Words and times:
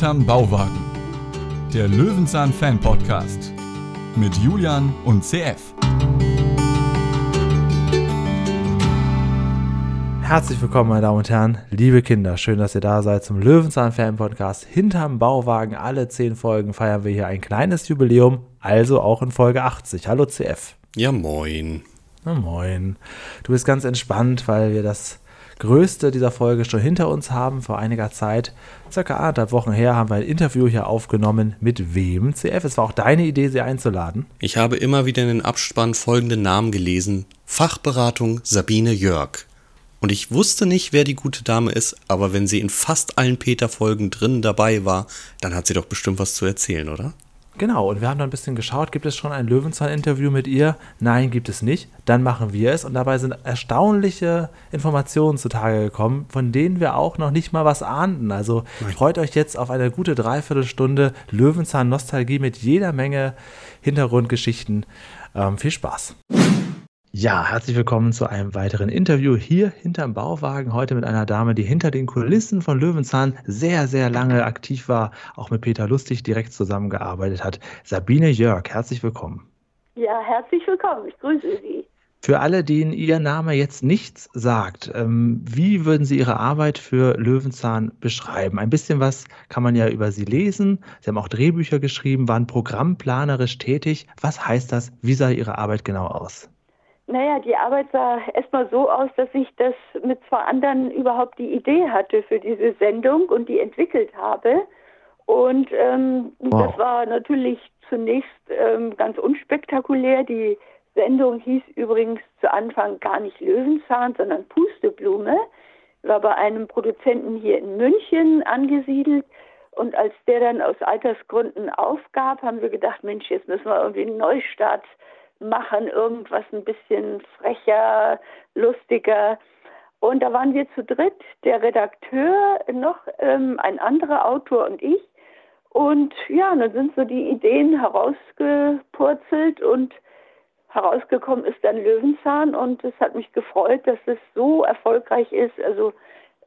Hinterm 0.00 0.24
Bauwagen. 0.24 0.80
Der 1.74 1.86
Löwenzahn 1.86 2.54
Fan 2.54 2.80
Podcast 2.80 3.52
mit 4.16 4.34
Julian 4.38 4.94
und 5.04 5.22
CF. 5.22 5.74
Herzlich 10.22 10.62
willkommen, 10.62 10.88
meine 10.88 11.02
Damen 11.02 11.18
und 11.18 11.28
Herren, 11.28 11.58
liebe 11.68 12.00
Kinder. 12.00 12.38
Schön, 12.38 12.58
dass 12.58 12.74
ihr 12.74 12.80
da 12.80 13.02
seid 13.02 13.24
zum 13.24 13.40
Löwenzahn 13.40 13.92
Fan 13.92 14.16
Podcast. 14.16 14.64
Hinterm 14.64 15.18
Bauwagen, 15.18 15.74
alle 15.74 16.08
zehn 16.08 16.34
Folgen 16.34 16.72
feiern 16.72 17.04
wir 17.04 17.12
hier 17.12 17.26
ein 17.26 17.42
kleines 17.42 17.86
Jubiläum, 17.88 18.46
also 18.58 19.02
auch 19.02 19.20
in 19.20 19.30
Folge 19.30 19.64
80. 19.64 20.08
Hallo 20.08 20.24
CF. 20.24 20.76
Ja, 20.96 21.12
moin. 21.12 21.82
Na, 22.24 22.32
moin. 22.32 22.96
Du 23.42 23.52
bist 23.52 23.66
ganz 23.66 23.84
entspannt, 23.84 24.48
weil 24.48 24.72
wir 24.72 24.82
das 24.82 25.19
größte 25.60 26.10
dieser 26.10 26.32
Folge 26.32 26.64
schon 26.64 26.80
hinter 26.80 27.08
uns 27.08 27.30
haben. 27.30 27.62
Vor 27.62 27.78
einiger 27.78 28.10
Zeit, 28.10 28.52
circa 28.90 29.16
anderthalb 29.18 29.52
Wochen 29.52 29.72
her, 29.72 29.94
haben 29.94 30.10
wir 30.10 30.16
ein 30.16 30.22
Interview 30.22 30.66
hier 30.66 30.88
aufgenommen. 30.88 31.54
Mit 31.60 31.94
wem? 31.94 32.34
CF, 32.34 32.64
es 32.64 32.76
war 32.76 32.84
auch 32.84 32.92
deine 32.92 33.24
Idee, 33.24 33.48
sie 33.48 33.60
einzuladen. 33.60 34.26
Ich 34.40 34.56
habe 34.56 34.76
immer 34.76 35.06
wieder 35.06 35.22
in 35.22 35.28
den 35.28 35.44
Abspann 35.44 35.94
folgende 35.94 36.36
Namen 36.36 36.72
gelesen. 36.72 37.26
Fachberatung 37.46 38.40
Sabine 38.42 38.92
Jörg. 38.92 39.46
Und 40.00 40.10
ich 40.10 40.32
wusste 40.32 40.66
nicht, 40.66 40.92
wer 40.92 41.04
die 41.04 41.14
gute 41.14 41.44
Dame 41.44 41.72
ist, 41.72 41.94
aber 42.08 42.32
wenn 42.32 42.46
sie 42.46 42.58
in 42.58 42.70
fast 42.70 43.18
allen 43.18 43.36
Peter-Folgen 43.36 44.10
drin 44.10 44.40
dabei 44.40 44.84
war, 44.84 45.06
dann 45.40 45.54
hat 45.54 45.66
sie 45.66 45.74
doch 45.74 45.84
bestimmt 45.84 46.18
was 46.18 46.34
zu 46.34 46.46
erzählen, 46.46 46.88
oder? 46.88 47.12
Genau, 47.60 47.90
und 47.90 48.00
wir 48.00 48.08
haben 48.08 48.18
dann 48.18 48.28
ein 48.28 48.30
bisschen 48.30 48.56
geschaut, 48.56 48.90
gibt 48.90 49.04
es 49.04 49.14
schon 49.14 49.32
ein 49.32 49.46
Löwenzahn-Interview 49.46 50.30
mit 50.30 50.46
ihr? 50.46 50.78
Nein, 50.98 51.30
gibt 51.30 51.50
es 51.50 51.60
nicht. 51.60 51.90
Dann 52.06 52.22
machen 52.22 52.54
wir 52.54 52.72
es 52.72 52.86
und 52.86 52.94
dabei 52.94 53.18
sind 53.18 53.34
erstaunliche 53.44 54.48
Informationen 54.72 55.36
zutage 55.36 55.82
gekommen, 55.82 56.24
von 56.30 56.52
denen 56.52 56.80
wir 56.80 56.96
auch 56.96 57.18
noch 57.18 57.30
nicht 57.30 57.52
mal 57.52 57.66
was 57.66 57.82
ahnten. 57.82 58.32
Also 58.32 58.64
Nein. 58.80 58.92
freut 58.92 59.18
euch 59.18 59.34
jetzt 59.34 59.58
auf 59.58 59.68
eine 59.68 59.90
gute 59.90 60.14
Dreiviertelstunde 60.14 61.12
Löwenzahn-Nostalgie 61.32 62.38
mit 62.38 62.56
jeder 62.56 62.94
Menge 62.94 63.34
Hintergrundgeschichten. 63.82 64.86
Ähm, 65.34 65.58
viel 65.58 65.70
Spaß. 65.70 66.14
Ja, 67.12 67.44
herzlich 67.44 67.74
willkommen 67.74 68.12
zu 68.12 68.28
einem 68.28 68.54
weiteren 68.54 68.88
Interview 68.88 69.34
hier 69.34 69.70
hinterm 69.70 70.14
Bauwagen. 70.14 70.72
Heute 70.72 70.94
mit 70.94 71.04
einer 71.04 71.26
Dame, 71.26 71.56
die 71.56 71.64
hinter 71.64 71.90
den 71.90 72.06
Kulissen 72.06 72.62
von 72.62 72.78
Löwenzahn 72.78 73.36
sehr, 73.44 73.88
sehr 73.88 74.08
lange 74.10 74.44
aktiv 74.44 74.88
war, 74.88 75.10
auch 75.34 75.50
mit 75.50 75.60
Peter 75.60 75.88
Lustig 75.88 76.22
direkt 76.22 76.52
zusammengearbeitet 76.52 77.42
hat. 77.42 77.58
Sabine 77.82 78.30
Jörg, 78.30 78.62
herzlich 78.68 79.02
willkommen. 79.02 79.44
Ja, 79.96 80.20
herzlich 80.20 80.62
willkommen. 80.68 81.08
Ich 81.08 81.18
grüße 81.18 81.58
Sie. 81.60 81.84
Für 82.22 82.38
alle, 82.38 82.62
denen 82.62 82.92
Ihr 82.92 83.18
Name 83.18 83.54
jetzt 83.54 83.82
nichts 83.82 84.28
sagt, 84.32 84.92
ähm, 84.94 85.42
wie 85.44 85.84
würden 85.84 86.04
Sie 86.04 86.16
Ihre 86.16 86.38
Arbeit 86.38 86.78
für 86.78 87.18
Löwenzahn 87.18 87.90
beschreiben? 87.98 88.60
Ein 88.60 88.70
bisschen 88.70 89.00
was 89.00 89.24
kann 89.48 89.64
man 89.64 89.74
ja 89.74 89.88
über 89.88 90.12
Sie 90.12 90.26
lesen. 90.26 90.78
Sie 91.00 91.08
haben 91.08 91.18
auch 91.18 91.26
Drehbücher 91.26 91.80
geschrieben, 91.80 92.28
waren 92.28 92.46
programmplanerisch 92.46 93.58
tätig. 93.58 94.06
Was 94.20 94.46
heißt 94.46 94.70
das? 94.70 94.92
Wie 95.02 95.14
sah 95.14 95.30
Ihre 95.30 95.58
Arbeit 95.58 95.84
genau 95.84 96.06
aus? 96.06 96.48
Naja, 97.10 97.40
die 97.40 97.56
Arbeit 97.56 97.88
sah 97.90 98.18
erstmal 98.34 98.68
so 98.70 98.88
aus, 98.88 99.10
dass 99.16 99.28
ich 99.32 99.48
das 99.56 99.74
mit 100.04 100.20
zwei 100.28 100.38
anderen 100.38 100.92
überhaupt 100.92 101.38
die 101.38 101.52
Idee 101.52 101.88
hatte 101.88 102.22
für 102.22 102.38
diese 102.38 102.72
Sendung 102.74 103.28
und 103.28 103.48
die 103.48 103.58
entwickelt 103.58 104.14
habe. 104.16 104.62
Und 105.26 105.70
ähm, 105.72 106.32
wow. 106.38 106.66
das 106.66 106.78
war 106.78 107.06
natürlich 107.06 107.58
zunächst 107.88 108.30
ähm, 108.48 108.96
ganz 108.96 109.18
unspektakulär. 109.18 110.22
Die 110.22 110.56
Sendung 110.94 111.40
hieß 111.40 111.62
übrigens 111.74 112.20
zu 112.40 112.52
Anfang 112.52 113.00
gar 113.00 113.18
nicht 113.18 113.40
Löwenzahn, 113.40 114.14
sondern 114.16 114.46
Pusteblume. 114.48 115.36
War 116.02 116.20
bei 116.20 116.34
einem 116.34 116.68
Produzenten 116.68 117.36
hier 117.38 117.58
in 117.58 117.76
München 117.76 118.44
angesiedelt. 118.44 119.26
Und 119.72 119.96
als 119.96 120.14
der 120.28 120.40
dann 120.40 120.62
aus 120.62 120.76
Altersgründen 120.80 121.70
aufgab, 121.70 122.42
haben 122.42 122.60
wir 122.62 122.68
gedacht, 122.68 123.02
Mensch, 123.02 123.28
jetzt 123.30 123.48
müssen 123.48 123.66
wir 123.66 123.82
irgendwie 123.82 124.02
einen 124.02 124.16
Neustart 124.16 124.84
machen, 125.40 125.88
irgendwas 125.88 126.44
ein 126.52 126.64
bisschen 126.64 127.22
frecher, 127.38 128.20
lustiger. 128.54 129.38
Und 130.00 130.22
da 130.22 130.32
waren 130.32 130.54
wir 130.54 130.66
zu 130.74 130.82
dritt, 130.82 131.20
der 131.44 131.62
Redakteur, 131.62 132.60
noch 132.72 132.98
ähm, 133.18 133.58
ein 133.60 133.78
anderer 133.78 134.26
Autor 134.26 134.66
und 134.66 134.82
ich. 134.82 135.02
Und 135.70 136.14
ja, 136.28 136.54
dann 136.54 136.72
sind 136.72 136.94
so 136.96 137.04
die 137.04 137.30
Ideen 137.30 137.78
herausgepurzelt 137.78 139.60
und 139.60 139.94
herausgekommen 140.68 141.44
ist 141.44 141.62
dann 141.62 141.82
Löwenzahn 141.82 142.54
und 142.54 142.82
es 142.84 142.94
hat 143.00 143.14
mich 143.14 143.30
gefreut, 143.32 143.86
dass 143.86 143.98
es 144.06 144.18
so 144.34 144.64
erfolgreich 144.64 145.30
ist. 145.32 145.58
Also 145.60 145.92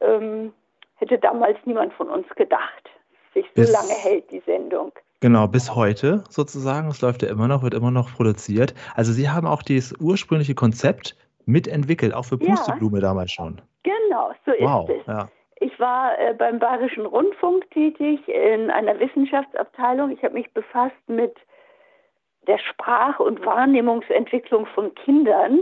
ähm, 0.02 0.54
hätte 0.96 1.18
damals 1.18 1.58
niemand 1.66 1.94
von 1.94 2.10
uns 2.10 2.28
gedacht, 2.36 2.90
sich 3.34 3.46
so 3.56 3.64
lange 3.72 3.94
hält 3.94 4.30
die 4.32 4.42
Sendung. 4.46 4.92
Genau, 5.20 5.48
bis 5.48 5.74
heute 5.74 6.24
sozusagen. 6.30 6.90
Es 6.90 7.02
läuft 7.02 7.22
ja 7.22 7.30
immer 7.30 7.48
noch, 7.48 7.64
wird 7.64 7.74
immer 7.74 7.92
noch 7.92 8.14
produziert. 8.14 8.74
Also 8.96 9.14
Sie 9.14 9.30
haben 9.30 9.48
auch 9.48 9.62
dieses 9.62 9.94
ursprüngliche 10.02 10.54
Konzept 10.54 11.16
mitentwickelt, 11.46 12.14
auch 12.14 12.26
für 12.26 12.38
Pusteblume 12.38 12.98
ja, 12.98 13.08
damals 13.08 13.32
schon. 13.32 13.62
Genau, 13.84 14.32
so 14.46 14.52
wow, 14.60 14.90
ist 14.90 15.02
es. 15.02 15.08
Ja. 15.08 15.30
Ich 15.60 15.80
war 15.80 16.20
äh, 16.20 16.34
beim 16.34 16.60
Bayerischen 16.60 17.06
Rundfunk 17.06 17.70
tätig 17.72 18.20
in 18.28 18.70
einer 18.70 19.00
Wissenschaftsabteilung. 19.00 20.12
Ich 20.12 20.22
habe 20.24 20.34
mich 20.34 20.52
befasst 20.52 20.96
mit 21.08 21.34
der 22.48 22.58
Sprach- 22.58 23.20
und 23.20 23.46
Wahrnehmungsentwicklung 23.46 24.66
von 24.76 24.94
Kindern. 24.96 25.62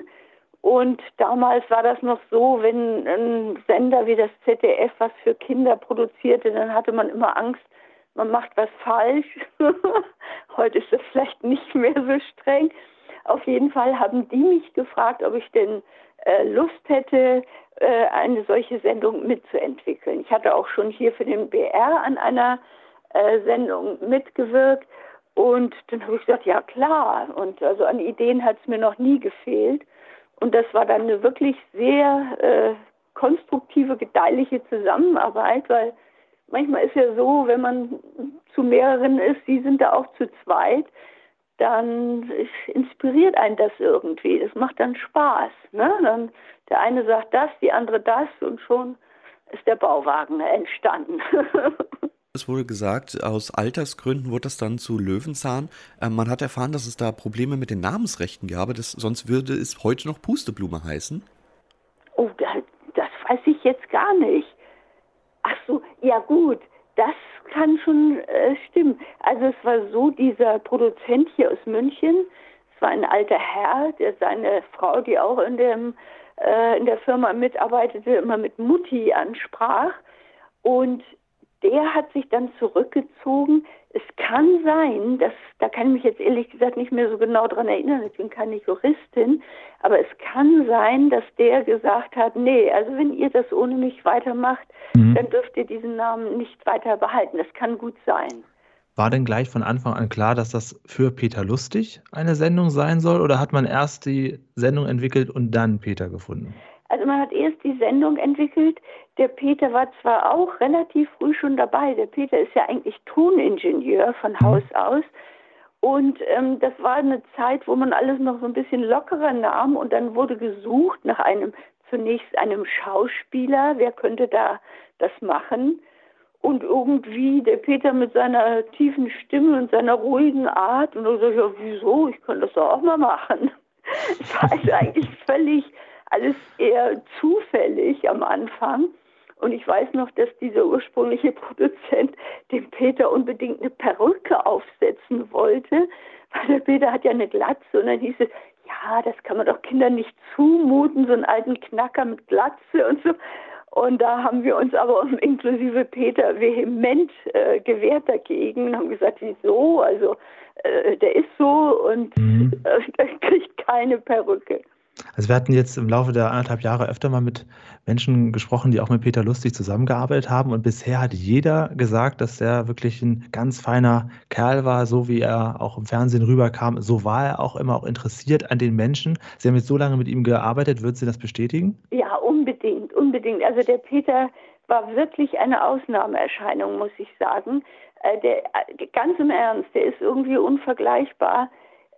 Und 0.62 1.02
damals 1.18 1.68
war 1.70 1.82
das 1.82 2.02
noch 2.02 2.20
so, 2.30 2.60
wenn 2.62 3.08
ein 3.08 3.64
Sender 3.68 4.06
wie 4.06 4.16
das 4.16 4.30
ZDF 4.46 4.92
was 5.00 5.12
für 5.24 5.34
Kinder 5.34 5.76
produzierte, 5.76 6.52
dann 6.52 6.74
hatte 6.74 6.92
man 6.92 7.10
immer 7.10 7.36
Angst, 7.36 7.62
man 8.14 8.30
macht 8.30 8.52
was 8.56 8.70
falsch. 8.84 9.26
Heute 10.58 10.80
ist 10.80 10.92
es 10.92 11.02
vielleicht 11.12 11.44
nicht 11.44 11.74
mehr 11.74 11.94
so 11.96 12.20
streng. 12.34 12.70
Auf 13.24 13.46
jeden 13.46 13.72
Fall 13.72 13.98
haben 13.98 14.28
die 14.30 14.38
mich 14.38 14.74
gefragt, 14.74 15.24
ob 15.24 15.34
ich 15.36 15.50
denn 15.52 15.82
äh, 16.26 16.44
Lust 16.44 16.82
hätte, 16.88 17.44
äh, 17.78 18.06
eine 18.12 18.44
solche 18.44 18.80
Sendung 18.80 19.26
mitzuentwickeln. 19.26 20.22
Ich 20.22 20.32
hatte 20.32 20.54
auch 20.54 20.68
schon 20.68 20.92
hier 20.92 21.12
für 21.14 21.26
den 21.26 21.50
BR 21.50 22.04
an 22.04 22.18
einer 22.18 22.60
äh, 23.14 23.40
Sendung 23.42 23.98
mitgewirkt 24.08 24.88
und 25.34 25.74
dann 25.88 26.04
habe 26.04 26.18
ich 26.18 26.26
gesagt, 26.26 26.46
ja 26.46 26.62
klar. 26.62 27.28
Und 27.36 27.62
also 27.64 27.86
an 27.86 28.00
Ideen 28.00 28.44
hat 28.44 28.58
es 28.62 28.68
mir 28.68 28.78
noch 28.78 28.98
nie 28.98 29.20
gefehlt. 29.20 29.84
Und 30.41 30.56
das 30.56 30.66
war 30.74 30.85
dann 30.85 31.02
eine 31.02 31.22
wirklich 31.24 31.56
sehr 31.72 32.38
äh, 32.40 32.74
konstruktive, 33.13 33.96
gedeihliche 33.96 34.62
Zusammenarbeit, 34.69 35.69
weil 35.69 35.94
manchmal 36.47 36.84
ist 36.84 36.96
ja 36.96 37.13
so, 37.16 37.44
wenn 37.46 37.62
man 37.62 38.00
zu 38.56 38.63
mehreren 38.63 39.19
ist, 39.19 39.40
sie 39.46 39.62
sind 39.62 39.79
da 39.79 39.94
auch 39.94 40.12
zu 40.18 40.28
zweit, 40.44 40.85
dann 41.57 42.29
inspiriert 42.68 43.38
einen 43.38 43.56
das 43.56 43.72
irgendwie. 43.78 44.40
Das 44.40 44.53
macht 44.56 44.79
dann 44.79 44.96
Spaß. 44.96 45.52
Ne? 45.74 45.94
Dann 46.02 46.31
der 46.69 46.79
eine 46.79 47.06
sagt 47.06 47.34
das, 47.34 47.52
die 47.62 47.72
andere 47.72 48.00
das 48.00 48.28
und 48.40 48.59
schon 48.62 48.97
ist 49.52 49.66
der 49.68 49.75
Bauwagen 49.75 50.40
entstanden. 50.40 51.22
Es 52.34 52.47
wurde 52.47 52.64
gesagt, 52.64 53.22
aus 53.22 53.53
Altersgründen 53.53 54.31
wurde 54.31 54.44
das 54.44 54.56
dann 54.56 54.78
zu 54.78 54.97
Löwenzahn. 54.97 55.68
Ähm, 56.02 56.16
man 56.16 56.30
hat 56.30 56.42
erfahren, 56.42 56.72
dass 56.72 56.88
es 56.88 56.96
da 56.96 57.12
Probleme 57.12 57.58
mit 57.58 57.69
den 57.69 57.81
Namensrechten 57.81 58.47
gab, 58.47 58.74
das, 58.74 58.94
sonst 58.94 59.28
würde 59.28 59.52
es 59.52 59.84
heute 59.84 60.08
noch 60.08 60.22
Pusteblume 60.22 60.81
heißen. 60.81 61.25
Oh, 62.16 62.30
das, 62.38 62.64
das 62.96 63.09
weiß 63.28 63.41
ich 63.47 63.62
jetzt 63.66 63.90
gar 63.90 64.14
nicht. 64.14 64.47
Ach 65.44 65.58
so, 65.68 65.81
ja 66.02 66.20
gut, 66.20 66.62
das 66.96 67.16
kann 67.52 67.78
schon 67.84 68.20
äh, 68.20 68.56
stimmen. 68.70 68.97
Also 69.20 69.47
es 69.47 69.66
war 69.66 69.90
so, 69.91 70.12
dieser 70.12 70.59
Produzent 70.59 71.28
hier 71.36 71.52
aus 71.52 71.59
München, 71.66 72.16
es 72.74 72.81
war 72.81 72.91
ein 72.91 73.03
alter 73.03 73.40
Herr, 73.40 73.91
der 74.00 74.14
seine 74.22 74.64
Frau, 74.72 75.02
die 75.02 75.20
auch 75.20 75.40
in, 75.40 75.58
dem, 75.58 75.96
äh, 76.38 76.78
in 76.78 76.85
der 76.85 77.00
Firma 77.00 77.34
mitarbeitete, 77.34 78.16
immer 78.16 78.38
mit 78.38 78.58
Mutti 78.58 79.11
ansprach. 79.11 79.91
Und 80.61 81.03
der 81.63 81.93
hat 81.93 82.11
sich 82.13 82.28
dann 82.29 82.49
zurückgezogen. 82.59 83.66
Es 83.90 84.02
kann 84.17 84.63
sein, 84.63 85.17
dass, 85.19 85.34
da 85.59 85.69
kann 85.69 85.87
ich 85.87 85.93
mich 85.93 86.03
jetzt 86.03 86.19
ehrlich 86.19 86.49
gesagt 86.49 86.78
nicht 86.78 86.91
mehr 86.91 87.09
so 87.09 87.17
genau 87.17 87.47
dran 87.47 87.67
erinnern, 87.67 88.03
ich 88.03 88.17
bin 88.17 88.29
keine 88.29 88.61
Juristin, 88.66 89.43
aber 89.81 89.99
es 89.99 90.08
kann 90.31 90.66
sein, 90.67 91.09
dass 91.09 91.23
der 91.37 91.63
gesagt 91.63 92.16
hat, 92.16 92.35
nee, 92.35 92.72
also 92.72 92.91
wenn 92.96 93.13
ihr 93.13 93.29
das 93.29 93.52
ohne 93.52 93.75
mich 93.75 94.03
weitermacht, 94.05 94.67
mhm. 94.96 95.16
dann 95.16 95.29
dürft 95.29 95.55
ihr 95.58 95.66
diesen 95.66 95.96
Namen 95.96 96.37
nicht 96.37 96.66
weiter 96.66 96.97
behalten. 96.97 97.37
Das 97.37 97.52
kann 97.53 97.78
gut 97.78 97.96
sein. 98.05 98.43
War 98.96 99.09
denn 99.09 99.23
gleich 99.23 99.49
von 99.49 99.63
Anfang 99.63 99.93
an 99.93 100.09
klar, 100.09 100.35
dass 100.35 100.52
das 100.52 100.79
für 100.85 101.11
Peter 101.11 101.46
Lustig 101.46 102.02
eine 102.11 102.35
Sendung 102.35 102.69
sein 102.69 102.99
soll 102.99 103.22
oder 103.22 103.40
hat 103.40 103.53
man 103.53 103.66
erst 103.66 104.05
die 104.05 104.40
Sendung 104.55 104.85
entwickelt 104.85 105.29
und 105.29 105.52
dann 105.52 105.79
Peter 105.79 106.09
gefunden? 106.09 106.53
Also 106.91 107.05
man 107.05 107.22
hat 107.22 107.32
erst 107.32 107.64
die 107.64 107.78
Sendung 107.78 108.17
entwickelt. 108.17 108.78
Der 109.17 109.29
Peter 109.29 109.72
war 109.72 109.90
zwar 110.02 110.29
auch 110.29 110.59
relativ 110.59 111.09
früh 111.17 111.34
schon 111.34 111.55
dabei. 111.55 111.93
Der 111.93 112.05
Peter 112.05 112.38
ist 112.38 112.53
ja 112.53 112.67
eigentlich 112.67 112.99
Toningenieur 113.05 114.14
von 114.16 114.38
Haus 114.41 114.64
aus. 114.73 115.03
Und 115.79 116.20
ähm, 116.28 116.59
das 116.59 116.73
war 116.79 116.96
eine 116.96 117.22
Zeit, 117.38 117.66
wo 117.66 117.78
man 117.78 117.93
alles 117.93 118.20
noch 118.20 118.41
so 118.41 118.46
ein 118.46 118.53
bisschen 118.53 118.84
lockerer 118.84 119.32
nahm 119.32 119.78
und 119.78 119.93
dann 119.93 120.16
wurde 120.16 120.35
gesucht 120.35 120.99
nach 121.05 121.20
einem, 121.20 121.53
zunächst 121.90 122.38
einem 122.38 122.66
Schauspieler, 122.66 123.76
wer 123.78 123.94
könnte 123.94 124.28
da 124.28 124.59
das 124.99 125.11
machen. 125.22 125.79
Und 126.41 126.61
irgendwie 126.61 127.41
der 127.41 127.58
Peter 127.58 127.94
mit 127.94 128.11
seiner 128.11 128.70
tiefen 128.72 129.09
Stimme 129.23 129.58
und 129.58 129.72
seiner 129.72 129.94
ruhigen 129.94 130.47
Art. 130.47 130.94
Und 130.96 131.05
dann 131.05 131.16
ich, 131.16 131.37
ja, 131.37 131.52
wieso? 131.58 132.09
Ich 132.09 132.22
kann 132.23 132.41
das 132.41 132.52
doch 132.52 132.70
auch 132.70 132.82
mal 132.82 132.97
machen. 132.97 133.49
Es 134.20 134.35
war 134.35 134.52
also 134.52 134.72
eigentlich 134.79 135.09
völlig 135.26 135.64
alles 136.11 136.35
eher 136.58 137.02
zufällig 137.19 138.08
am 138.09 138.23
Anfang. 138.23 138.90
Und 139.37 139.53
ich 139.53 139.67
weiß 139.67 139.93
noch, 139.93 140.11
dass 140.11 140.29
dieser 140.40 140.66
ursprüngliche 140.66 141.31
Produzent 141.31 142.16
dem 142.52 142.69
Peter 142.69 143.11
unbedingt 143.11 143.59
eine 143.59 143.72
Perücke 143.72 144.46
aufsetzen 144.46 145.31
wollte, 145.31 145.87
weil 146.34 146.47
der 146.47 146.59
Peter 146.59 146.91
hat 146.91 147.03
ja 147.03 147.11
eine 147.11 147.28
Glatze 147.28 147.79
und 147.79 147.87
dann 147.87 147.99
hieß 147.99 148.16
es, 148.19 148.29
ja, 148.66 149.02
das 149.02 149.16
kann 149.23 149.37
man 149.37 149.47
doch 149.47 149.61
Kindern 149.63 149.96
nicht 149.96 150.13
zumuten, 150.35 151.08
so 151.08 151.13
einen 151.13 151.25
alten 151.25 151.59
Knacker 151.59 152.05
mit 152.05 152.25
Glatze 152.28 152.87
und 152.87 153.02
so. 153.03 153.13
Und 153.72 154.02
da 154.02 154.23
haben 154.23 154.43
wir 154.43 154.58
uns 154.58 154.73
aber 154.73 155.08
inklusive 155.22 155.85
Peter 155.85 156.40
vehement 156.40 157.11
äh, 157.34 157.59
gewehrt 157.61 158.08
dagegen 158.08 158.67
und 158.67 158.75
haben 158.75 158.90
gesagt, 158.90 159.19
wieso? 159.22 159.81
Also 159.81 160.17
äh, 160.63 160.97
der 160.97 161.16
ist 161.16 161.29
so 161.37 161.81
und 161.90 162.16
mhm. 162.17 162.52
äh, 162.63 163.08
kriegt 163.22 163.58
keine 163.66 163.97
Perücke. 163.97 164.61
Also 165.16 165.29
wir 165.29 165.35
hatten 165.35 165.53
jetzt 165.53 165.78
im 165.78 165.90
Laufe 165.90 166.11
der 166.11 166.32
anderthalb 166.32 166.61
Jahre 166.61 166.88
öfter 166.88 167.09
mal 167.09 167.22
mit 167.22 167.46
Menschen 167.85 168.32
gesprochen, 168.32 168.72
die 168.72 168.79
auch 168.79 168.90
mit 168.90 169.02
Peter 169.02 169.23
Lustig 169.23 169.53
zusammengearbeitet 169.53 170.29
haben. 170.29 170.52
Und 170.52 170.64
bisher 170.64 171.02
hat 171.02 171.14
jeder 171.14 171.70
gesagt, 171.76 172.22
dass 172.22 172.40
er 172.41 172.67
wirklich 172.67 173.02
ein 173.02 173.26
ganz 173.32 173.61
feiner 173.61 174.09
Kerl 174.29 174.66
war, 174.66 174.85
so 174.85 175.08
wie 175.08 175.22
er 175.22 175.61
auch 175.61 175.78
im 175.78 175.85
Fernsehen 175.85 176.23
rüberkam. 176.23 176.82
So 176.82 177.03
war 177.03 177.26
er 177.26 177.40
auch 177.40 177.55
immer 177.55 177.76
auch 177.76 177.85
interessiert 177.85 178.52
an 178.52 178.58
den 178.58 178.76
Menschen. 178.76 179.17
Sie 179.38 179.47
haben 179.47 179.55
jetzt 179.55 179.67
so 179.67 179.78
lange 179.78 179.97
mit 179.97 180.08
ihm 180.08 180.23
gearbeitet. 180.23 180.82
Würden 180.82 180.96
Sie 180.96 181.05
das 181.05 181.17
bestätigen? 181.17 181.78
Ja, 181.91 182.16
unbedingt, 182.17 182.94
unbedingt. 182.94 183.44
Also 183.44 183.61
der 183.61 183.78
Peter 183.78 184.29
war 184.67 184.96
wirklich 184.96 185.37
eine 185.40 185.64
Ausnahmeerscheinung, 185.64 186.78
muss 186.78 186.91
ich 186.97 187.09
sagen. 187.20 187.64
Äh, 188.03 188.20
der, 188.22 188.44
äh, 188.46 188.87
ganz 188.94 189.20
im 189.20 189.29
Ernst, 189.29 189.70
der 189.73 189.85
ist 189.85 190.02
irgendwie 190.02 190.37
unvergleichbar 190.37 191.49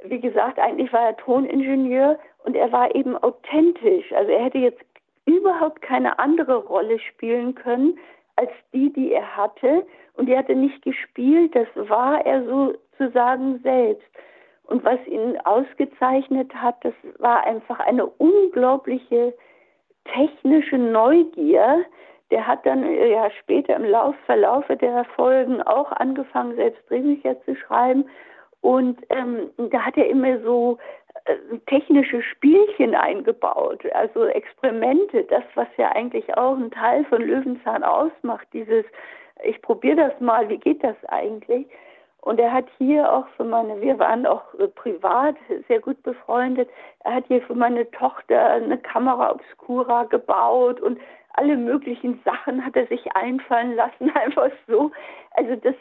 wie 0.05 0.19
gesagt, 0.19 0.59
eigentlich 0.59 0.91
war 0.91 1.07
er 1.07 1.17
Toningenieur 1.17 2.19
und 2.43 2.55
er 2.55 2.71
war 2.71 2.93
eben 2.95 3.17
authentisch. 3.17 4.11
Also 4.13 4.31
er 4.31 4.45
hätte 4.45 4.57
jetzt 4.59 4.81
überhaupt 5.25 5.81
keine 5.81 6.19
andere 6.19 6.55
Rolle 6.55 6.99
spielen 6.99 7.55
können 7.55 7.97
als 8.35 8.51
die, 8.73 8.91
die 8.91 9.11
er 9.11 9.35
hatte. 9.35 9.85
Und 10.15 10.27
die 10.27 10.37
hatte 10.37 10.55
nicht 10.55 10.81
gespielt, 10.83 11.55
das 11.55 11.67
war 11.75 12.25
er 12.25 12.43
sozusagen 12.45 13.59
selbst. 13.59 14.07
Und 14.65 14.83
was 14.83 14.99
ihn 15.07 15.37
ausgezeichnet 15.43 16.53
hat, 16.55 16.75
das 16.83 16.93
war 17.19 17.45
einfach 17.45 17.79
eine 17.79 18.05
unglaubliche 18.05 19.33
technische 20.05 20.77
Neugier. 20.77 21.85
Der 22.31 22.47
hat 22.47 22.65
dann 22.65 22.83
ja 22.95 23.29
später 23.31 23.75
im 23.75 23.85
Lauf, 23.85 24.15
Verlaufe 24.25 24.75
der 24.77 25.05
Folgen 25.15 25.61
auch 25.61 25.91
angefangen, 25.91 26.55
selbst 26.55 26.81
Drehbücher 26.89 27.41
zu 27.43 27.55
schreiben. 27.55 28.05
Und 28.61 28.99
ähm, 29.09 29.49
da 29.69 29.81
hat 29.81 29.97
er 29.97 30.07
immer 30.07 30.39
so 30.39 30.77
äh, 30.77 31.02
technische 31.67 32.21
Spielchen 32.21 32.95
eingebaut, 32.95 33.85
also 33.93 34.25
Experimente, 34.25 35.23
das, 35.23 35.43
was 35.55 35.67
ja 35.77 35.91
eigentlich 35.93 36.35
auch 36.37 36.57
ein 36.57 36.71
Teil 36.71 37.05
von 37.05 37.21
Löwenzahn 37.21 37.83
ausmacht, 37.83 38.47
dieses, 38.51 38.85
ich 39.43 39.61
probiere 39.61 39.95
das 39.95 40.19
mal, 40.19 40.49
wie 40.49 40.57
geht 40.57 40.83
das 40.83 40.97
eigentlich? 41.07 41.67
Und 42.21 42.39
er 42.39 42.51
hat 42.53 42.65
hier 42.77 43.11
auch 43.11 43.27
für 43.35 43.43
meine, 43.43 43.81
wir 43.81 43.99
waren 43.99 44.25
auch 44.25 44.53
äh, 44.57 44.67
privat 44.67 45.35
sehr 45.67 45.79
gut 45.79 46.01
befreundet, 46.03 46.69
er 47.03 47.15
hat 47.15 47.25
hier 47.27 47.41
für 47.41 47.55
meine 47.55 47.89
Tochter 47.91 48.53
eine 48.53 48.77
Kamera 48.77 49.31
Obscura 49.31 50.03
gebaut 50.05 50.79
und 50.81 50.99
alle 51.33 51.57
möglichen 51.57 52.21
Sachen 52.23 52.63
hat 52.63 52.75
er 52.75 52.87
sich 52.87 53.15
einfallen 53.15 53.75
lassen, 53.75 54.09
einfach 54.15 54.51
so. 54.67 54.91
Also 55.31 55.55
das, 55.55 55.75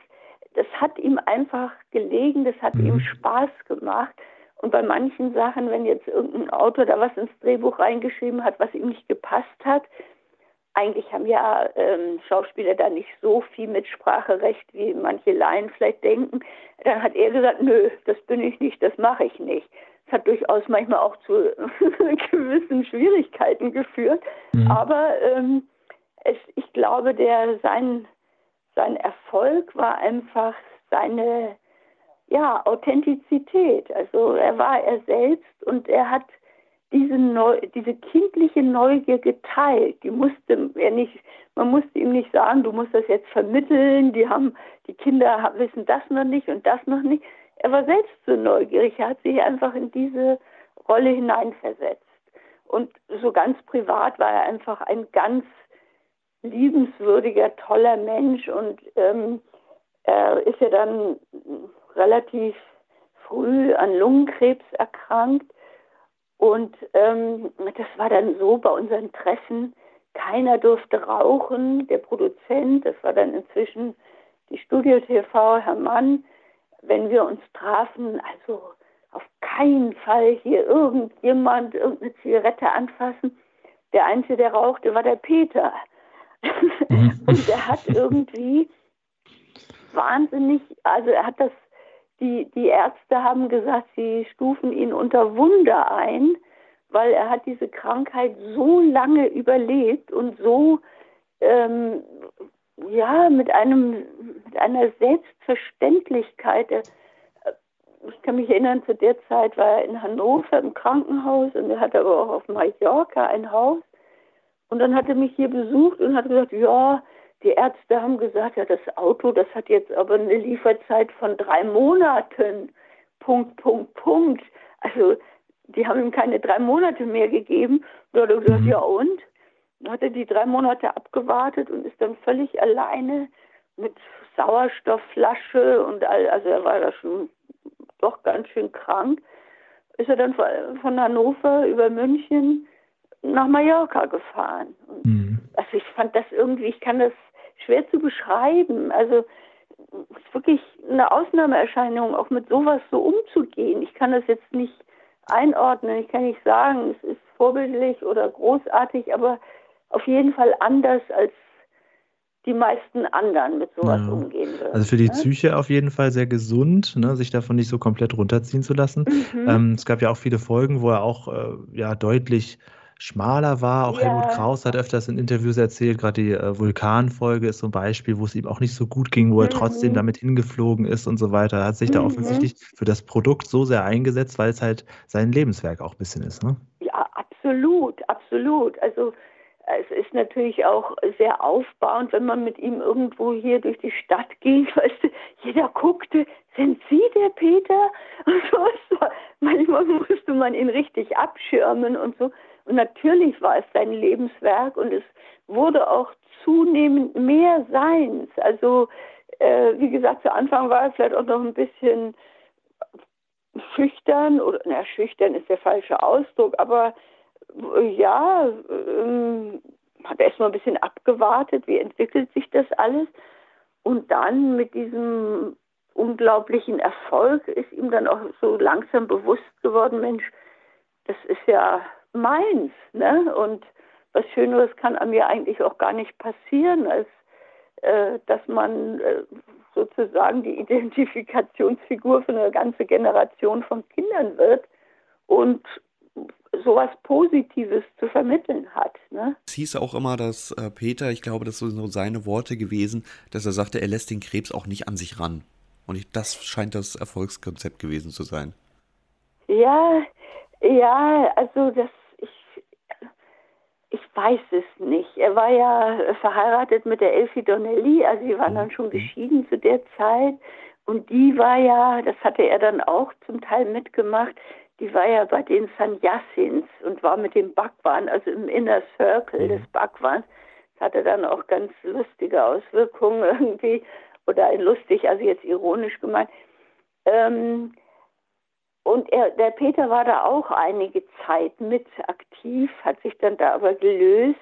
das 0.55 0.67
hat 0.81 0.99
ihm 0.99 1.19
einfach 1.27 1.73
gelegen, 1.91 2.45
das 2.45 2.57
hat 2.61 2.75
mhm. 2.75 2.87
ihm 2.87 3.01
Spaß 3.01 3.51
gemacht. 3.67 4.15
Und 4.63 4.71
bei 4.71 4.83
manchen 4.83 5.35
Sachen, 5.35 5.71
wenn 5.71 5.85
jetzt 5.85 6.09
irgendein 6.09 6.51
Autor 6.51 6.87
da 6.87 6.99
was 6.99 7.15
ins 7.17 7.31
Drehbuch 7.41 7.79
reingeschrieben 7.79 8.43
hat, 8.45 8.59
was 8.59 8.73
ihm 8.75 8.89
nicht 8.89 9.09
gepasst 9.09 9.47
hat, 9.65 9.83
eigentlich 10.75 11.13
haben 11.13 11.27
ja 11.27 11.69
ähm, 11.75 12.21
Schauspieler 12.29 12.75
da 12.75 12.89
nicht 12.89 13.09
so 13.21 13.43
viel 13.55 13.69
Mitspracherecht, 13.69 14.73
wie 14.73 14.95
manche 14.95 15.33
Laien 15.33 15.69
vielleicht 15.77 16.03
denken. 16.03 16.41
Dann 16.85 17.03
hat 17.03 17.15
er 17.15 17.31
gesagt, 17.31 17.61
nö, 17.61 17.91
das 18.07 18.17
bin 18.23 18.41
ich 18.41 18.59
nicht, 18.61 18.83
das 18.83 18.97
mache 18.97 19.25
ich 19.25 19.39
nicht. 19.39 19.69
Das 20.07 20.15
hat 20.15 20.27
durchaus 20.27 20.63
manchmal 20.69 21.01
auch 21.01 21.17
zu 21.27 21.33
gewissen 22.31 22.85
Schwierigkeiten 22.87 23.73
geführt. 23.73 24.23
Mhm. 24.53 24.71
Aber 24.71 25.21
ähm, 25.21 25.69
es, 26.25 26.37
ich 26.55 26.73
glaube, 26.73 27.15
der 27.15 27.59
sein 27.59 28.07
sein 28.75 28.97
Erfolg 28.97 29.75
war 29.77 29.99
einfach 29.99 30.55
seine 30.91 31.57
ja, 32.29 32.63
Authentizität. 32.65 33.95
Also 33.95 34.35
er 34.35 34.57
war 34.59 34.81
er 34.83 35.01
selbst 35.07 35.63
und 35.67 35.89
er 35.89 36.11
hat 36.11 36.25
diese, 36.93 37.17
Neu 37.17 37.61
diese 37.75 37.95
kindliche 37.95 38.63
Neugier 38.63 39.19
geteilt. 39.19 40.03
Die 40.03 40.11
musste 40.11 40.71
er 40.75 40.91
nicht, 40.91 41.19
man 41.55 41.71
musste 41.71 41.99
ihm 41.99 42.13
nicht 42.13 42.31
sagen, 42.33 42.63
du 42.63 42.73
musst 42.73 42.95
das 42.95 43.05
jetzt 43.09 43.29
vermitteln, 43.29 44.13
die 44.13 44.29
haben, 44.29 44.55
die 44.87 44.95
Kinder 44.95 45.53
wissen 45.57 45.87
das 45.87 46.03
noch 46.11 46.25
nicht 46.25 46.49
und 46.49 46.67
das 46.67 46.81
noch 46.87 47.03
nicht. 47.03 47.23
Er 47.57 47.73
war 47.73 47.85
selbst 47.85 48.13
so 48.27 48.37
neugierig, 48.37 48.95
er 48.99 49.11
hat 49.11 49.23
sich 49.23 49.41
einfach 49.41 49.75
in 49.75 49.91
diese 49.93 50.39
Rolle 50.89 51.11
hineinversetzt. 51.11 52.03
Und 52.67 52.91
so 53.21 53.33
ganz 53.33 53.61
privat 53.65 54.19
war 54.19 54.33
er 54.33 54.43
einfach 54.43 54.81
ein 54.83 55.07
ganz 55.13 55.45
liebenswürdiger, 56.43 57.55
toller 57.57 57.97
Mensch 57.97 58.49
und 58.49 58.81
ähm, 58.97 59.41
er 60.05 60.45
ist 60.47 60.61
ja 60.61 60.71
dann 60.71 61.17
relativ 61.97 62.55
früh 63.27 63.75
an 63.75 63.97
Lungenkrebs 63.97 64.65
erkrankt 64.73 65.51
und 66.39 66.77
ähm, 66.95 67.53
das 67.59 67.87
war 67.97 68.09
dann 68.09 68.37
so 68.39 68.59
bei 68.59 68.71
unseren 68.71 69.13
Treffen, 69.13 69.75
keiner 70.15 70.59
durfte 70.59 71.03
rauchen, 71.03 71.87
der 71.87 71.99
Produzent, 71.99 72.85
das 72.85 72.97
war 73.03 73.13
dann 73.13 73.35
inzwischen 73.35 73.95
die 74.51 74.59
Studio 74.59 75.01
TV, 75.01 75.59
Herr 75.59 75.77
Mann, 75.77 76.25
wenn 76.83 77.11
wir 77.11 77.25
uns 77.25 77.41
trafen, 77.55 78.21
also 78.21 78.61
auf 79.13 79.23
keinen 79.41 79.93
Fall 79.95 80.39
hier 80.43 80.67
irgendjemand 80.67 81.75
irgendeine 81.75 82.15
Zigarette 82.17 82.69
anfassen. 82.71 83.39
Der 83.93 84.07
Einzige, 84.07 84.39
der 84.39 84.53
rauchte, 84.53 84.95
war 84.95 85.03
der 85.03 85.17
Peter. 85.17 85.73
Mhm. 86.89 87.21
und 87.27 87.49
er 87.49 87.69
hat 87.69 87.87
irgendwie 87.87 88.69
wahnsinnig, 89.93 90.63
also 90.83 91.11
er 91.11 91.27
hat 91.27 91.39
das, 91.39 91.53
die, 92.21 92.51
die 92.55 92.69
Ärzte 92.69 93.23
haben 93.23 93.49
gesagt, 93.49 93.89
sie 93.97 94.27
stufen 94.33 94.73
ihn 94.73 94.93
unter 94.93 95.37
Wunder 95.37 95.91
ein, 95.93 96.37
weil 96.91 97.13
er 97.13 97.31
hat 97.31 97.47
diese 97.47 97.69
Krankheit 97.69 98.37
so 98.55 98.81
lange 98.81 99.27
überlebt 99.29 100.13
und 100.13 100.39
so 100.39 100.79
ähm, 101.41 102.03
ja 102.91 103.29
mit 103.29 103.51
einem 103.51 104.05
mit 104.45 104.57
einer 104.57 104.91
Selbstverständlichkeit. 104.99 106.71
Er, 106.71 106.83
ich 108.09 108.23
kann 108.23 108.37
mich 108.37 108.51
erinnern, 108.51 108.83
zu 108.85 108.95
der 108.95 109.17
Zeit 109.29 109.57
war 109.57 109.79
er 109.79 109.85
in 109.85 110.03
Hannover 110.03 110.59
im 110.59 110.75
Krankenhaus 110.75 111.55
und 111.55 111.71
er 111.71 111.81
hatte 111.81 112.01
aber 112.01 112.23
auch 112.23 112.29
auf 112.29 112.49
Mallorca 112.49 113.27
ein 113.27 113.51
Haus. 113.51 113.83
Und 114.69 114.79
dann 114.79 114.95
hat 114.95 115.09
er 115.09 115.15
mich 115.15 115.35
hier 115.37 115.49
besucht 115.49 116.01
und 116.01 116.17
hat 116.17 116.29
gesagt, 116.29 116.53
ja, 116.53 117.03
die 117.43 117.51
Ärzte 117.51 118.01
haben 118.01 118.19
gesagt, 118.19 118.57
ja, 118.57 118.65
das 118.65 118.81
Auto, 118.97 119.33
das 119.33 119.47
hat 119.55 119.69
jetzt 119.69 119.93
aber 119.93 120.15
eine 120.15 120.37
Lieferzeit 120.37 121.11
von 121.13 121.37
drei 121.37 121.65
Monaten. 121.65 122.73
Punkt, 123.21 123.57
Punkt, 123.57 123.95
Punkt. 123.95 124.43
Also 124.81 125.17
die 125.67 125.87
haben 125.87 126.01
ihm 126.01 126.11
keine 126.11 126.41
drei 126.41 126.59
Monate 126.59 127.05
mehr 127.05 127.29
gegeben. 127.29 127.85
Und 128.13 128.21
dann 128.21 128.23
hat 128.23 128.31
er 128.31 128.41
gesagt, 128.41 128.61
mhm. 128.63 128.69
ja 128.69 128.79
und? 128.79 129.21
Dann 129.81 129.93
hat 129.93 130.03
er 130.03 130.11
die 130.11 130.27
drei 130.27 130.47
Monate 130.47 130.97
abgewartet 130.97 131.71
und 131.71 131.87
ist 131.87 132.01
dann 132.01 132.17
völlig 132.25 132.61
alleine 132.61 133.29
mit 133.77 133.95
Sauerstoffflasche 134.37 135.85
und 135.85 136.05
all, 136.05 136.29
also 136.29 136.49
er 136.49 136.65
war 136.65 136.81
da 136.81 136.93
schon 136.93 137.29
doch 137.99 138.23
ganz 138.23 138.49
schön 138.49 138.71
krank. 138.73 139.21
Ist 139.99 140.09
er 140.09 140.17
dann 140.17 140.35
von 140.35 141.01
Hannover 141.01 141.67
über 141.67 141.91
München 141.91 142.67
nach 143.23 143.47
Mallorca 143.47 144.07
gefahren. 144.07 144.75
Mhm. 145.05 145.39
Also 145.55 145.77
ich 145.77 145.85
fand 145.95 146.15
das 146.15 146.25
irgendwie, 146.31 146.67
ich 146.67 146.81
kann 146.81 146.99
das 146.99 147.13
schwer 147.65 147.89
zu 147.91 147.99
beschreiben. 147.99 148.91
Also 148.93 149.25
es 150.11 150.17
ist 150.17 150.35
wirklich 150.35 150.61
eine 150.91 151.11
Ausnahmeerscheinung, 151.11 152.15
auch 152.15 152.31
mit 152.31 152.49
sowas 152.49 152.81
so 152.91 152.99
umzugehen. 152.99 153.83
Ich 153.83 153.95
kann 153.95 154.13
das 154.13 154.25
jetzt 154.27 154.53
nicht 154.53 154.75
einordnen. 155.27 155.99
Ich 155.99 156.09
kann 156.09 156.25
nicht 156.25 156.43
sagen, 156.45 156.95
es 156.97 157.11
ist 157.11 157.21
vorbildlich 157.37 158.03
oder 158.03 158.29
großartig, 158.29 159.13
aber 159.13 159.39
auf 159.91 160.07
jeden 160.07 160.33
Fall 160.33 160.55
anders 160.61 161.03
als 161.17 161.33
die 162.45 162.55
meisten 162.55 163.07
anderen 163.07 163.59
mit 163.59 163.71
sowas 163.77 164.01
ja. 164.05 164.13
umgehen 164.13 164.51
würden. 164.59 164.73
Also 164.73 164.87
für 164.87 164.97
die 164.97 165.07
ne? 165.07 165.13
Psyche 165.13 165.57
auf 165.57 165.71
jeden 165.71 165.91
Fall 165.91 166.11
sehr 166.11 166.27
gesund, 166.27 166.97
ne, 166.97 167.15
sich 167.15 167.31
davon 167.31 167.57
nicht 167.57 167.69
so 167.69 167.79
komplett 167.79 168.17
runterziehen 168.17 168.63
zu 168.63 168.75
lassen. 168.75 169.05
Mhm. 169.33 169.49
Ähm, 169.49 169.73
es 169.75 169.85
gab 169.85 170.03
ja 170.03 170.11
auch 170.11 170.17
viele 170.17 170.39
Folgen, 170.39 170.83
wo 170.83 170.91
er 170.91 171.03
auch 171.03 171.29
äh, 171.29 171.55
ja 171.73 171.95
deutlich 171.95 172.59
schmaler 173.03 173.61
war. 173.61 173.89
Auch 173.89 174.01
ja. 174.01 174.07
Helmut 174.07 174.29
Kraus 174.31 174.65
hat 174.65 174.77
öfters 174.77 175.09
in 175.09 175.19
Interviews 175.19 175.57
erzählt, 175.57 175.99
gerade 175.99 176.23
die 176.23 176.33
äh, 176.33 176.59
Vulkanfolge 176.59 177.49
ist 177.49 177.59
so 177.59 177.67
ein 177.67 177.73
Beispiel, 177.73 178.19
wo 178.19 178.25
es 178.25 178.35
ihm 178.35 178.47
auch 178.47 178.61
nicht 178.61 178.75
so 178.75 178.87
gut 178.87 179.11
ging, 179.11 179.33
wo 179.33 179.39
mhm. 179.39 179.43
er 179.43 179.51
trotzdem 179.51 179.95
damit 179.95 180.19
hingeflogen 180.19 180.87
ist 180.87 181.07
und 181.07 181.17
so 181.17 181.33
weiter. 181.33 181.59
Er 181.59 181.67
hat 181.67 181.77
sich 181.77 181.91
mhm. 181.91 181.95
da 181.95 182.05
offensichtlich 182.05 182.55
für 182.77 182.85
das 182.85 183.03
Produkt 183.03 183.49
so 183.49 183.65
sehr 183.65 183.85
eingesetzt, 183.85 184.39
weil 184.39 184.51
es 184.51 184.63
halt 184.63 184.85
sein 185.07 185.33
Lebenswerk 185.33 185.81
auch 185.81 185.95
ein 185.95 185.99
bisschen 185.99 186.23
ist. 186.23 186.45
Ne? 186.45 186.57
Ja, 186.81 187.07
absolut, 187.15 188.09
absolut. 188.09 188.81
Also 188.81 189.13
es 189.67 189.91
ist 189.97 190.13
natürlich 190.15 190.65
auch 190.65 190.95
sehr 191.19 191.43
aufbauend, 191.43 192.13
wenn 192.13 192.27
man 192.27 192.45
mit 192.45 192.59
ihm 192.59 192.81
irgendwo 192.81 193.33
hier 193.33 193.61
durch 193.61 193.79
die 193.79 193.93
Stadt 194.05 194.29
ging. 194.41 194.67
Weißt 194.75 195.03
du, 195.03 195.09
jeder 195.43 195.69
guckte, 195.75 196.27
sind 196.57 196.81
Sie 196.89 197.03
der 197.15 197.31
Peter? 197.31 197.91
Und 198.27 198.79
so, 198.91 198.97
manchmal 199.41 199.85
musste 199.85 200.35
man 200.35 200.55
ihn 200.55 200.69
richtig 200.69 201.17
abschirmen 201.17 201.97
und 201.97 202.17
so. 202.19 202.31
Und 202.65 202.77
natürlich 202.77 203.41
war 203.41 203.59
es 203.59 203.65
sein 203.73 203.93
Lebenswerk 203.93 204.77
und 204.77 204.93
es 204.93 205.03
wurde 205.47 205.89
auch 205.89 206.11
zunehmend 206.45 207.15
mehr 207.15 207.67
seins. 207.71 208.31
Also, 208.37 208.89
äh, 209.39 209.75
wie 209.79 209.91
gesagt, 209.91 210.23
zu 210.23 210.33
Anfang 210.33 210.69
war 210.71 210.83
er 210.83 210.93
vielleicht 210.93 211.15
auch 211.15 211.25
noch 211.25 211.41
ein 211.41 211.55
bisschen 211.55 212.15
schüchtern 213.75 214.41
oder, 214.41 214.61
na, 214.65 214.85
schüchtern 214.85 215.35
ist 215.35 215.49
der 215.49 215.59
falsche 215.59 216.03
Ausdruck, 216.03 216.55
aber 216.59 216.95
ja, 217.97 218.49
ähm, 218.71 219.61
hat 220.05 220.21
erstmal 220.21 220.49
ein 220.49 220.53
bisschen 220.53 220.77
abgewartet, 220.79 221.67
wie 221.67 221.79
entwickelt 221.79 222.33
sich 222.33 222.49
das 222.51 222.67
alles. 222.77 223.09
Und 223.83 224.11
dann 224.11 224.57
mit 224.57 224.75
diesem 224.75 225.57
unglaublichen 225.95 226.79
Erfolg 226.79 227.47
ist 227.49 227.71
ihm 227.73 227.91
dann 227.91 228.09
auch 228.09 228.21
so 228.41 228.57
langsam 228.57 229.07
bewusst 229.07 229.43
geworden, 229.63 230.01
Mensch, 230.01 230.25
das 231.05 231.17
ist 231.29 231.47
ja 231.47 231.81
meins, 232.13 232.73
ne? 232.93 233.35
Und 233.35 233.65
was 234.13 234.25
Schöneres 234.35 234.75
kann 234.77 234.97
an 234.97 235.11
mir 235.11 235.27
eigentlich 235.27 235.63
auch 235.63 235.79
gar 235.79 235.93
nicht 235.93 236.17
passieren, 236.19 236.87
als 236.87 237.07
äh, 237.83 238.19
dass 238.27 238.41
man 238.47 239.01
äh, 239.01 239.23
sozusagen 239.75 240.43
die 240.43 240.59
Identifikationsfigur 240.61 242.23
für 242.23 242.33
eine 242.33 242.51
ganze 242.51 242.85
Generation 242.85 243.63
von 243.65 243.87
Kindern 243.89 244.37
wird 244.37 244.65
und 245.27 245.67
sowas 246.65 246.91
Positives 247.03 247.83
zu 247.99 248.09
vermitteln 248.09 248.67
hat. 248.75 248.95
Ne? 249.11 249.37
Es 249.47 249.55
hieß 249.55 249.77
auch 249.77 249.95
immer, 249.95 250.17
dass 250.17 250.51
äh, 250.53 250.71
Peter, 250.71 251.11
ich 251.11 251.23
glaube, 251.23 251.45
das 251.45 251.59
sind 251.59 251.71
so 251.71 251.87
seine 251.87 252.27
Worte 252.27 252.57
gewesen, 252.57 253.05
dass 253.31 253.47
er 253.47 253.53
sagte, 253.53 253.81
er 253.81 253.89
lässt 253.89 254.11
den 254.11 254.21
Krebs 254.21 254.53
auch 254.53 254.67
nicht 254.67 254.89
an 254.89 254.97
sich 254.97 255.19
ran. 255.19 255.43
Und 255.87 255.97
ich, 255.97 256.11
das 256.13 256.45
scheint 256.45 256.75
das 256.75 256.95
Erfolgskonzept 256.95 257.79
gewesen 257.79 258.11
zu 258.11 258.23
sein. 258.23 258.55
Ja, 259.49 260.03
ja, 260.61 261.33
also 261.37 261.71
das, 261.71 261.91
ich, 263.93 264.01
weiß 264.15 264.41
es 264.51 264.65
nicht. 264.79 265.17
Er 265.17 265.35
war 265.35 265.51
ja 265.51 266.15
verheiratet 266.21 266.87
mit 266.87 267.01
der 267.01 267.15
Elfie 267.15 267.43
Donnelly, 267.43 268.05
also 268.05 268.25
sie 268.25 268.39
waren 268.39 268.55
dann 268.55 268.71
schon 268.71 268.87
mhm. 268.87 268.91
geschieden 268.91 269.49
zu 269.49 269.59
der 269.59 269.81
Zeit. 269.97 270.35
Und 270.85 271.09
die 271.11 271.37
war 271.39 271.59
ja, 271.59 272.03
das 272.03 272.17
hatte 272.23 272.43
er 272.43 272.59
dann 272.59 272.81
auch 272.81 273.13
zum 273.27 273.41
Teil 273.41 273.67
mitgemacht, 273.67 274.35
die 274.81 274.93
war 274.93 275.07
ja 275.07 275.25
bei 275.25 275.43
den 275.43 275.71
Sanyasins 275.79 276.67
und 276.85 277.03
war 277.03 277.17
mit 277.17 277.37
dem 277.37 277.55
Bhagwan, 277.55 278.09
also 278.09 278.31
im 278.31 278.49
Inner 278.49 278.83
Circle 278.97 279.41
mhm. 279.41 279.49
des 279.49 279.67
Bhagwans. 279.69 280.25
Das 280.75 280.89
hatte 280.89 281.05
dann 281.05 281.25
auch 281.25 281.47
ganz 281.47 281.73
lustige 281.85 282.45
Auswirkungen 282.45 283.23
irgendwie, 283.41 283.83
oder 284.27 284.53
lustig, 284.57 285.09
also 285.09 285.23
jetzt 285.23 285.45
ironisch 285.45 286.01
gemeint. 286.01 286.31
Ähm, 287.05 287.75
und 288.85 289.13
er, 289.13 289.31
der 289.31 289.51
Peter 289.51 289.89
war 289.89 290.05
da 290.05 290.25
auch 290.25 290.51
einige 290.51 291.03
Zeit 291.25 291.61
mit 291.61 291.87
aktiv, 292.09 292.71
hat 292.83 293.01
sich 293.03 293.17
dann 293.19 293.37
da 293.37 293.55
aber 293.55 293.75
gelöst. 293.75 294.39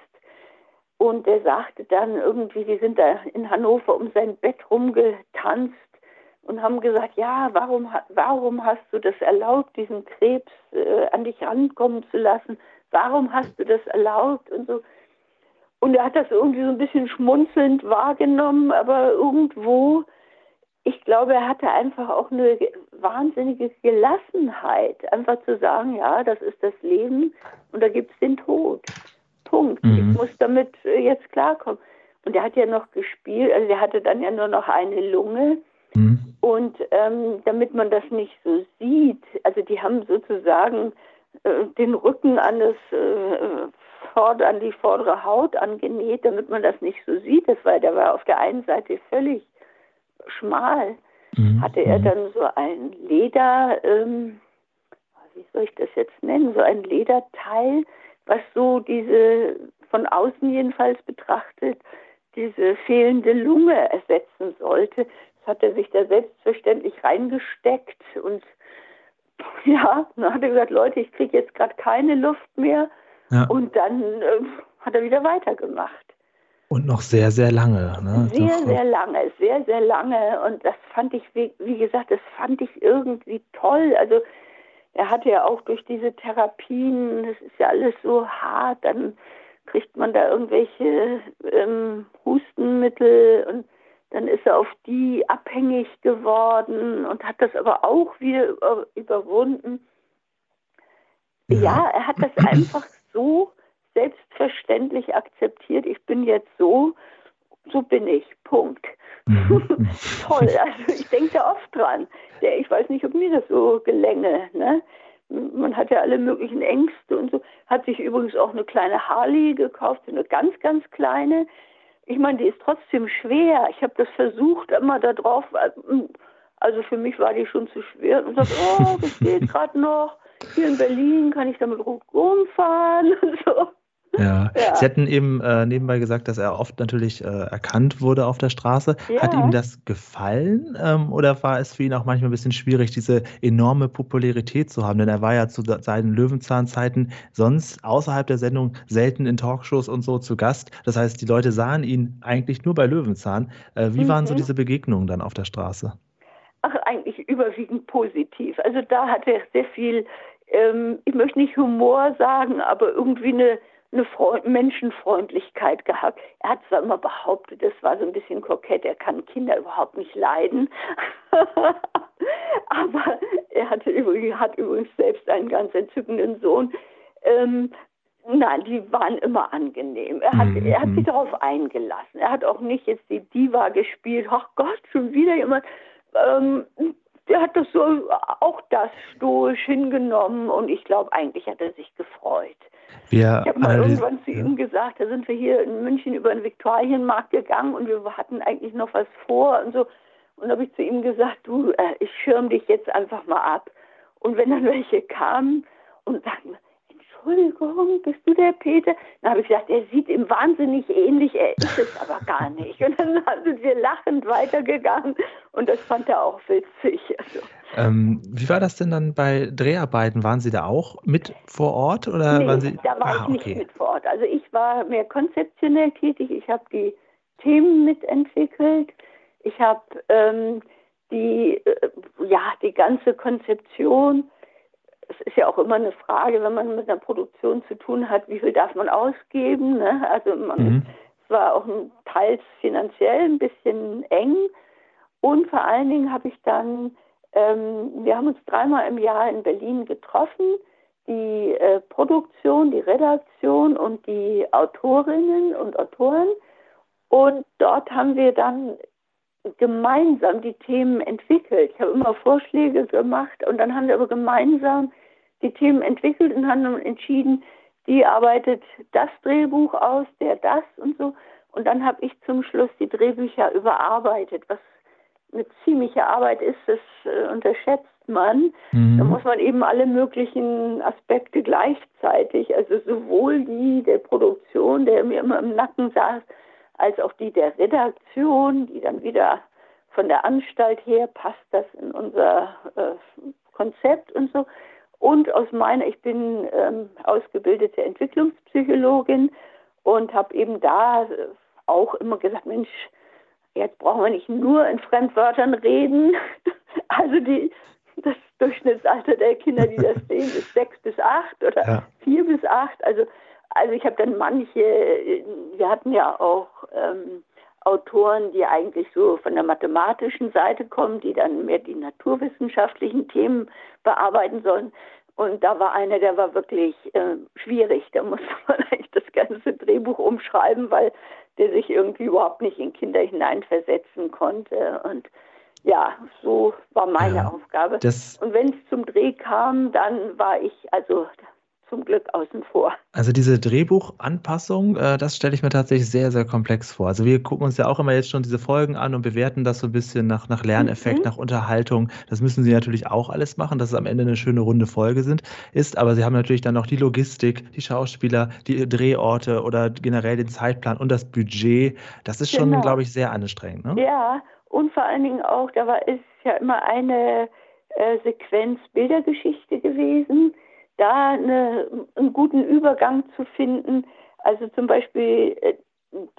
Und 0.99 1.26
er 1.26 1.40
sagte 1.42 1.85
dann 1.85 2.16
irgendwie, 2.16 2.64
die 2.64 2.78
sind 2.78 2.99
da 2.99 3.20
in 3.32 3.49
Hannover 3.49 3.97
um 3.97 4.11
sein 4.12 4.37
Bett 4.37 4.59
rumgetanzt 4.70 5.75
und 6.42 6.62
haben 6.62 6.80
gesagt, 6.80 7.16
ja, 7.16 7.49
warum, 7.52 7.90
warum 8.11 8.64
hast 8.64 8.82
du 8.92 8.99
das 8.99 9.14
erlaubt, 9.20 9.76
diesen 9.76 10.04
Krebs 10.04 10.52
äh, 10.73 11.06
an 11.12 11.25
dich 11.25 11.40
rankommen 11.42 12.04
zu 12.11 12.18
lassen? 12.18 12.59
Warum 12.90 13.32
hast 13.32 13.59
du 13.59 13.64
das 13.64 13.80
erlaubt? 13.87 14.50
Und 14.50 14.66
so. 14.66 14.82
Und 15.80 15.94
er 15.94 16.04
hat 16.04 16.16
das 16.16 16.30
irgendwie 16.30 16.62
so 16.62 16.68
ein 16.68 16.78
bisschen 16.78 17.09
schmunzelnd 17.09 17.82
wahrgenommen, 17.85 18.70
aber 18.73 19.12
irgendwo, 19.12 20.04
ich 20.90 21.04
glaube, 21.04 21.35
er 21.35 21.49
hatte 21.49 21.68
einfach 21.68 22.09
auch 22.09 22.30
eine 22.30 22.59
wahnsinnige 23.00 23.70
Gelassenheit, 23.82 25.12
einfach 25.12 25.42
zu 25.44 25.59
sagen, 25.59 25.97
ja, 25.97 26.23
das 26.23 26.40
ist 26.42 26.62
das 26.62 26.75
Leben 26.82 27.35
und 27.73 27.82
da 27.82 27.88
gibt 27.88 28.11
es 28.12 28.18
den 28.18 28.37
Tod. 28.37 28.82
Punkt. 29.44 29.82
Mhm. 29.85 29.97
Ich 29.97 30.18
muss 30.18 30.30
damit 30.38 30.75
äh, 30.85 31.00
jetzt 31.00 31.30
klarkommen. 31.32 31.78
Und 32.25 32.37
er 32.37 32.42
hat 32.42 32.54
ja 32.54 32.66
noch 32.66 32.90
gespielt, 32.92 33.50
also 33.52 33.68
er 33.68 33.80
hatte 33.80 34.00
dann 34.00 34.23
ja 34.23 34.30
nur 34.30 34.47
noch 34.47 34.68
eine 34.68 35.11
Lunge 35.11 35.59
Mhm. 35.94 36.18
Und 36.40 36.76
ähm, 36.90 37.42
damit 37.44 37.75
man 37.75 37.90
das 37.90 38.04
nicht 38.11 38.37
so 38.44 38.64
sieht, 38.78 39.23
also 39.44 39.62
die 39.62 39.80
haben 39.80 40.04
sozusagen 40.06 40.92
äh, 41.42 41.64
den 41.78 41.94
Rücken 41.94 42.38
an, 42.38 42.61
das, 42.61 42.76
äh, 42.92 43.68
vorder, 44.12 44.49
an 44.49 44.61
die 44.61 44.73
vordere 44.73 45.25
Haut 45.25 45.56
angenäht, 45.56 46.25
damit 46.25 46.49
man 46.49 46.62
das 46.62 46.80
nicht 46.80 46.99
so 47.06 47.18
sieht. 47.20 47.49
Das 47.49 47.59
war, 47.64 47.78
der 47.78 47.94
war 47.94 48.14
auf 48.14 48.25
der 48.25 48.38
einen 48.38 48.64
Seite 48.64 48.99
völlig 49.11 49.42
schmal. 50.27 50.97
Mhm. 51.37 51.61
Hatte 51.61 51.85
er 51.85 51.99
mhm. 51.99 52.05
dann 52.05 52.33
so 52.33 52.49
ein 52.57 52.93
Leder, 53.09 53.79
ähm, 53.85 54.41
wie 55.35 55.45
soll 55.53 55.65
ich 55.65 55.75
das 55.77 55.89
jetzt 55.95 56.23
nennen, 56.23 56.55
so 56.55 56.61
ein 56.61 56.83
Lederteil, 56.83 57.85
was 58.27 58.41
so 58.55 58.81
diese, 58.81 59.57
von 59.91 60.07
außen 60.07 60.50
jedenfalls 60.50 61.00
betrachtet, 61.03 61.81
diese 62.37 62.77
fehlende 62.87 63.33
Lunge 63.33 63.91
ersetzen 63.91 64.55
sollte. 64.59 65.05
Das 65.05 65.47
hat 65.47 65.62
er 65.62 65.75
sich 65.75 65.89
da 65.91 66.05
selbstverständlich 66.05 66.95
reingesteckt 67.03 68.03
und 68.23 68.43
ja, 69.65 70.07
dann 70.17 70.35
hat 70.35 70.43
er 70.43 70.50
gesagt, 70.50 70.71
Leute, 70.71 71.00
ich 71.00 71.12
kriege 71.12 71.39
jetzt 71.39 71.55
gerade 71.55 71.75
keine 71.77 72.15
Luft 72.15 72.57
mehr. 72.57 72.91
Ja. 73.31 73.47
Und 73.49 73.75
dann 73.77 74.03
äh, 74.23 74.41
hat 74.81 74.95
er 74.95 75.03
wieder 75.03 75.23
weitergemacht. 75.23 76.10
Und 76.73 76.87
noch 76.87 77.00
sehr, 77.00 77.33
sehr 77.33 77.50
lange. 77.50 77.99
Ne? 78.00 78.29
Sehr, 78.33 78.47
Doch, 78.47 78.65
sehr 78.65 78.85
lange, 78.85 79.33
sehr, 79.41 79.65
sehr 79.65 79.81
lange. 79.81 80.41
Und 80.47 80.65
das 80.65 80.77
fand 80.95 81.12
ich, 81.12 81.25
wie, 81.35 81.53
wie 81.59 81.79
gesagt, 81.79 82.12
das 82.12 82.21
fand 82.37 82.61
ich 82.62 82.71
irgendwie 82.81 83.43
toll. 83.53 83.97
Also 83.99 84.21
er 84.95 85.11
hatte 85.11 85.31
ja 85.31 85.45
auch 85.45 85.62
durch 85.62 85.85
diese 85.87 86.15
Therapien, 86.15 87.25
das 87.25 87.41
ist 87.41 87.59
ja 87.59 87.71
alles 87.71 87.95
so 88.05 88.25
hart, 88.25 88.79
dann 88.85 89.19
kriegt 89.67 89.97
man 89.97 90.12
da 90.12 90.31
irgendwelche 90.31 91.21
ähm, 91.50 92.07
Hustenmittel 92.25 93.47
und 93.49 93.69
dann 94.11 94.29
ist 94.29 94.47
er 94.47 94.57
auf 94.57 94.69
die 94.87 95.29
abhängig 95.29 95.89
geworden 96.03 97.05
und 97.05 97.25
hat 97.25 97.37
das 97.39 97.55
aber 97.57 97.85
auch 97.85 98.21
wieder 98.21 98.47
über, 98.47 98.87
überwunden. 98.95 99.85
Ja. 101.49 101.59
ja, 101.59 101.91
er 101.95 102.07
hat 102.07 102.17
das 102.21 102.47
einfach 102.47 102.87
so 103.12 103.50
selbstverständlich 103.94 105.14
akzeptiert. 105.14 105.87
Ich 105.87 106.04
bin 106.06 106.25
jetzt 106.25 106.49
so, 106.59 106.94
so 107.73 107.82
bin 107.82 108.06
ich. 108.06 108.25
Punkt. 108.44 108.85
Mhm. 109.26 109.88
Toll. 110.26 110.49
Also 110.59 110.94
ich 110.94 111.09
denke 111.09 111.30
da 111.35 111.52
oft 111.52 111.75
dran. 111.75 112.06
Ich 112.40 112.70
weiß 112.70 112.88
nicht, 112.88 113.04
ob 113.04 113.14
mir 113.14 113.30
das 113.30 113.49
so 113.49 113.80
gelänge. 113.85 114.49
Ne? 114.52 114.82
Man 115.28 115.76
hat 115.76 115.90
ja 115.90 116.00
alle 116.00 116.18
möglichen 116.18 116.62
Ängste 116.62 117.16
und 117.16 117.30
so. 117.30 117.40
Hat 117.66 117.85
sich 117.85 117.99
übrigens 118.00 118.35
auch 118.37 118.50
eine 118.50 118.64
kleine 118.64 119.09
Harley 119.09 119.54
gekauft, 119.54 120.02
eine 120.09 120.25
ganz, 120.25 120.59
ganz 120.61 120.88
kleine 120.90 121.47
ich 122.11 122.18
meine, 122.18 122.38
die 122.38 122.49
ist 122.49 122.61
trotzdem 122.64 123.09
schwer. 123.09 123.68
Ich 123.70 123.80
habe 123.82 123.94
das 123.97 124.09
versucht, 124.16 124.73
immer 124.73 124.99
da 124.99 125.12
drauf. 125.12 125.44
Also 126.59 126.82
für 126.82 126.97
mich 126.97 127.16
war 127.20 127.32
die 127.32 127.47
schon 127.47 127.68
zu 127.68 127.82
schwer. 127.82 128.26
Und 128.26 128.35
sagte, 128.35 128.52
oh, 128.78 128.97
das 129.00 129.18
geht 129.20 129.49
gerade 129.52 129.78
noch. 129.78 130.16
Hier 130.54 130.66
in 130.66 130.76
Berlin 130.76 131.30
kann 131.30 131.49
ich 131.49 131.59
damit 131.59 131.78
rumfahren 131.87 133.12
und 133.23 133.38
so. 133.44 133.68
Ja. 134.19 134.50
ja. 134.57 134.75
Sie 134.75 134.85
hatten 134.85 135.07
eben 135.07 135.40
äh, 135.40 135.67
nebenbei 135.67 135.99
gesagt, 135.99 136.26
dass 136.29 136.38
er 136.38 136.59
oft 136.59 136.79
natürlich 136.81 137.25
äh, 137.25 137.29
erkannt 137.29 138.00
wurde 138.00 138.26
auf 138.26 138.38
der 138.38 138.50
Straße. 138.50 138.97
Ja. 139.09 139.23
Hat 139.23 139.35
ihm 139.35 139.50
das 139.50 139.85
gefallen 139.85 140.76
ähm, 140.83 141.12
oder 141.12 141.40
war 141.43 141.61
es 141.61 141.75
für 141.75 141.85
ihn 141.85 141.95
auch 141.95 142.05
manchmal 142.05 142.29
ein 142.29 142.33
bisschen 142.33 142.52
schwierig, 142.52 142.90
diese 142.90 143.23
enorme 143.40 143.88
Popularität 143.88 144.71
zu 144.71 144.87
haben? 144.87 144.99
Denn 144.99 145.09
er 145.09 145.23
war 145.23 145.35
ja 145.35 145.49
zu 145.49 145.62
seinen 145.62 146.12
Löwenzahnzeiten 146.12 147.12
sonst 147.33 147.85
außerhalb 147.85 148.26
der 148.26 148.38
Sendung 148.38 148.73
selten 148.87 149.26
in 149.26 149.37
Talkshows 149.37 149.88
und 149.88 150.02
so 150.02 150.19
zu 150.19 150.37
Gast. 150.37 150.71
Das 150.85 150.97
heißt, 150.97 151.21
die 151.21 151.26
Leute 151.26 151.52
sahen 151.52 151.85
ihn 151.85 152.19
eigentlich 152.21 152.64
nur 152.64 152.75
bei 152.75 152.87
Löwenzahn. 152.87 153.50
Äh, 153.75 153.90
wie 153.93 154.05
mhm. 154.05 154.09
waren 154.09 154.26
so 154.26 154.35
mhm. 154.35 154.38
diese 154.38 154.55
Begegnungen 154.55 155.07
dann 155.07 155.21
auf 155.21 155.35
der 155.35 155.45
Straße? 155.45 155.93
Ach, 156.62 156.75
eigentlich 156.85 157.19
überwiegend 157.29 157.87
positiv. 157.87 158.59
Also 158.64 158.83
da 158.83 159.07
hat 159.07 159.26
er 159.26 159.40
sehr 159.52 159.64
viel, 159.67 160.05
ähm, 160.49 160.99
ich 161.05 161.14
möchte 161.14 161.38
nicht 161.38 161.57
Humor 161.57 162.14
sagen, 162.19 162.61
aber 162.61 162.93
irgendwie 162.93 163.33
eine 163.33 163.59
eine 163.92 164.04
Freund 164.04 164.47
Menschenfreundlichkeit 164.47 165.85
gehabt. 165.85 166.20
Er 166.40 166.50
hat 166.50 166.61
zwar 166.68 166.82
immer 166.82 166.99
behauptet, 166.99 167.62
das 167.62 167.73
war 167.80 167.99
so 167.99 168.04
ein 168.04 168.12
bisschen 168.12 168.40
kokett, 168.40 168.85
er 168.85 168.94
kann 168.94 169.25
Kinder 169.26 169.59
überhaupt 169.59 169.97
nicht 169.97 170.14
leiden. 170.14 170.68
Aber 172.68 173.18
er 173.50 173.70
hatte 173.70 173.90
übrigens, 173.90 174.38
hat 174.38 174.56
übrigens 174.56 174.88
selbst 174.97 175.28
einen 175.28 175.49
ganz 175.49 175.75
entzückenden 175.75 176.40
Sohn. 176.40 176.73
Ähm, 177.23 177.73
Nein, 178.28 178.64
die 178.64 178.92
waren 178.92 179.18
immer 179.18 179.52
angenehm. 179.52 180.20
Er 180.20 180.37
hat, 180.37 180.49
mhm. 180.49 180.66
er 180.66 180.80
hat 180.80 180.88
sich 180.90 180.99
mhm. 180.99 181.04
darauf 181.04 181.42
eingelassen. 181.42 182.20
Er 182.20 182.30
hat 182.30 182.44
auch 182.44 182.61
nicht 182.61 182.87
jetzt 182.87 183.09
die 183.09 183.20
Diva 183.20 183.70
gespielt. 183.70 184.26
Ach 184.30 184.49
Gott, 184.56 184.80
schon 184.92 185.12
wieder 185.12 185.35
jemand. 185.37 185.64
Ähm, 186.14 186.66
der 187.28 187.40
hat 187.40 187.56
das 187.56 187.66
so 187.73 188.11
auch 188.40 188.61
das 188.70 188.90
stoisch 189.14 189.64
hingenommen 189.64 190.50
und 190.50 190.68
ich 190.68 190.85
glaube, 190.85 191.12
eigentlich 191.12 191.47
hat 191.47 191.61
er 191.61 191.73
sich 191.73 191.94
gefreut. 191.97 192.56
Wir 193.11 193.42
ich 193.44 193.49
habe 193.49 193.59
mal 193.59 193.78
irgendwann 193.78 194.23
zu 194.25 194.30
ihm 194.30 194.56
gesagt, 194.56 195.00
da 195.00 195.06
sind 195.06 195.26
wir 195.26 195.35
hier 195.35 195.62
in 195.62 195.82
München 195.82 196.14
über 196.14 196.32
den 196.32 196.44
Viktualienmarkt 196.44 197.30
gegangen 197.30 197.75
und 197.75 197.88
wir 197.88 198.16
hatten 198.16 198.40
eigentlich 198.42 198.73
noch 198.73 198.92
was 198.94 199.06
vor 199.26 199.61
und 199.64 199.73
so. 199.73 199.87
Und 200.37 200.49
da 200.49 200.52
habe 200.52 200.64
ich 200.64 200.75
zu 200.75 200.82
ihm 200.82 201.02
gesagt, 201.02 201.38
du, 201.42 201.73
äh, 201.73 201.94
ich 201.99 202.11
schirm 202.23 202.49
dich 202.49 202.66
jetzt 202.68 202.88
einfach 202.94 203.26
mal 203.26 203.40
ab. 203.40 203.70
Und 204.20 204.37
wenn 204.37 204.50
dann 204.50 204.64
welche 204.64 205.02
kamen 205.02 205.66
und 206.04 206.23
sagten, 206.25 206.56
Entschuldigung, 207.21 208.00
bist 208.03 208.21
du 208.27 208.35
der 208.35 208.53
Peter? 208.53 208.95
Dann 209.23 209.33
habe 209.33 209.41
ich 209.41 209.49
gesagt, 209.49 209.69
er 209.69 209.83
sieht 209.93 210.09
ihm 210.09 210.29
wahnsinnig 210.29 210.89
ähnlich, 210.89 211.35
er 211.35 211.57
ist 211.59 211.79
es 211.79 212.00
aber 212.00 212.25
gar 212.25 212.50
nicht. 212.50 212.81
Und 212.81 212.99
dann 212.99 213.23
sind 213.45 213.62
wir 213.62 213.79
lachend 213.81 214.27
weitergegangen 214.27 215.15
und 215.53 215.69
das 215.69 215.81
fand 215.81 216.09
er 216.09 216.23
auch 216.23 216.41
witzig. 216.49 217.00
Also. 217.19 217.41
Ähm, 217.77 218.23
wie 218.27 218.49
war 218.49 218.61
das 218.61 218.77
denn 218.77 218.91
dann 218.91 219.15
bei 219.15 219.49
Dreharbeiten? 219.53 220.25
Waren 220.25 220.41
Sie 220.41 220.50
da 220.50 220.65
auch 220.65 220.97
mit 221.05 221.35
vor 221.47 221.75
Ort? 221.75 222.09
Oder 222.09 222.39
nee, 222.39 222.47
waren 222.47 222.61
Sie... 222.61 222.77
da 222.83 222.99
war 222.99 223.07
ah, 223.07 223.23
ich 223.23 223.29
nicht 223.29 223.47
okay. 223.47 223.55
mit 223.57 223.73
vor 223.73 223.91
Ort. 223.91 224.07
Also 224.07 224.25
ich 224.25 224.53
war 224.53 224.85
mehr 224.85 225.05
konzeptionell 225.05 225.91
tätig, 225.93 226.31
ich 226.31 226.49
habe 226.49 226.65
die 226.73 226.95
Themen 227.39 227.85
mitentwickelt, 227.85 228.91
ich 229.43 229.59
habe 229.59 229.83
ähm, 230.09 230.62
die, 231.11 231.61
äh, 231.65 231.91
ja, 232.27 232.53
die 232.62 232.73
ganze 232.73 233.15
Konzeption 233.15 234.25
es 235.11 235.21
ist 235.26 235.37
ja 235.37 235.49
auch 235.49 235.59
immer 235.59 235.75
eine 235.75 235.93
Frage, 235.93 236.43
wenn 236.43 236.55
man 236.55 236.76
mit 236.76 236.88
einer 236.88 237.00
Produktion 237.00 237.62
zu 237.69 237.75
tun 237.76 238.09
hat, 238.09 238.29
wie 238.29 238.38
viel 238.38 238.52
darf 238.52 238.75
man 238.75 238.88
ausgeben. 238.88 239.79
Ne? 239.79 240.09
Also 240.11 240.37
man, 240.37 240.59
mhm. 240.59 240.87
es 241.25 241.31
war 241.31 241.55
auch 241.55 241.64
teils 242.05 242.40
finanziell 242.61 243.25
ein 243.25 243.38
bisschen 243.38 244.05
eng. 244.11 244.37
Und 245.21 245.49
vor 245.49 245.62
allen 245.62 245.90
Dingen 245.90 246.12
habe 246.12 246.29
ich 246.29 246.35
dann, 246.45 246.97
ähm, 247.33 248.05
wir 248.05 248.17
haben 248.17 248.29
uns 248.29 248.38
dreimal 248.47 248.87
im 248.88 248.99
Jahr 248.99 249.29
in 249.29 249.43
Berlin 249.43 249.85
getroffen, 249.85 250.57
die 251.07 251.55
äh, 251.55 251.81
Produktion, 251.81 252.71
die 252.71 252.81
Redaktion 252.81 253.76
und 253.76 254.07
die 254.07 254.47
Autorinnen 254.52 255.55
und 255.57 255.79
Autoren. 255.79 256.29
Und 257.09 257.45
dort 257.59 257.90
haben 257.90 258.14
wir 258.14 258.33
dann 258.33 258.76
gemeinsam 259.59 260.43
die 260.43 260.52
Themen 260.55 261.00
entwickelt. 261.00 261.73
Ich 261.75 261.81
habe 261.81 261.93
immer 261.93 262.14
Vorschläge 262.14 262.87
gemacht 262.87 263.45
und 263.47 263.59
dann 263.59 263.75
haben 263.75 263.88
wir 263.88 263.95
aber 263.95 264.07
gemeinsam 264.07 264.93
die 265.42 265.52
Themen 265.52 265.82
entwickelt 265.82 266.35
und 266.35 266.47
haben 266.47 266.80
entschieden, 266.80 267.42
die 267.87 268.04
arbeitet 268.04 268.62
das 268.92 269.09
Drehbuch 269.23 269.75
aus, 269.75 270.06
der 270.20 270.37
das 270.37 270.64
und 270.76 270.97
so. 270.99 271.14
Und 271.52 271.66
dann 271.66 271.85
habe 271.85 271.99
ich 272.04 272.12
zum 272.26 272.42
Schluss 272.42 272.70
die 272.78 272.88
Drehbücher 272.88 273.52
überarbeitet, 273.52 274.44
was 274.49 274.59
eine 275.32 275.47
ziemliche 275.64 276.06
Arbeit 276.06 276.42
ist, 276.42 276.59
das 276.66 276.78
äh, 277.04 277.28
unterschätzt 277.28 277.87
man. 278.06 278.52
Mhm. 278.73 278.99
Da 278.99 279.04
muss 279.04 279.25
man 279.25 279.38
eben 279.38 279.62
alle 279.62 279.87
möglichen 279.87 280.82
Aspekte 280.82 281.42
gleichzeitig, 281.42 282.54
also 282.54 282.78
sowohl 282.80 283.44
die 283.44 283.82
der 283.82 283.99
Produktion, 283.99 284.87
der 284.87 285.04
mir 285.04 285.20
immer 285.20 285.38
im 285.38 285.54
Nacken 285.54 285.90
saß, 285.92 286.23
als 286.78 286.99
auch 286.99 287.12
die 287.14 287.30
der 287.30 287.56
Redaktion, 287.59 288.66
die 288.66 288.80
dann 288.80 289.02
wieder 289.02 289.40
von 289.90 290.09
der 290.09 290.25
Anstalt 290.25 290.85
her 290.87 291.09
passt 291.09 291.44
das 291.50 291.64
in 291.75 291.90
unser 291.92 292.54
äh, 292.76 292.92
Konzept 293.52 294.12
und 294.12 294.32
so. 294.32 294.47
Und 295.00 295.33
aus 295.33 295.50
meiner, 295.50 295.87
ich 295.87 296.00
bin 296.02 296.47
ähm, 296.52 296.90
ausgebildete 297.04 297.83
Entwicklungspsychologin 297.83 299.30
und 299.83 300.12
habe 300.12 300.35
eben 300.35 300.60
da 300.60 301.04
äh, 301.04 301.26
auch 301.67 301.95
immer 301.97 302.19
gesagt, 302.19 302.45
Mensch, 302.45 302.69
jetzt 303.54 303.78
brauchen 303.78 304.04
wir 304.04 304.10
nicht 304.10 304.28
nur 304.28 304.67
in 304.69 304.78
Fremdwörtern 304.78 305.54
reden. 305.54 306.15
Also 306.86 307.19
die, 307.19 307.50
das 307.97 308.15
Durchschnittsalter 308.39 309.17
der 309.17 309.34
Kinder, 309.36 309.67
die 309.67 309.76
das 309.76 309.97
sehen, 310.08 310.23
ist 310.23 310.54
sechs 310.54 310.78
bis 310.82 310.99
acht 311.00 311.43
oder 311.43 311.67
ja. 311.67 311.82
vier 312.00 312.25
bis 312.25 312.45
acht. 312.45 312.82
Also, 312.84 313.06
also 313.50 313.73
ich 313.73 313.84
habe 313.84 313.97
dann 313.97 314.17
manche, 314.17 314.60
wir 315.56 315.69
hatten 315.69 315.93
ja 315.93 316.19
auch 316.21 316.49
ähm, 316.73 317.25
Autoren, 317.62 318.32
die 318.32 318.44
eigentlich 318.44 318.86
so 318.94 319.18
von 319.18 319.34
der 319.34 319.42
mathematischen 319.42 320.32
Seite 320.32 320.64
kommen, 320.64 321.00
die 321.00 321.12
dann 321.12 321.44
mehr 321.44 321.58
die 321.58 321.75
naturwissenschaftlichen 321.75 323.06
Themen 323.08 323.50
bearbeiten 323.84 324.42
sollen. 324.42 324.73
Und 325.16 325.44
da 325.44 325.58
war 325.58 325.73
einer, 325.73 325.99
der 325.99 326.16
war 326.16 326.34
wirklich 326.34 326.75
äh, 326.94 327.16
schwierig. 327.36 327.84
Da 327.92 328.02
musste 328.02 328.26
man 328.49 328.58
eigentlich 328.70 328.90
das 328.92 329.04
ganze 329.12 329.52
Drehbuch 329.52 329.99
umschreiben, 329.99 330.70
weil 330.70 330.92
der 331.36 331.50
sich 331.50 331.68
irgendwie 331.68 332.04
überhaupt 332.04 332.40
nicht 332.40 332.58
in 332.58 332.73
Kinder 332.73 333.00
hineinversetzen 333.00 334.10
konnte. 334.10 334.80
Und 334.84 335.06
ja, 335.62 335.92
so 336.23 336.54
war 336.73 336.86
meine 336.86 337.16
ja, 337.16 337.28
Aufgabe. 337.28 337.78
Und 338.20 338.32
wenn 338.32 338.54
es 338.54 338.68
zum 338.70 338.86
Dreh 338.86 339.12
kam, 339.12 339.73
dann 339.73 340.18
war 340.18 340.40
ich, 340.40 340.52
also 340.73 341.06
zum 341.71 341.85
Glück 341.85 342.06
außen 342.13 342.43
vor. 342.52 342.73
Also 342.93 343.13
diese 343.13 343.39
Drehbuchanpassung, 343.39 344.76
äh, 344.76 344.99
das 344.99 345.17
stelle 345.17 345.33
ich 345.35 345.43
mir 345.43 345.49
tatsächlich 345.49 345.89
sehr, 345.89 346.11
sehr 346.11 346.26
komplex 346.26 346.73
vor. 346.73 346.89
Also 346.89 347.04
wir 347.04 347.23
gucken 347.23 347.47
uns 347.47 347.56
ja 347.56 347.67
auch 347.67 347.78
immer 347.78 347.93
jetzt 347.93 348.11
schon 348.11 348.23
diese 348.23 348.39
Folgen 348.39 348.76
an 348.76 348.95
und 348.95 349.02
bewerten 349.02 349.45
das 349.45 349.61
so 349.61 349.69
ein 349.69 349.73
bisschen 349.73 350.06
nach, 350.06 350.28
nach 350.28 350.45
Lerneffekt, 350.45 350.99
mhm. 350.99 351.04
nach 351.04 351.17
Unterhaltung. 351.17 351.89
Das 352.11 352.21
müssen 352.21 352.45
Sie 352.45 352.52
natürlich 352.52 352.89
auch 352.89 353.09
alles 353.09 353.37
machen, 353.37 353.59
dass 353.59 353.71
es 353.71 353.75
am 353.75 353.87
Ende 353.87 354.02
eine 354.02 354.17
schöne 354.17 354.41
runde 354.41 354.67
Folge 354.67 355.02
sind, 355.02 355.23
ist. 355.52 355.78
Aber 355.78 355.95
Sie 355.95 356.04
haben 356.04 356.13
natürlich 356.13 356.43
dann 356.43 356.54
noch 356.54 356.67
die 356.67 356.76
Logistik, 356.76 357.50
die 357.52 357.63
Schauspieler, 357.63 358.28
die 358.47 358.69
Drehorte 358.69 359.43
oder 359.43 359.71
generell 359.71 360.17
den 360.17 360.28
Zeitplan 360.28 360.76
und 360.76 360.91
das 360.91 361.04
Budget. 361.04 361.78
Das 362.04 362.21
ist 362.21 362.33
schon, 362.33 362.50
genau. 362.50 362.63
glaube 362.63 362.83
ich, 362.83 362.93
sehr 362.93 363.13
anstrengend. 363.13 363.65
Ne? 363.65 363.83
Ja, 363.83 364.21
und 364.49 364.73
vor 364.73 364.83
allen 364.85 365.04
Dingen 365.04 365.23
auch, 365.23 365.50
da 365.52 365.67
war 365.67 365.87
ist 365.87 366.00
ja 366.25 366.33
immer 366.33 366.63
eine 366.65 367.28
äh, 367.76 367.99
Sequenz 368.02 368.59
Bildergeschichte 368.75 369.61
gewesen 369.61 370.35
da 370.80 371.10
eine, 371.10 371.86
einen 371.97 372.12
guten 372.12 372.43
Übergang 372.45 373.04
zu 373.16 373.25
finden. 373.36 373.86
Also 374.19 374.49
zum 374.49 374.66
Beispiel 374.66 375.36
äh, 375.43 375.54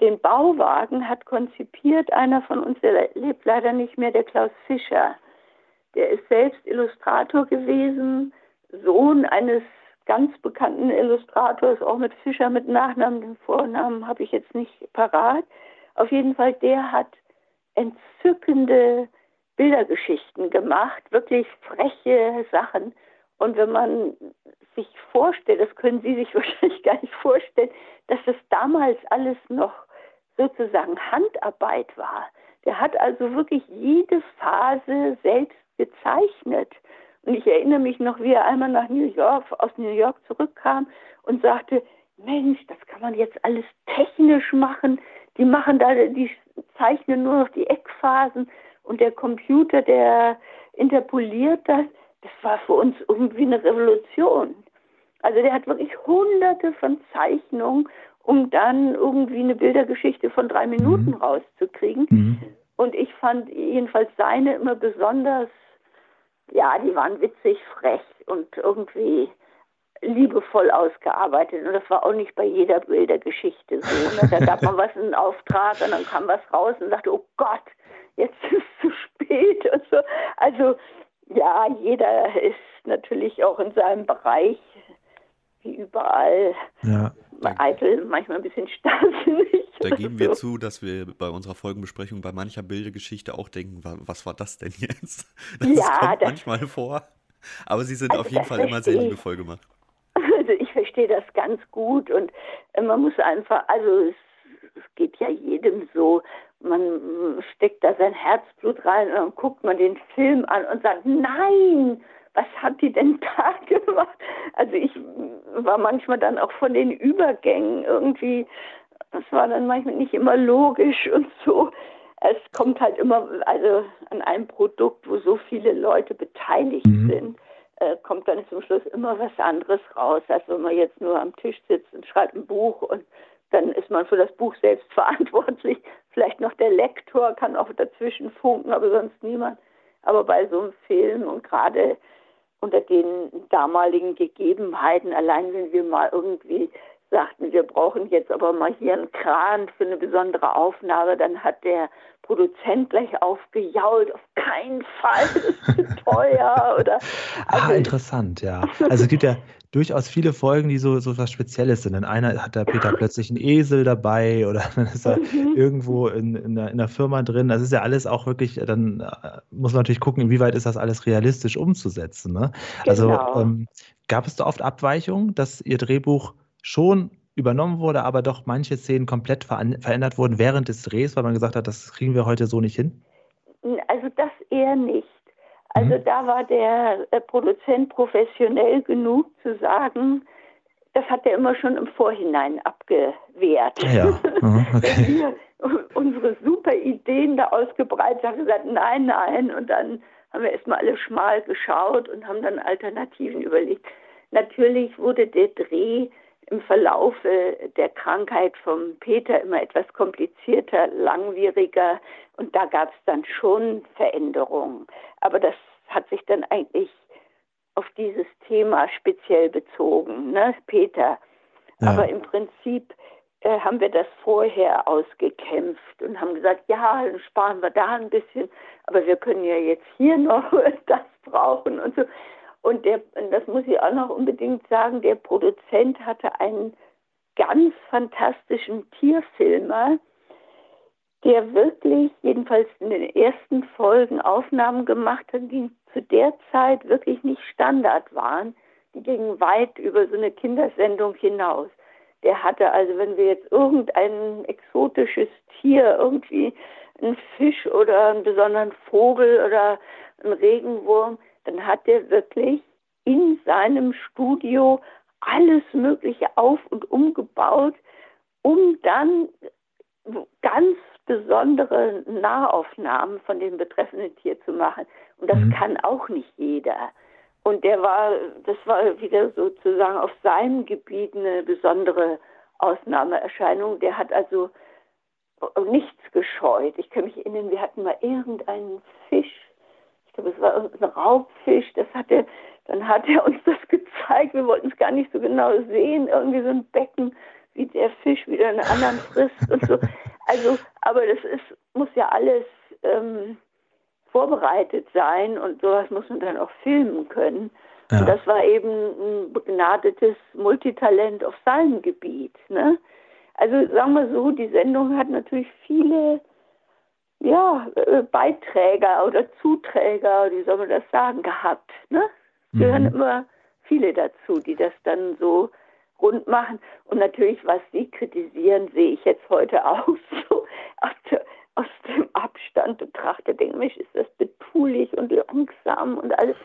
den 0.00 0.20
Bauwagen 0.20 1.08
hat 1.08 1.24
konzipiert 1.24 2.12
einer 2.12 2.42
von 2.42 2.62
uns, 2.62 2.78
der 2.80 3.08
lebt 3.14 3.44
leider 3.44 3.72
nicht 3.72 3.96
mehr, 3.98 4.10
der 4.10 4.24
Klaus 4.24 4.50
Fischer. 4.66 5.16
Der 5.94 6.10
ist 6.10 6.26
selbst 6.28 6.60
Illustrator 6.66 7.46
gewesen, 7.46 8.32
Sohn 8.84 9.24
eines 9.26 9.62
ganz 10.06 10.36
bekannten 10.38 10.90
Illustrators, 10.90 11.80
auch 11.82 11.98
mit 11.98 12.12
Fischer 12.22 12.50
mit 12.50 12.68
Nachnamen, 12.68 13.20
den 13.20 13.36
Vornamen 13.36 14.06
habe 14.06 14.22
ich 14.22 14.32
jetzt 14.32 14.54
nicht 14.54 14.72
parat. 14.92 15.44
Auf 15.94 16.10
jeden 16.10 16.34
Fall, 16.34 16.54
der 16.54 16.90
hat 16.90 17.08
entzückende 17.74 19.08
Bildergeschichten 19.56 20.50
gemacht, 20.50 21.02
wirklich 21.10 21.46
freche 21.60 22.44
Sachen. 22.50 22.94
Und 23.42 23.56
wenn 23.56 23.72
man 23.72 24.16
sich 24.76 24.86
vorstellt, 25.10 25.60
das 25.60 25.74
können 25.74 26.00
Sie 26.02 26.14
sich 26.14 26.32
wahrscheinlich 26.34 26.80
gar 26.84 27.00
nicht 27.00 27.12
vorstellen, 27.14 27.70
dass 28.06 28.20
das 28.24 28.36
damals 28.50 28.96
alles 29.10 29.36
noch 29.48 29.72
sozusagen 30.36 30.96
Handarbeit 31.10 31.88
war. 31.98 32.26
Der 32.64 32.80
hat 32.80 32.96
also 33.00 33.34
wirklich 33.34 33.64
jede 33.66 34.22
Phase 34.38 35.18
selbst 35.24 35.56
gezeichnet. 35.76 36.70
Und 37.22 37.34
ich 37.34 37.44
erinnere 37.44 37.80
mich 37.80 37.98
noch, 37.98 38.20
wie 38.20 38.32
er 38.32 38.44
einmal 38.44 38.68
nach 38.68 38.88
New 38.88 39.08
York, 39.12 39.44
aus 39.58 39.72
New 39.76 39.90
York 39.90 40.16
zurückkam 40.28 40.86
und 41.24 41.42
sagte, 41.42 41.82
Mensch, 42.18 42.60
das 42.68 42.78
kann 42.86 43.00
man 43.00 43.14
jetzt 43.14 43.44
alles 43.44 43.64
technisch 43.86 44.52
machen. 44.52 45.00
Die 45.36 45.44
machen 45.44 45.80
da, 45.80 45.92
die 45.94 46.30
zeichnen 46.78 47.24
nur 47.24 47.40
noch 47.40 47.48
die 47.48 47.66
Eckphasen 47.66 48.48
und 48.84 49.00
der 49.00 49.10
Computer, 49.10 49.82
der 49.82 50.38
interpoliert 50.74 51.60
das 51.68 51.86
das 52.22 52.32
war 52.42 52.58
für 52.60 52.74
uns 52.74 52.96
irgendwie 53.08 53.42
eine 53.42 53.62
Revolution. 53.62 54.54
Also 55.22 55.40
der 55.40 55.52
hat 55.52 55.66
wirklich 55.66 55.90
hunderte 56.06 56.72
von 56.74 57.00
Zeichnungen, 57.12 57.88
um 58.22 58.50
dann 58.50 58.94
irgendwie 58.94 59.40
eine 59.40 59.54
Bildergeschichte 59.54 60.30
von 60.30 60.48
drei 60.48 60.66
Minuten 60.66 61.10
mhm. 61.10 61.14
rauszukriegen. 61.14 62.06
Mhm. 62.10 62.42
Und 62.76 62.94
ich 62.94 63.12
fand 63.14 63.48
jedenfalls 63.48 64.10
seine 64.16 64.54
immer 64.54 64.74
besonders, 64.74 65.48
ja, 66.50 66.78
die 66.78 66.94
waren 66.94 67.20
witzig, 67.20 67.58
frech 67.78 68.00
und 68.26 68.56
irgendwie 68.56 69.30
liebevoll 70.00 70.70
ausgearbeitet. 70.70 71.64
Und 71.66 71.74
das 71.74 71.88
war 71.88 72.04
auch 72.04 72.12
nicht 72.12 72.34
bei 72.34 72.44
jeder 72.44 72.80
Bildergeschichte 72.80 73.80
so. 73.80 74.26
Ne? 74.26 74.30
Da 74.30 74.44
gab 74.44 74.62
man 74.62 74.76
was 74.76 74.94
in 74.96 75.14
Auftrag 75.14 75.80
und 75.80 75.92
dann 75.92 76.04
kam 76.04 76.26
was 76.26 76.40
raus 76.52 76.74
und 76.80 76.90
dachte, 76.90 77.12
oh 77.12 77.24
Gott, 77.36 77.62
jetzt 78.16 78.34
ist 78.50 78.52
es 78.56 78.80
zu 78.80 78.90
spät 78.90 79.72
und 79.72 79.82
so. 79.90 79.98
Also 80.36 80.76
ja, 81.34 81.66
jeder 81.82 82.42
ist 82.42 82.56
natürlich 82.84 83.42
auch 83.44 83.58
in 83.58 83.72
seinem 83.72 84.06
Bereich, 84.06 84.58
wie 85.62 85.76
überall, 85.76 86.54
ja. 86.82 87.12
eitel, 87.58 88.04
manchmal 88.04 88.38
ein 88.38 88.42
bisschen 88.42 88.68
starrsinnig. 88.68 89.68
Da 89.80 89.90
geben 89.90 90.18
wir 90.18 90.28
so. 90.28 90.34
zu, 90.34 90.58
dass 90.58 90.82
wir 90.82 91.06
bei 91.06 91.28
unserer 91.28 91.54
Folgenbesprechung 91.54 92.20
bei 92.20 92.32
mancher 92.32 92.62
Bildergeschichte 92.62 93.34
auch 93.34 93.48
denken, 93.48 93.80
was 93.82 94.26
war 94.26 94.34
das 94.34 94.58
denn 94.58 94.72
jetzt? 94.76 95.26
Das 95.58 95.68
ja, 95.68 95.98
kommt 95.98 96.22
das 96.22 96.28
manchmal 96.28 96.58
vor. 96.66 97.02
Aber 97.66 97.82
sie 97.84 97.96
sind 97.96 98.12
also 98.12 98.22
auf 98.22 98.30
jeden 98.30 98.44
Fall 98.44 98.60
immer 98.60 98.82
sehr 98.82 98.94
liebevoll 98.94 99.36
gemacht. 99.36 99.66
Also 100.14 100.52
ich 100.52 100.70
verstehe 100.72 101.08
das 101.08 101.24
ganz 101.34 101.60
gut 101.70 102.10
und 102.10 102.30
äh, 102.74 102.82
man 102.82 103.02
muss 103.02 103.18
einfach, 103.18 103.64
also 103.68 104.08
es, 104.08 104.14
es 104.74 104.94
geht 104.94 105.16
ja 105.18 105.28
jedem 105.30 105.88
so, 105.94 106.22
man 106.62 107.42
steckt 107.54 107.82
da 107.84 107.94
sein 107.98 108.12
Herzblut 108.12 108.84
rein 108.84 109.08
und 109.08 109.14
dann 109.14 109.34
guckt 109.34 109.64
man 109.64 109.76
den 109.76 109.96
Film 110.14 110.44
an 110.46 110.64
und 110.66 110.82
sagt, 110.82 111.04
nein, 111.04 112.02
was 112.34 112.46
hat 112.56 112.80
die 112.80 112.92
denn 112.92 113.18
da 113.36 113.54
gemacht? 113.66 114.16
Also 114.54 114.74
ich 114.74 114.92
war 115.54 115.78
manchmal 115.78 116.18
dann 116.18 116.38
auch 116.38 116.52
von 116.52 116.74
den 116.74 116.90
Übergängen 116.90 117.84
irgendwie, 117.84 118.46
das 119.12 119.24
war 119.30 119.48
dann 119.48 119.66
manchmal 119.66 119.96
nicht 119.96 120.14
immer 120.14 120.36
logisch 120.36 121.08
und 121.12 121.26
so. 121.44 121.70
Es 122.20 122.36
kommt 122.52 122.80
halt 122.80 122.98
immer, 122.98 123.28
also 123.46 123.84
an 124.10 124.22
einem 124.22 124.46
Produkt, 124.46 125.08
wo 125.08 125.18
so 125.18 125.36
viele 125.48 125.72
Leute 125.72 126.14
beteiligt 126.14 126.86
mhm. 126.86 127.10
sind, 127.10 127.38
äh, 127.76 127.96
kommt 128.04 128.28
dann 128.28 128.46
zum 128.48 128.62
Schluss 128.62 128.86
immer 128.92 129.18
was 129.18 129.32
anderes 129.38 129.80
raus, 129.96 130.22
als 130.28 130.44
wenn 130.46 130.62
man 130.62 130.76
jetzt 130.76 131.00
nur 131.00 131.20
am 131.20 131.34
Tisch 131.36 131.60
sitzt 131.68 131.92
und 131.92 132.06
schreibt 132.06 132.34
ein 132.34 132.46
Buch 132.46 132.80
und 132.82 133.04
dann 133.52 133.72
ist 133.72 133.90
man 133.90 134.06
für 134.06 134.16
das 134.16 134.32
Buch 134.32 134.54
selbst 134.60 134.90
verantwortlich. 134.92 135.78
Vielleicht 136.10 136.40
noch 136.40 136.52
der 136.54 136.70
Lektor 136.70 137.34
kann 137.34 137.56
auch 137.56 137.72
dazwischen 137.72 138.30
funken, 138.30 138.72
aber 138.72 138.90
sonst 138.90 139.22
niemand. 139.22 139.58
Aber 140.02 140.24
bei 140.24 140.46
so 140.48 140.60
einem 140.60 140.72
Film 140.86 141.22
und 141.22 141.44
gerade 141.44 141.96
unter 142.60 142.80
den 142.80 143.30
damaligen 143.50 144.14
Gegebenheiten, 144.14 145.12
allein 145.12 145.52
wenn 145.52 145.72
wir 145.72 145.84
mal 145.84 146.10
irgendwie 146.12 146.70
sagten, 147.10 147.52
wir 147.52 147.62
brauchen 147.62 148.08
jetzt 148.10 148.30
aber 148.32 148.52
mal 148.52 148.74
hier 148.78 148.94
einen 148.94 149.12
Kran 149.12 149.68
für 149.76 149.84
eine 149.84 149.96
besondere 149.96 150.56
Aufnahme, 150.56 151.16
dann 151.16 151.42
hat 151.42 151.62
der 151.62 151.88
Produzent 152.22 152.90
gleich 152.90 153.22
aufgejault, 153.22 154.12
auf 154.14 154.20
keinen 154.34 154.82
Fall, 155.00 155.28
das 155.34 155.44
ist 155.44 155.64
zu 155.76 155.96
teuer. 156.04 156.76
Oder, 156.80 156.98
ah, 157.46 157.54
also 157.54 157.72
ah, 157.72 157.76
interessant, 157.76 158.40
ja. 158.40 158.62
Also 158.88 159.04
es 159.04 159.08
gibt 159.08 159.22
ja 159.22 159.36
durchaus 159.72 160.06
viele 160.06 160.32
Folgen, 160.34 160.68
die 160.68 160.78
so, 160.78 161.00
so 161.00 161.18
was 161.18 161.32
Spezielles 161.32 161.82
sind. 161.82 161.94
In 161.94 162.04
einer 162.04 162.40
hat 162.42 162.54
der 162.54 162.64
Peter 162.64 162.92
plötzlich 162.92 163.30
einen 163.30 163.40
Esel 163.40 163.84
dabei 163.84 164.46
oder 164.46 164.62
dann 164.76 164.86
ist 164.86 165.06
er 165.06 165.16
mhm. 165.16 165.56
irgendwo 165.56 166.08
in, 166.08 166.36
in, 166.36 166.58
einer, 166.58 166.70
in, 166.70 166.78
einer, 166.78 166.88
Firma 166.88 167.22
drin. 167.22 167.48
Das 167.48 167.62
ist 167.62 167.72
ja 167.72 167.80
alles 167.80 168.06
auch 168.06 168.26
wirklich, 168.26 168.60
dann 168.66 169.00
äh, 169.00 169.38
muss 169.50 169.72
man 169.72 169.80
natürlich 169.80 170.00
gucken, 170.00 170.22
inwieweit 170.22 170.54
ist 170.54 170.66
das 170.66 170.76
alles 170.76 171.06
realistisch 171.06 171.56
umzusetzen. 171.56 172.34
Ne? 172.34 172.52
Also, 172.86 173.08
genau. 173.08 173.18
Also 173.18 173.40
ähm, 173.40 173.66
gab 174.08 174.26
es 174.26 174.36
da 174.36 174.46
oft 174.46 174.60
Abweichungen, 174.60 175.34
dass 175.34 175.62
Ihr 175.62 175.78
Drehbuch 175.78 176.34
schon 176.60 177.10
übernommen 177.34 177.78
wurde, 177.78 178.04
aber 178.04 178.20
doch 178.20 178.44
manche 178.44 178.76
Szenen 178.76 179.06
komplett 179.06 179.44
verändert 179.44 180.18
wurden 180.18 180.38
während 180.38 180.68
des 180.68 180.82
Drehs, 180.82 181.16
weil 181.16 181.22
man 181.22 181.32
gesagt 181.32 181.56
hat, 181.56 181.66
das 181.66 181.92
kriegen 181.92 182.14
wir 182.14 182.26
heute 182.26 182.46
so 182.46 182.60
nicht 182.60 182.76
hin? 182.76 183.02
Also 183.88 184.08
das 184.16 184.30
eher 184.50 184.76
nicht. 184.76 185.08
Also 185.74 185.96
mhm. 185.96 186.04
da 186.04 186.26
war 186.26 186.44
der 186.44 187.06
äh, 187.10 187.20
Produzent 187.20 187.88
professionell 187.90 188.82
genug 188.82 189.26
zu 189.42 189.56
sagen, 189.58 190.26
das 190.94 191.04
hat 191.06 191.24
er 191.24 191.34
immer 191.34 191.54
schon 191.54 191.76
im 191.76 191.86
Vorhinein 191.86 192.60
abgewehrt. 192.64 193.82
Ja, 193.82 194.04
mhm, 194.42 194.66
okay. 194.76 194.92
Wenn 194.96 195.18
wir 195.18 195.34
unsere 195.94 196.36
super 196.44 196.74
Ideen 196.74 197.36
da 197.36 197.46
ausgebreitet 197.46 198.22
haben, 198.22 198.38
gesagt, 198.38 198.66
nein, 198.66 199.06
nein, 199.06 199.50
und 199.54 199.70
dann 199.70 200.02
haben 200.32 200.42
wir 200.42 200.52
erstmal 200.52 200.78
alle 200.78 200.96
schmal 200.96 201.42
geschaut 201.42 202.08
und 202.08 202.26
haben 202.26 202.42
dann 202.42 202.58
Alternativen 202.58 203.42
überlegt. 203.42 203.86
Natürlich 204.30 204.98
wurde 204.98 205.26
der 205.26 205.48
Dreh 205.48 206.08
im 206.50 206.60
Verlaufe 206.62 207.56
der 207.76 207.88
Krankheit 207.90 208.56
vom 208.58 208.96
Peter 209.00 209.40
immer 209.40 209.62
etwas 209.62 209.86
komplizierter, 209.92 210.88
langwieriger 210.88 212.00
und 212.36 212.54
da 212.54 212.66
gab 212.66 212.90
es 212.90 213.04
dann 213.06 213.24
schon 213.24 213.84
Veränderungen. 213.96 214.86
Aber 215.20 215.38
das 215.38 215.54
hat 215.88 216.08
sich 216.08 216.20
dann 216.26 216.44
eigentlich 216.44 216.90
auf 217.74 217.86
dieses 217.96 218.26
Thema 218.46 218.88
speziell 218.88 219.48
bezogen, 219.48 220.32
ne, 220.32 220.54
Peter. 220.66 221.18
Ja. 221.80 221.90
Aber 221.90 222.08
im 222.08 222.20
Prinzip 222.22 222.94
äh, 223.40 223.58
haben 223.58 223.80
wir 223.80 223.88
das 223.88 224.06
vorher 224.22 224.86
ausgekämpft 224.86 226.02
und 226.02 226.20
haben 226.20 226.34
gesagt, 226.34 226.64
ja, 226.68 227.04
dann 227.04 227.18
sparen 227.20 227.60
wir 227.60 227.70
da 227.70 227.96
ein 227.96 228.10
bisschen, 228.10 228.48
aber 228.84 229.06
wir 229.06 229.16
können 229.16 229.44
ja 229.44 229.56
jetzt 229.56 229.86
hier 229.96 230.16
noch 230.18 230.44
das 230.86 231.00
brauchen 231.24 231.80
und 231.80 231.94
so. 231.96 232.02
Und 232.62 232.84
der, 232.84 233.00
das 233.30 233.46
muss 233.46 233.64
ich 233.66 233.78
auch 233.80 233.92
noch 233.92 234.10
unbedingt 234.10 234.66
sagen, 234.68 235.02
der 235.02 235.16
Produzent 235.16 235.98
hatte 236.00 236.40
einen 236.40 236.74
ganz 237.36 237.74
fantastischen 237.90 238.88
Tierfilmer, 238.92 239.98
der 241.24 241.52
wirklich, 241.54 242.10
jedenfalls 242.22 242.68
in 242.80 242.90
den 242.90 243.14
ersten 243.14 243.64
Folgen 243.76 244.20
Aufnahmen 244.20 244.84
gemacht 244.84 245.26
hat, 245.32 245.42
die 245.42 245.70
zu 245.92 246.02
der 246.02 246.32
Zeit 246.50 246.86
wirklich 246.88 247.22
nicht 247.22 247.40
Standard 247.52 248.12
waren. 248.14 248.54
Die 248.94 249.02
gingen 249.02 249.40
weit 249.40 249.78
über 249.78 250.06
so 250.08 250.16
eine 250.16 250.30
Kindersendung 250.30 251.14
hinaus. 251.14 251.68
Der 252.22 252.42
hatte 252.42 252.70
also, 252.70 252.96
wenn 252.98 253.16
wir 253.16 253.26
jetzt 253.26 253.50
irgendein 253.50 254.44
exotisches 254.44 255.28
Tier, 255.60 255.96
irgendwie 255.98 256.52
einen 257.00 257.16
Fisch 257.36 257.66
oder 257.66 258.08
einen 258.08 258.22
besonderen 258.22 258.72
Vogel 258.88 259.44
oder 259.44 259.78
einen 260.22 260.34
Regenwurm, 260.34 261.18
dann 261.44 261.66
hat 261.66 261.86
er 261.86 262.08
wirklich 262.10 262.62
in 263.04 263.40
seinem 263.44 263.92
Studio 263.92 264.80
alles 265.20 265.62
Mögliche 265.72 266.26
auf 266.36 266.58
und 266.70 266.90
umgebaut, 266.90 267.74
um 268.42 268.78
dann 268.82 269.28
ganz 270.42 270.76
besondere 271.06 272.02
Nahaufnahmen 272.06 273.20
von 273.20 273.40
dem 273.40 273.56
betreffenden 273.56 274.14
Tier 274.16 274.40
zu 274.42 274.52
machen. 274.52 274.86
Und 275.18 275.30
das 275.30 275.38
mhm. 275.38 275.52
kann 275.52 275.76
auch 275.78 276.08
nicht 276.08 276.32
jeder. 276.36 276.90
Und 277.44 277.64
der 277.64 277.82
war, 277.82 278.12
das 278.44 278.56
war 278.64 279.00
wieder 279.00 279.30
sozusagen 279.30 279.98
auf 279.98 280.10
seinem 280.22 280.64
Gebiet 280.64 281.14
eine 281.16 281.42
besondere 281.42 282.18
Ausnahmeerscheinung. 282.58 283.80
Der 283.80 283.98
hat 283.98 284.12
also 284.12 284.50
nichts 285.66 286.02
gescheut. 286.12 286.74
Ich 286.76 286.88
kann 286.90 287.04
mich 287.04 287.16
erinnern, 287.16 287.50
wir 287.50 287.60
hatten 287.60 287.82
mal 287.82 287.96
irgendeinen 288.00 288.80
Fisch, 289.08 289.41
ich 290.12 290.16
glaube, 290.16 290.30
es 290.30 290.40
war 290.42 290.54
ein 290.56 290.90
Raubfisch, 290.90 291.72
das 291.74 291.86
hat 291.94 292.10
er, 292.10 292.26
dann 292.66 292.86
hat 292.86 293.08
er 293.08 293.24
uns 293.24 293.38
das 293.46 293.56
gezeigt, 293.68 294.34
wir 294.34 294.46
wollten 294.46 294.68
es 294.68 294.76
gar 294.76 294.90
nicht 294.90 295.10
so 295.10 295.18
genau 295.18 295.52
sehen, 295.68 296.06
irgendwie 296.08 296.42
so 296.42 296.48
ein 296.48 296.64
Becken, 296.66 297.16
wie 297.54 297.64
der 297.66 297.88
Fisch 298.02 298.26
wieder 298.26 298.48
einen 298.48 298.60
anderen 298.60 298.98
frisst 298.98 299.50
und 299.50 299.64
so. 299.66 299.78
Also, 300.26 300.58
aber 300.82 301.06
das 301.06 301.18
ist, 301.24 301.56
muss 301.74 301.88
ja 301.94 302.08
alles 302.10 302.44
ähm, 302.82 303.38
vorbereitet 304.10 304.86
sein 304.92 305.38
und 305.38 305.62
sowas 305.62 305.88
muss 305.90 306.08
man 306.10 306.20
dann 306.20 306.36
auch 306.36 306.50
filmen 306.62 307.08
können. 307.08 307.50
Ja. 307.90 308.00
Und 308.00 308.08
das 308.08 308.26
war 308.26 308.44
eben 308.44 308.68
ein 308.68 309.32
begnadetes 309.32 310.16
Multitalent 310.34 311.24
auf 311.24 311.34
seinem 311.46 311.80
Gebiet. 311.80 312.34
Ne? 312.50 312.78
Also 313.34 313.66
sagen 313.72 313.94
wir 313.94 314.12
so, 314.12 314.30
die 314.30 314.48
Sendung 314.48 314.96
hat 314.96 315.08
natürlich 315.08 315.48
viele 315.66 316.20
ja, 317.22 317.66
äh, 317.76 318.02
Beiträger 318.02 319.06
oder 319.06 319.24
Zuträger, 319.40 320.30
wie 320.30 320.42
soll 320.44 320.58
man 320.58 320.68
das 320.68 320.82
sagen, 320.90 321.22
gehabt. 321.22 321.70
Ne? 321.88 322.02
Es 322.52 322.58
gehören 322.58 322.84
mhm. 322.84 322.94
immer 322.94 323.24
viele 323.62 323.92
dazu, 323.92 324.40
die 324.40 324.56
das 324.56 324.72
dann 324.84 325.16
so 325.18 325.50
rund 326.00 326.26
machen. 326.26 326.58
Und 326.86 326.98
natürlich, 326.98 327.38
was 327.44 327.60
Sie 327.70 327.88
kritisieren, 327.90 328.68
sehe 328.74 328.94
ich 328.94 329.04
jetzt 329.04 329.28
heute 329.30 329.64
auch 329.64 329.86
so 329.86 330.46
aus, 330.80 330.90
der, 331.10 331.24
aus 331.54 331.66
dem 331.86 332.08
Abstand 332.14 332.78
betrachtet. 332.78 333.38
Denke 333.38 333.64
ich, 333.66 333.78
ist 333.78 333.94
das 333.94 334.06
betulich 334.18 334.92
und 334.98 335.12
langsam 335.12 335.98
und 335.98 336.18
alles. 336.18 336.36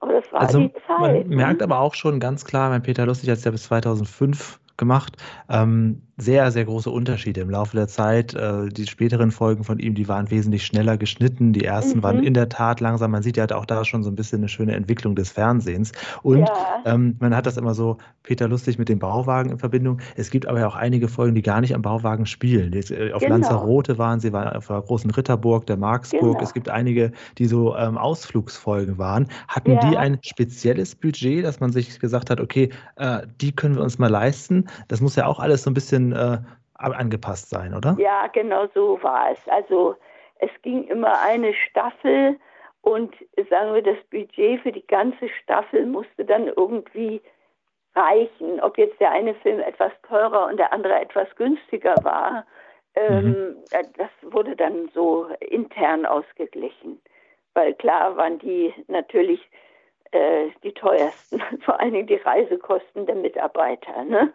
Aber 0.00 0.14
das 0.14 0.32
war 0.32 0.40
also 0.40 0.60
die 0.60 0.72
Zeit. 0.86 0.98
Man 0.98 1.28
ne? 1.28 1.36
merkt 1.36 1.62
aber 1.62 1.78
auch 1.78 1.94
schon 1.94 2.20
ganz 2.20 2.46
klar, 2.46 2.70
mein 2.70 2.82
Peter 2.82 3.04
Lustig 3.04 3.28
hat 3.28 3.36
es 3.36 3.44
ja 3.44 3.50
bis 3.50 3.64
2005 3.64 4.58
gemacht. 4.78 5.16
Ähm, 5.50 6.02
sehr, 6.20 6.50
sehr 6.50 6.64
große 6.64 6.90
Unterschiede 6.90 7.40
im 7.40 7.50
Laufe 7.50 7.76
der 7.76 7.88
Zeit. 7.88 8.34
Äh, 8.34 8.68
die 8.68 8.86
späteren 8.86 9.30
Folgen 9.30 9.64
von 9.64 9.78
ihm, 9.78 9.94
die 9.94 10.08
waren 10.08 10.30
wesentlich 10.30 10.66
schneller 10.66 10.96
geschnitten. 10.96 11.52
Die 11.52 11.64
ersten 11.64 11.98
mhm. 11.98 12.02
waren 12.02 12.22
in 12.22 12.34
der 12.34 12.48
Tat 12.48 12.80
langsam. 12.80 13.10
Man 13.10 13.22
sieht 13.22 13.36
ja 13.36 13.46
auch 13.54 13.66
da 13.66 13.84
schon 13.84 14.02
so 14.02 14.10
ein 14.10 14.16
bisschen 14.16 14.40
eine 14.40 14.48
schöne 14.48 14.74
Entwicklung 14.74 15.14
des 15.14 15.30
Fernsehens. 15.30 15.92
Und 16.22 16.40
ja. 16.40 16.82
ähm, 16.84 17.16
man 17.20 17.34
hat 17.34 17.46
das 17.46 17.56
immer 17.56 17.74
so, 17.74 17.96
Peter 18.22 18.48
Lustig 18.48 18.78
mit 18.78 18.88
dem 18.88 18.98
Bauwagen 18.98 19.50
in 19.50 19.58
Verbindung. 19.58 20.00
Es 20.16 20.30
gibt 20.30 20.46
aber 20.46 20.60
ja 20.60 20.66
auch 20.66 20.76
einige 20.76 21.08
Folgen, 21.08 21.34
die 21.34 21.42
gar 21.42 21.60
nicht 21.60 21.74
am 21.74 21.82
Bauwagen 21.82 22.26
spielen. 22.26 22.72
Äh, 22.72 23.12
auf 23.12 23.22
genau. 23.22 23.36
Lanzarote 23.36 23.98
waren 23.98 24.20
sie, 24.20 24.32
waren 24.32 24.48
auf 24.56 24.66
der 24.66 24.80
großen 24.80 25.10
Ritterburg, 25.10 25.66
der 25.66 25.76
Marksburg. 25.76 26.20
Genau. 26.34 26.42
Es 26.42 26.52
gibt 26.52 26.68
einige, 26.68 27.12
die 27.38 27.46
so 27.46 27.76
ähm, 27.76 27.96
Ausflugsfolgen 27.96 28.98
waren. 28.98 29.26
Hatten 29.48 29.72
ja. 29.72 29.90
die 29.90 29.96
ein 29.96 30.18
spezielles 30.22 30.94
Budget, 30.94 31.44
dass 31.44 31.60
man 31.60 31.72
sich 31.72 31.98
gesagt 31.98 32.30
hat, 32.30 32.40
okay, 32.40 32.70
äh, 32.96 33.20
die 33.40 33.52
können 33.52 33.76
wir 33.76 33.82
uns 33.82 33.98
mal 33.98 34.10
leisten? 34.10 34.66
Das 34.88 35.00
muss 35.00 35.16
ja 35.16 35.26
auch 35.26 35.40
alles 35.40 35.62
so 35.62 35.70
ein 35.70 35.74
bisschen 35.74 36.09
äh, 36.12 36.38
angepasst 36.74 37.50
sein, 37.50 37.74
oder? 37.74 37.96
Ja, 37.98 38.26
genau 38.28 38.66
so 38.74 39.02
war 39.02 39.30
es. 39.32 39.48
Also 39.48 39.96
es 40.38 40.50
ging 40.62 40.84
immer 40.84 41.20
eine 41.20 41.52
Staffel 41.54 42.38
und 42.82 43.14
sagen 43.50 43.74
wir, 43.74 43.82
das 43.82 44.02
Budget 44.10 44.60
für 44.62 44.72
die 44.72 44.86
ganze 44.86 45.28
Staffel 45.28 45.84
musste 45.86 46.24
dann 46.24 46.46
irgendwie 46.46 47.20
reichen. 47.94 48.60
Ob 48.60 48.78
jetzt 48.78 48.98
der 49.00 49.10
eine 49.10 49.34
Film 49.34 49.60
etwas 49.60 49.92
teurer 50.08 50.46
und 50.46 50.56
der 50.56 50.72
andere 50.72 50.98
etwas 51.00 51.28
günstiger 51.36 51.94
war, 52.02 52.44
ähm, 52.94 53.24
mhm. 53.24 53.56
Äh, 53.70 53.84
das 53.96 54.10
wurde 54.32 54.56
dann 54.56 54.88
so 54.94 55.28
intern 55.40 56.06
ausgeglichen. 56.06 57.00
Weil 57.54 57.74
klar 57.74 58.16
waren 58.16 58.38
die 58.38 58.72
natürlich 58.88 59.40
äh, 60.12 60.48
die 60.62 60.72
teuersten, 60.72 61.40
vor 61.64 61.78
allen 61.78 61.92
Dingen 61.92 62.06
die 62.06 62.16
Reisekosten 62.16 63.06
der 63.06 63.16
Mitarbeiter. 63.16 64.04
Ne? 64.04 64.32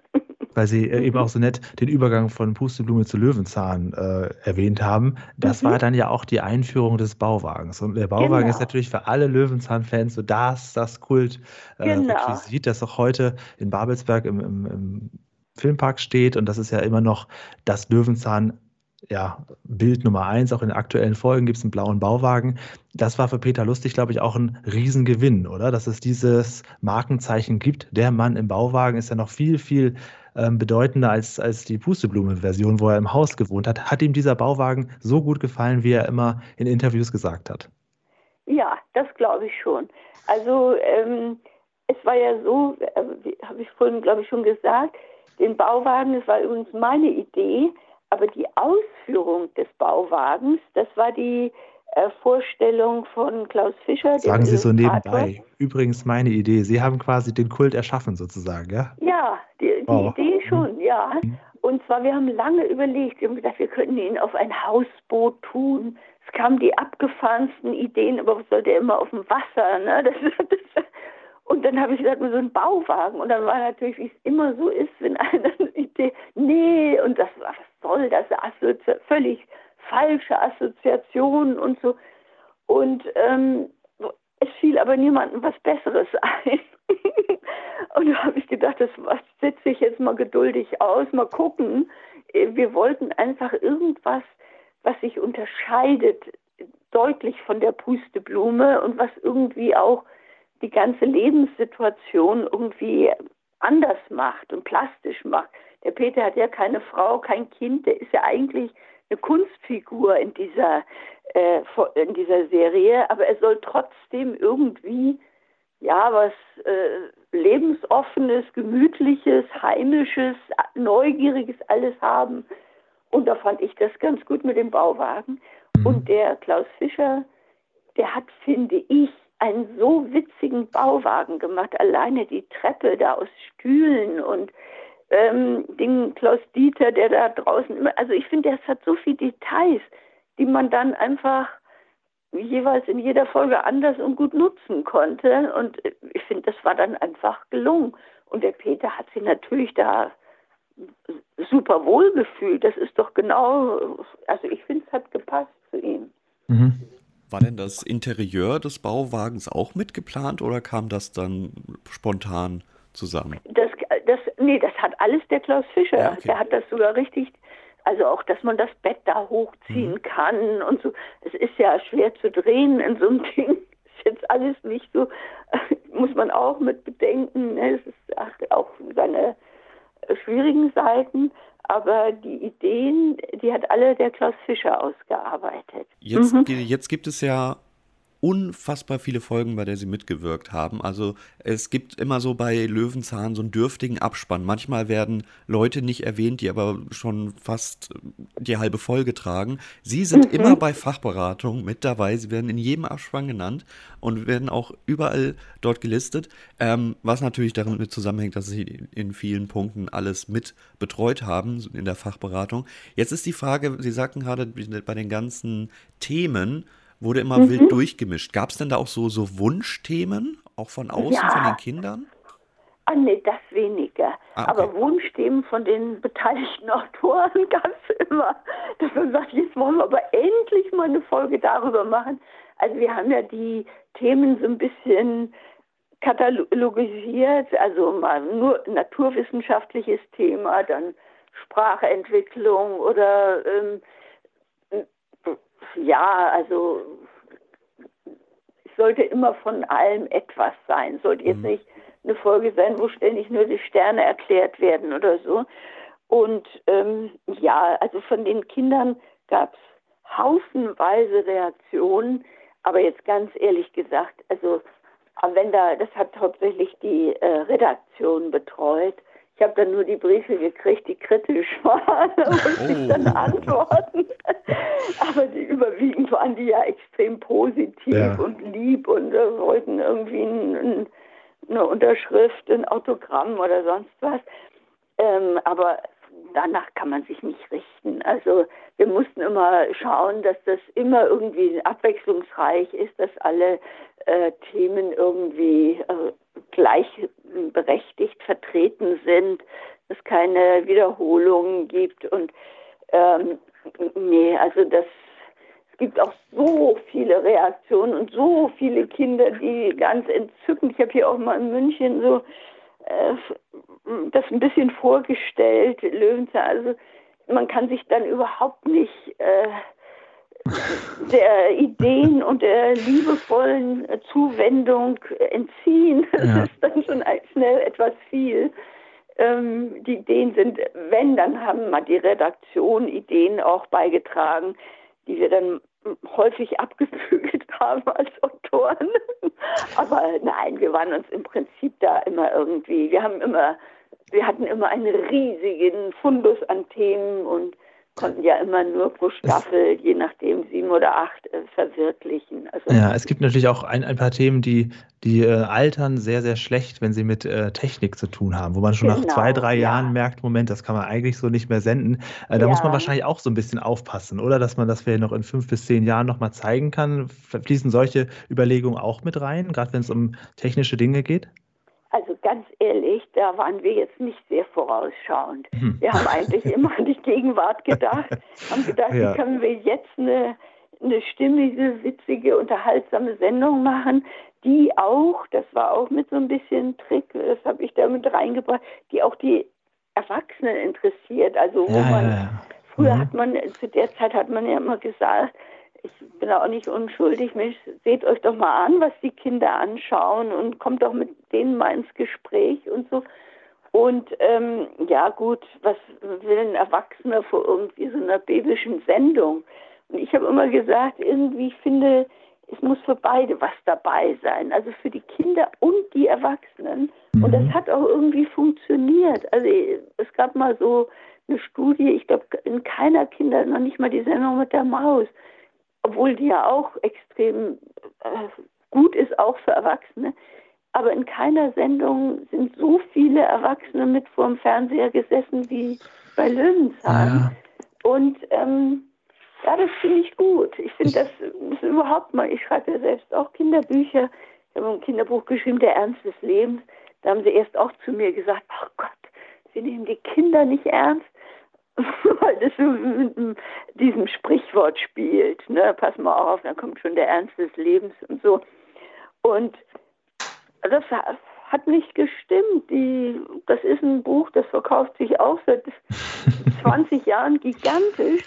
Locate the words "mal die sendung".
423.80-424.40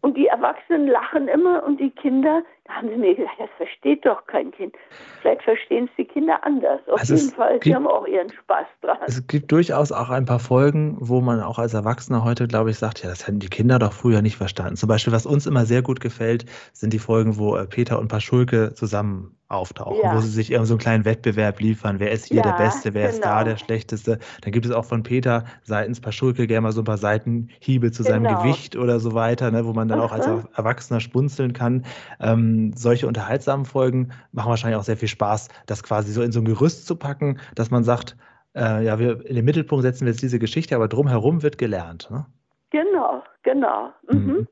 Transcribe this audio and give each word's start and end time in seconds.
Und 0.00 0.16
die 0.16 0.26
Erwachsenen 0.26 0.88
lachen 0.88 1.28
immer 1.28 1.62
und 1.62 1.78
die 1.78 1.90
Kinder, 1.90 2.42
da 2.64 2.74
haben 2.74 2.88
sie 2.88 2.96
mir 2.96 3.14
gesagt, 3.14 3.40
das 3.40 3.50
versteht 3.56 4.06
doch 4.06 4.24
kein 4.26 4.52
Kind. 4.52 4.74
Vielleicht 5.20 5.42
verstehen 5.42 5.86
es 5.86 5.90
die 5.98 6.04
Kinder 6.04 6.38
anders. 6.44 6.80
Auf 6.88 7.00
also 7.00 7.14
jeden 7.16 7.30
Fall, 7.30 7.54
gibt, 7.54 7.64
sie 7.64 7.74
haben 7.74 7.88
auch 7.88 8.06
ihren 8.06 8.30
Spaß 8.30 8.66
dran. 8.80 8.98
Es 9.06 9.26
gibt 9.26 9.50
durchaus 9.50 9.90
auch 9.90 10.10
ein 10.10 10.26
paar 10.26 10.38
Folgen, 10.38 10.96
wo 11.00 11.20
man 11.20 11.40
auch 11.40 11.58
als 11.58 11.74
Erwachsener 11.74 12.22
heute, 12.22 12.46
glaube 12.46 12.70
ich, 12.70 12.78
sagt, 12.78 13.02
ja, 13.02 13.08
das 13.08 13.26
hätten 13.26 13.40
die 13.40 13.48
Kinder 13.48 13.80
doch 13.80 13.92
früher 13.92 14.22
nicht 14.22 14.36
verstanden. 14.36 14.76
Zum 14.76 14.88
Beispiel, 14.88 15.12
was 15.12 15.26
uns 15.26 15.46
immer 15.46 15.66
sehr 15.66 15.82
gut 15.82 16.00
gefällt, 16.00 16.44
sind 16.72 16.92
die 16.92 17.00
Folgen, 17.00 17.36
wo 17.36 17.56
äh, 17.56 17.66
Peter 17.66 17.98
und 17.98 18.08
Paschulke 18.08 18.74
zusammen 18.74 19.36
auftauchen, 19.52 20.00
ja. 20.02 20.16
wo 20.16 20.20
sie 20.20 20.30
sich 20.30 20.50
irgendwie 20.50 20.68
so 20.68 20.74
einen 20.74 20.80
kleinen 20.80 21.04
Wettbewerb 21.04 21.60
liefern. 21.60 22.00
Wer 22.00 22.10
ist 22.10 22.26
hier 22.26 22.38
ja, 22.38 22.42
der 22.42 22.64
Beste, 22.64 22.94
wer 22.94 23.02
genau. 23.02 23.14
ist 23.14 23.24
da 23.24 23.38
genau. 23.38 23.50
der 23.50 23.56
Schlechteste? 23.58 24.18
Dann 24.40 24.52
gibt 24.52 24.64
es 24.64 24.72
auch 24.72 24.84
von 24.84 25.02
Peter 25.02 25.44
seitens 25.62 26.00
Paschulke 26.00 26.46
gerne 26.46 26.62
mal 26.62 26.72
so 26.72 26.80
ein 26.80 26.84
paar 26.84 26.96
Seitenhiebe 26.96 27.92
zu 27.92 28.02
genau. 28.02 28.14
seinem 28.14 28.38
Gewicht 28.38 28.76
oder 28.76 28.98
so 28.98 29.12
weiter, 29.12 29.50
ne, 29.50 29.66
wo 29.66 29.74
man 29.74 29.88
dann 29.88 30.00
auch 30.00 30.12
als 30.12 30.26
Erwachsener 30.54 31.00
spunzeln 31.00 31.52
kann. 31.52 31.84
Ähm, 32.18 32.51
solche 32.74 33.06
unterhaltsamen 33.06 33.66
Folgen 33.66 34.12
machen 34.32 34.50
wahrscheinlich 34.50 34.78
auch 34.78 34.84
sehr 34.84 34.96
viel 34.96 35.08
Spaß, 35.08 35.48
das 35.66 35.82
quasi 35.82 36.12
so 36.12 36.22
in 36.22 36.32
so 36.32 36.40
ein 36.40 36.44
Gerüst 36.44 36.86
zu 36.86 36.96
packen, 36.96 37.38
dass 37.54 37.70
man 37.70 37.84
sagt, 37.84 38.16
äh, 38.54 38.84
ja, 38.84 38.98
wir 38.98 39.24
in 39.26 39.36
den 39.36 39.44
Mittelpunkt 39.44 39.82
setzen 39.82 40.04
wir 40.04 40.12
jetzt 40.12 40.22
diese 40.22 40.38
Geschichte, 40.38 40.76
aber 40.76 40.88
drumherum 40.88 41.42
wird 41.42 41.58
gelernt. 41.58 42.10
Ne? 42.10 42.26
Genau, 42.70 43.22
genau. 43.42 43.92
Mhm. 44.10 44.18
Mhm. 44.18 44.48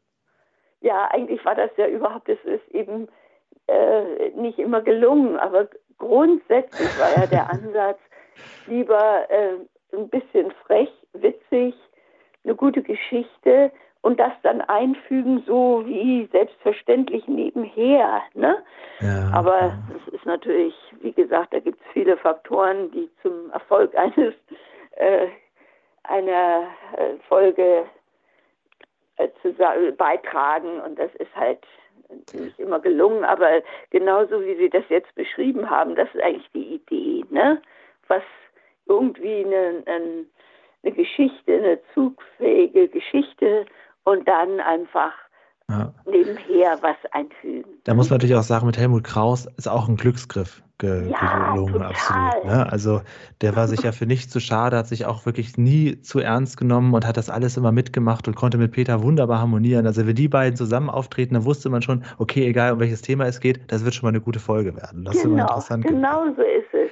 Ja, 0.80 1.08
eigentlich 1.10 1.44
war 1.44 1.54
das 1.54 1.70
ja 1.76 1.86
überhaupt, 1.86 2.28
es 2.28 2.42
ist 2.44 2.66
eben 2.74 3.08
äh, 3.66 4.30
nicht 4.30 4.58
immer 4.58 4.80
gelungen, 4.80 5.36
aber 5.36 5.68
grundsätzlich 5.98 6.88
war 6.98 7.18
ja 7.18 7.26
der 7.26 7.50
Ansatz, 7.52 7.98
lieber 8.66 9.30
äh, 9.30 9.56
ein 9.92 10.08
bisschen 10.08 10.50
frech, 10.66 10.90
witzig, 11.12 11.74
eine 12.44 12.54
gute 12.54 12.82
Geschichte 12.82 13.70
und 14.02 14.18
das 14.18 14.32
dann 14.42 14.60
einfügen, 14.62 15.42
so 15.46 15.82
wie 15.86 16.28
selbstverständlich 16.32 17.26
nebenher. 17.28 18.22
Ne? 18.34 18.62
Ja, 19.00 19.30
Aber 19.34 19.60
ja. 19.60 19.78
es 19.96 20.14
ist 20.14 20.26
natürlich, 20.26 20.74
wie 21.00 21.12
gesagt, 21.12 21.52
da 21.52 21.60
gibt 21.60 21.80
es 21.80 21.92
viele 21.92 22.16
Faktoren, 22.16 22.90
die 22.92 23.10
zum 23.22 23.50
Erfolg 23.50 23.94
eines 23.96 24.34
äh, 24.96 25.28
einer 26.04 26.66
äh, 26.96 27.16
Folge 27.28 27.84
äh, 29.16 29.92
beitragen 29.92 30.80
und 30.80 30.98
das 30.98 31.14
ist 31.16 31.34
halt 31.36 31.60
nicht 32.32 32.58
immer 32.58 32.80
gelungen, 32.80 33.24
aber 33.24 33.62
genauso 33.90 34.40
wie 34.40 34.56
Sie 34.56 34.68
das 34.68 34.82
jetzt 34.88 35.14
beschrieben 35.14 35.70
haben, 35.70 35.94
das 35.94 36.08
ist 36.12 36.22
eigentlich 36.22 36.50
die 36.52 36.74
Idee, 36.74 37.24
ne? 37.30 37.62
Was 38.08 38.22
irgendwie 38.86 39.44
eine, 39.44 39.84
eine 39.86 40.92
Geschichte, 40.92 41.52
eine 41.52 41.78
zugfähige 41.94 42.88
Geschichte 42.88 43.66
und 44.04 44.26
dann 44.26 44.60
einfach 44.60 45.12
ja. 45.68 45.92
nebenher 46.04 46.78
was 46.82 46.96
einfügen. 47.12 47.70
Da 47.84 47.94
muss 47.94 48.10
man 48.10 48.18
natürlich 48.18 48.36
auch 48.36 48.42
sagen, 48.42 48.66
mit 48.66 48.76
Helmut 48.76 49.04
Kraus 49.04 49.46
ist 49.56 49.68
auch 49.68 49.88
ein 49.88 49.96
Glücksgriff 49.96 50.62
ge 50.78 51.10
ja, 51.10 51.52
gelungen, 51.52 51.82
absolut. 51.82 52.44
Ne? 52.44 52.66
Also 52.70 53.02
der 53.40 53.54
war 53.54 53.68
sich 53.68 53.82
ja 53.82 53.92
für 53.92 54.06
nichts 54.06 54.32
zu 54.32 54.40
schade, 54.40 54.76
hat 54.76 54.86
sich 54.86 55.06
auch 55.06 55.26
wirklich 55.26 55.56
nie 55.56 56.00
zu 56.00 56.18
ernst 56.18 56.56
genommen 56.56 56.94
und 56.94 57.06
hat 57.06 57.16
das 57.16 57.30
alles 57.30 57.56
immer 57.56 57.70
mitgemacht 57.70 58.26
und 58.26 58.34
konnte 58.34 58.58
mit 58.58 58.72
Peter 58.72 59.02
wunderbar 59.02 59.40
harmonieren. 59.40 59.86
Also 59.86 60.06
wenn 60.06 60.16
die 60.16 60.28
beiden 60.28 60.56
zusammen 60.56 60.90
auftreten, 60.90 61.34
dann 61.34 61.44
wusste 61.44 61.68
man 61.68 61.82
schon, 61.82 62.02
okay, 62.18 62.46
egal 62.46 62.72
um 62.72 62.80
welches 62.80 63.02
Thema 63.02 63.26
es 63.26 63.40
geht, 63.40 63.70
das 63.70 63.84
wird 63.84 63.94
schon 63.94 64.06
mal 64.06 64.10
eine 64.10 64.22
gute 64.22 64.40
Folge 64.40 64.74
werden. 64.74 65.04
Das 65.04 65.14
genau, 65.14 65.20
ist 65.20 65.24
immer 65.24 65.34
genau, 65.36 65.48
interessant. 65.48 65.84
Genau 65.86 66.24
so 66.34 66.42
ist 66.42 66.74
es. 66.74 66.90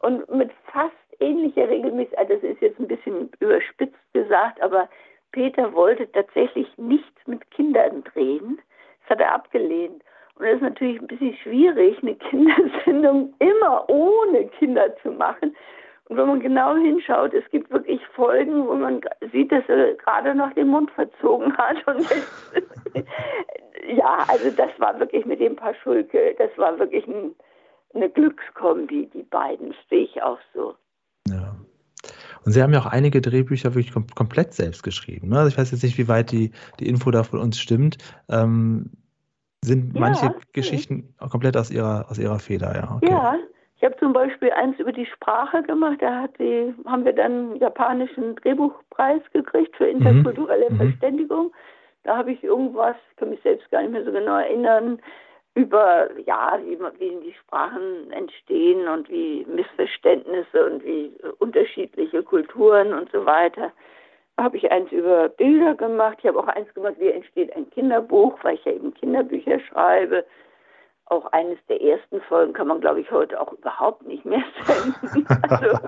Und 0.00 0.28
mit 0.34 0.50
fast 0.72 0.92
ähnlicher 1.20 1.68
Regelmäßigkeit, 1.68 2.30
das 2.30 2.42
ist 2.42 2.60
jetzt 2.60 2.78
ein 2.80 2.88
bisschen 2.88 3.30
überspitzt 3.40 3.94
gesagt, 4.12 4.60
aber 4.62 4.88
Peter 5.32 5.72
wollte 5.72 6.10
tatsächlich 6.12 6.66
nichts 6.76 7.26
mit 7.26 7.50
Kindern 7.50 8.04
drehen. 8.04 8.60
Das 9.02 9.10
hat 9.10 9.20
er 9.20 9.34
abgelehnt. 9.34 10.02
Und 10.38 10.46
es 10.46 10.56
ist 10.56 10.62
natürlich 10.62 11.00
ein 11.00 11.06
bisschen 11.06 11.36
schwierig, 11.36 12.02
eine 12.02 12.14
Kindersendung 12.30 13.34
immer 13.38 13.88
ohne 13.88 14.46
Kinder 14.58 14.94
zu 15.02 15.10
machen. 15.12 15.56
Und 16.08 16.16
wenn 16.16 16.26
man 16.28 16.40
genau 16.40 16.76
hinschaut, 16.76 17.34
es 17.34 17.48
gibt 17.50 17.70
wirklich 17.70 18.00
Folgen, 18.14 18.68
wo 18.68 18.74
man 18.74 19.00
sieht, 19.32 19.50
dass 19.50 19.68
er 19.68 19.94
gerade 19.94 20.34
noch 20.34 20.52
den 20.52 20.68
Mund 20.68 20.90
verzogen 20.92 21.56
hat. 21.56 21.76
Ja, 23.88 24.24
also 24.28 24.50
das 24.50 24.70
war 24.78 24.98
wirklich 24.98 25.24
mit 25.26 25.38
dem 25.38 25.54
Paar 25.54 25.74
Schulke, 25.74 26.34
das 26.38 26.50
war 26.56 26.78
wirklich 26.78 27.06
ein, 27.06 27.36
eine 27.94 28.10
Glückskombi, 28.10 29.06
die 29.12 29.22
beiden, 29.22 29.74
stehe 29.86 30.04
ich 30.04 30.22
auch 30.22 30.38
so. 30.52 30.74
Und 32.46 32.52
Sie 32.52 32.62
haben 32.62 32.72
ja 32.72 32.78
auch 32.78 32.86
einige 32.86 33.20
Drehbücher 33.20 33.74
wirklich 33.74 33.92
kom 33.92 34.06
komplett 34.14 34.54
selbst 34.54 34.84
geschrieben. 34.84 35.30
Ne? 35.30 35.38
Also 35.38 35.48
ich 35.48 35.58
weiß 35.58 35.72
jetzt 35.72 35.82
nicht, 35.82 35.98
wie 35.98 36.06
weit 36.06 36.30
die, 36.30 36.52
die 36.78 36.88
Info 36.88 37.10
da 37.10 37.24
von 37.24 37.40
uns 37.40 37.58
stimmt. 37.58 37.98
Ähm, 38.30 38.92
sind 39.62 39.94
ja, 39.94 40.00
manche 40.00 40.32
Geschichten 40.52 41.12
auch 41.18 41.30
komplett 41.30 41.56
aus 41.56 41.72
ihrer, 41.72 42.06
aus 42.08 42.18
ihrer 42.18 42.38
Feder, 42.38 42.72
ja. 42.72 42.96
Okay. 42.96 43.10
Ja, 43.10 43.34
ich 43.76 43.82
habe 43.82 43.96
zum 43.98 44.12
Beispiel 44.12 44.52
eins 44.52 44.78
über 44.78 44.92
die 44.92 45.06
Sprache 45.06 45.64
gemacht. 45.64 45.98
Da 46.00 46.22
hat 46.22 46.38
die, 46.38 46.72
haben 46.86 47.04
wir 47.04 47.12
dann 47.14 47.32
einen 47.32 47.56
japanischen 47.56 48.36
Drehbuchpreis 48.36 49.22
gekriegt 49.32 49.76
für 49.76 49.86
interkulturelle 49.86 50.70
mhm. 50.70 50.76
Verständigung. 50.76 51.52
Da 52.04 52.16
habe 52.16 52.30
ich 52.30 52.44
irgendwas, 52.44 52.94
ich 53.10 53.16
kann 53.16 53.30
mich 53.30 53.42
selbst 53.42 53.68
gar 53.72 53.82
nicht 53.82 53.90
mehr 53.90 54.04
so 54.04 54.12
genau 54.12 54.36
erinnern, 54.36 55.00
über 55.56 56.08
ja, 56.26 56.60
wie, 56.64 56.78
wie 56.98 57.24
die 57.24 57.34
Sprachen 57.44 58.10
entstehen 58.12 58.86
und 58.88 59.10
wie 59.10 59.44
Missverständnisse 59.46 60.66
und 60.66 60.84
wie 60.84 61.10
unterschiedliche 61.38 62.22
Kulturen 62.22 62.92
und 62.92 63.10
so 63.10 63.24
weiter 63.24 63.72
habe 64.38 64.58
ich 64.58 64.70
eins 64.70 64.92
über 64.92 65.30
Bilder 65.30 65.74
gemacht. 65.74 66.18
Ich 66.20 66.26
habe 66.26 66.38
auch 66.38 66.48
eins 66.48 66.72
gemacht, 66.74 66.96
wie 66.98 67.08
entsteht 67.08 67.56
ein 67.56 67.70
Kinderbuch, 67.70 68.38
weil 68.42 68.56
ich 68.56 68.64
ja 68.66 68.72
eben 68.72 68.92
Kinderbücher 68.92 69.58
schreibe. 69.60 70.26
Auch 71.06 71.32
eines 71.32 71.56
der 71.68 71.80
ersten 71.80 72.20
Folgen 72.22 72.52
kann 72.52 72.66
man, 72.66 72.80
glaube 72.80 73.00
ich, 73.00 73.10
heute 73.10 73.40
auch 73.40 73.52
überhaupt 73.52 74.06
nicht 74.06 74.26
mehr 74.26 74.42
senden. 74.66 75.26
also, 75.48 75.78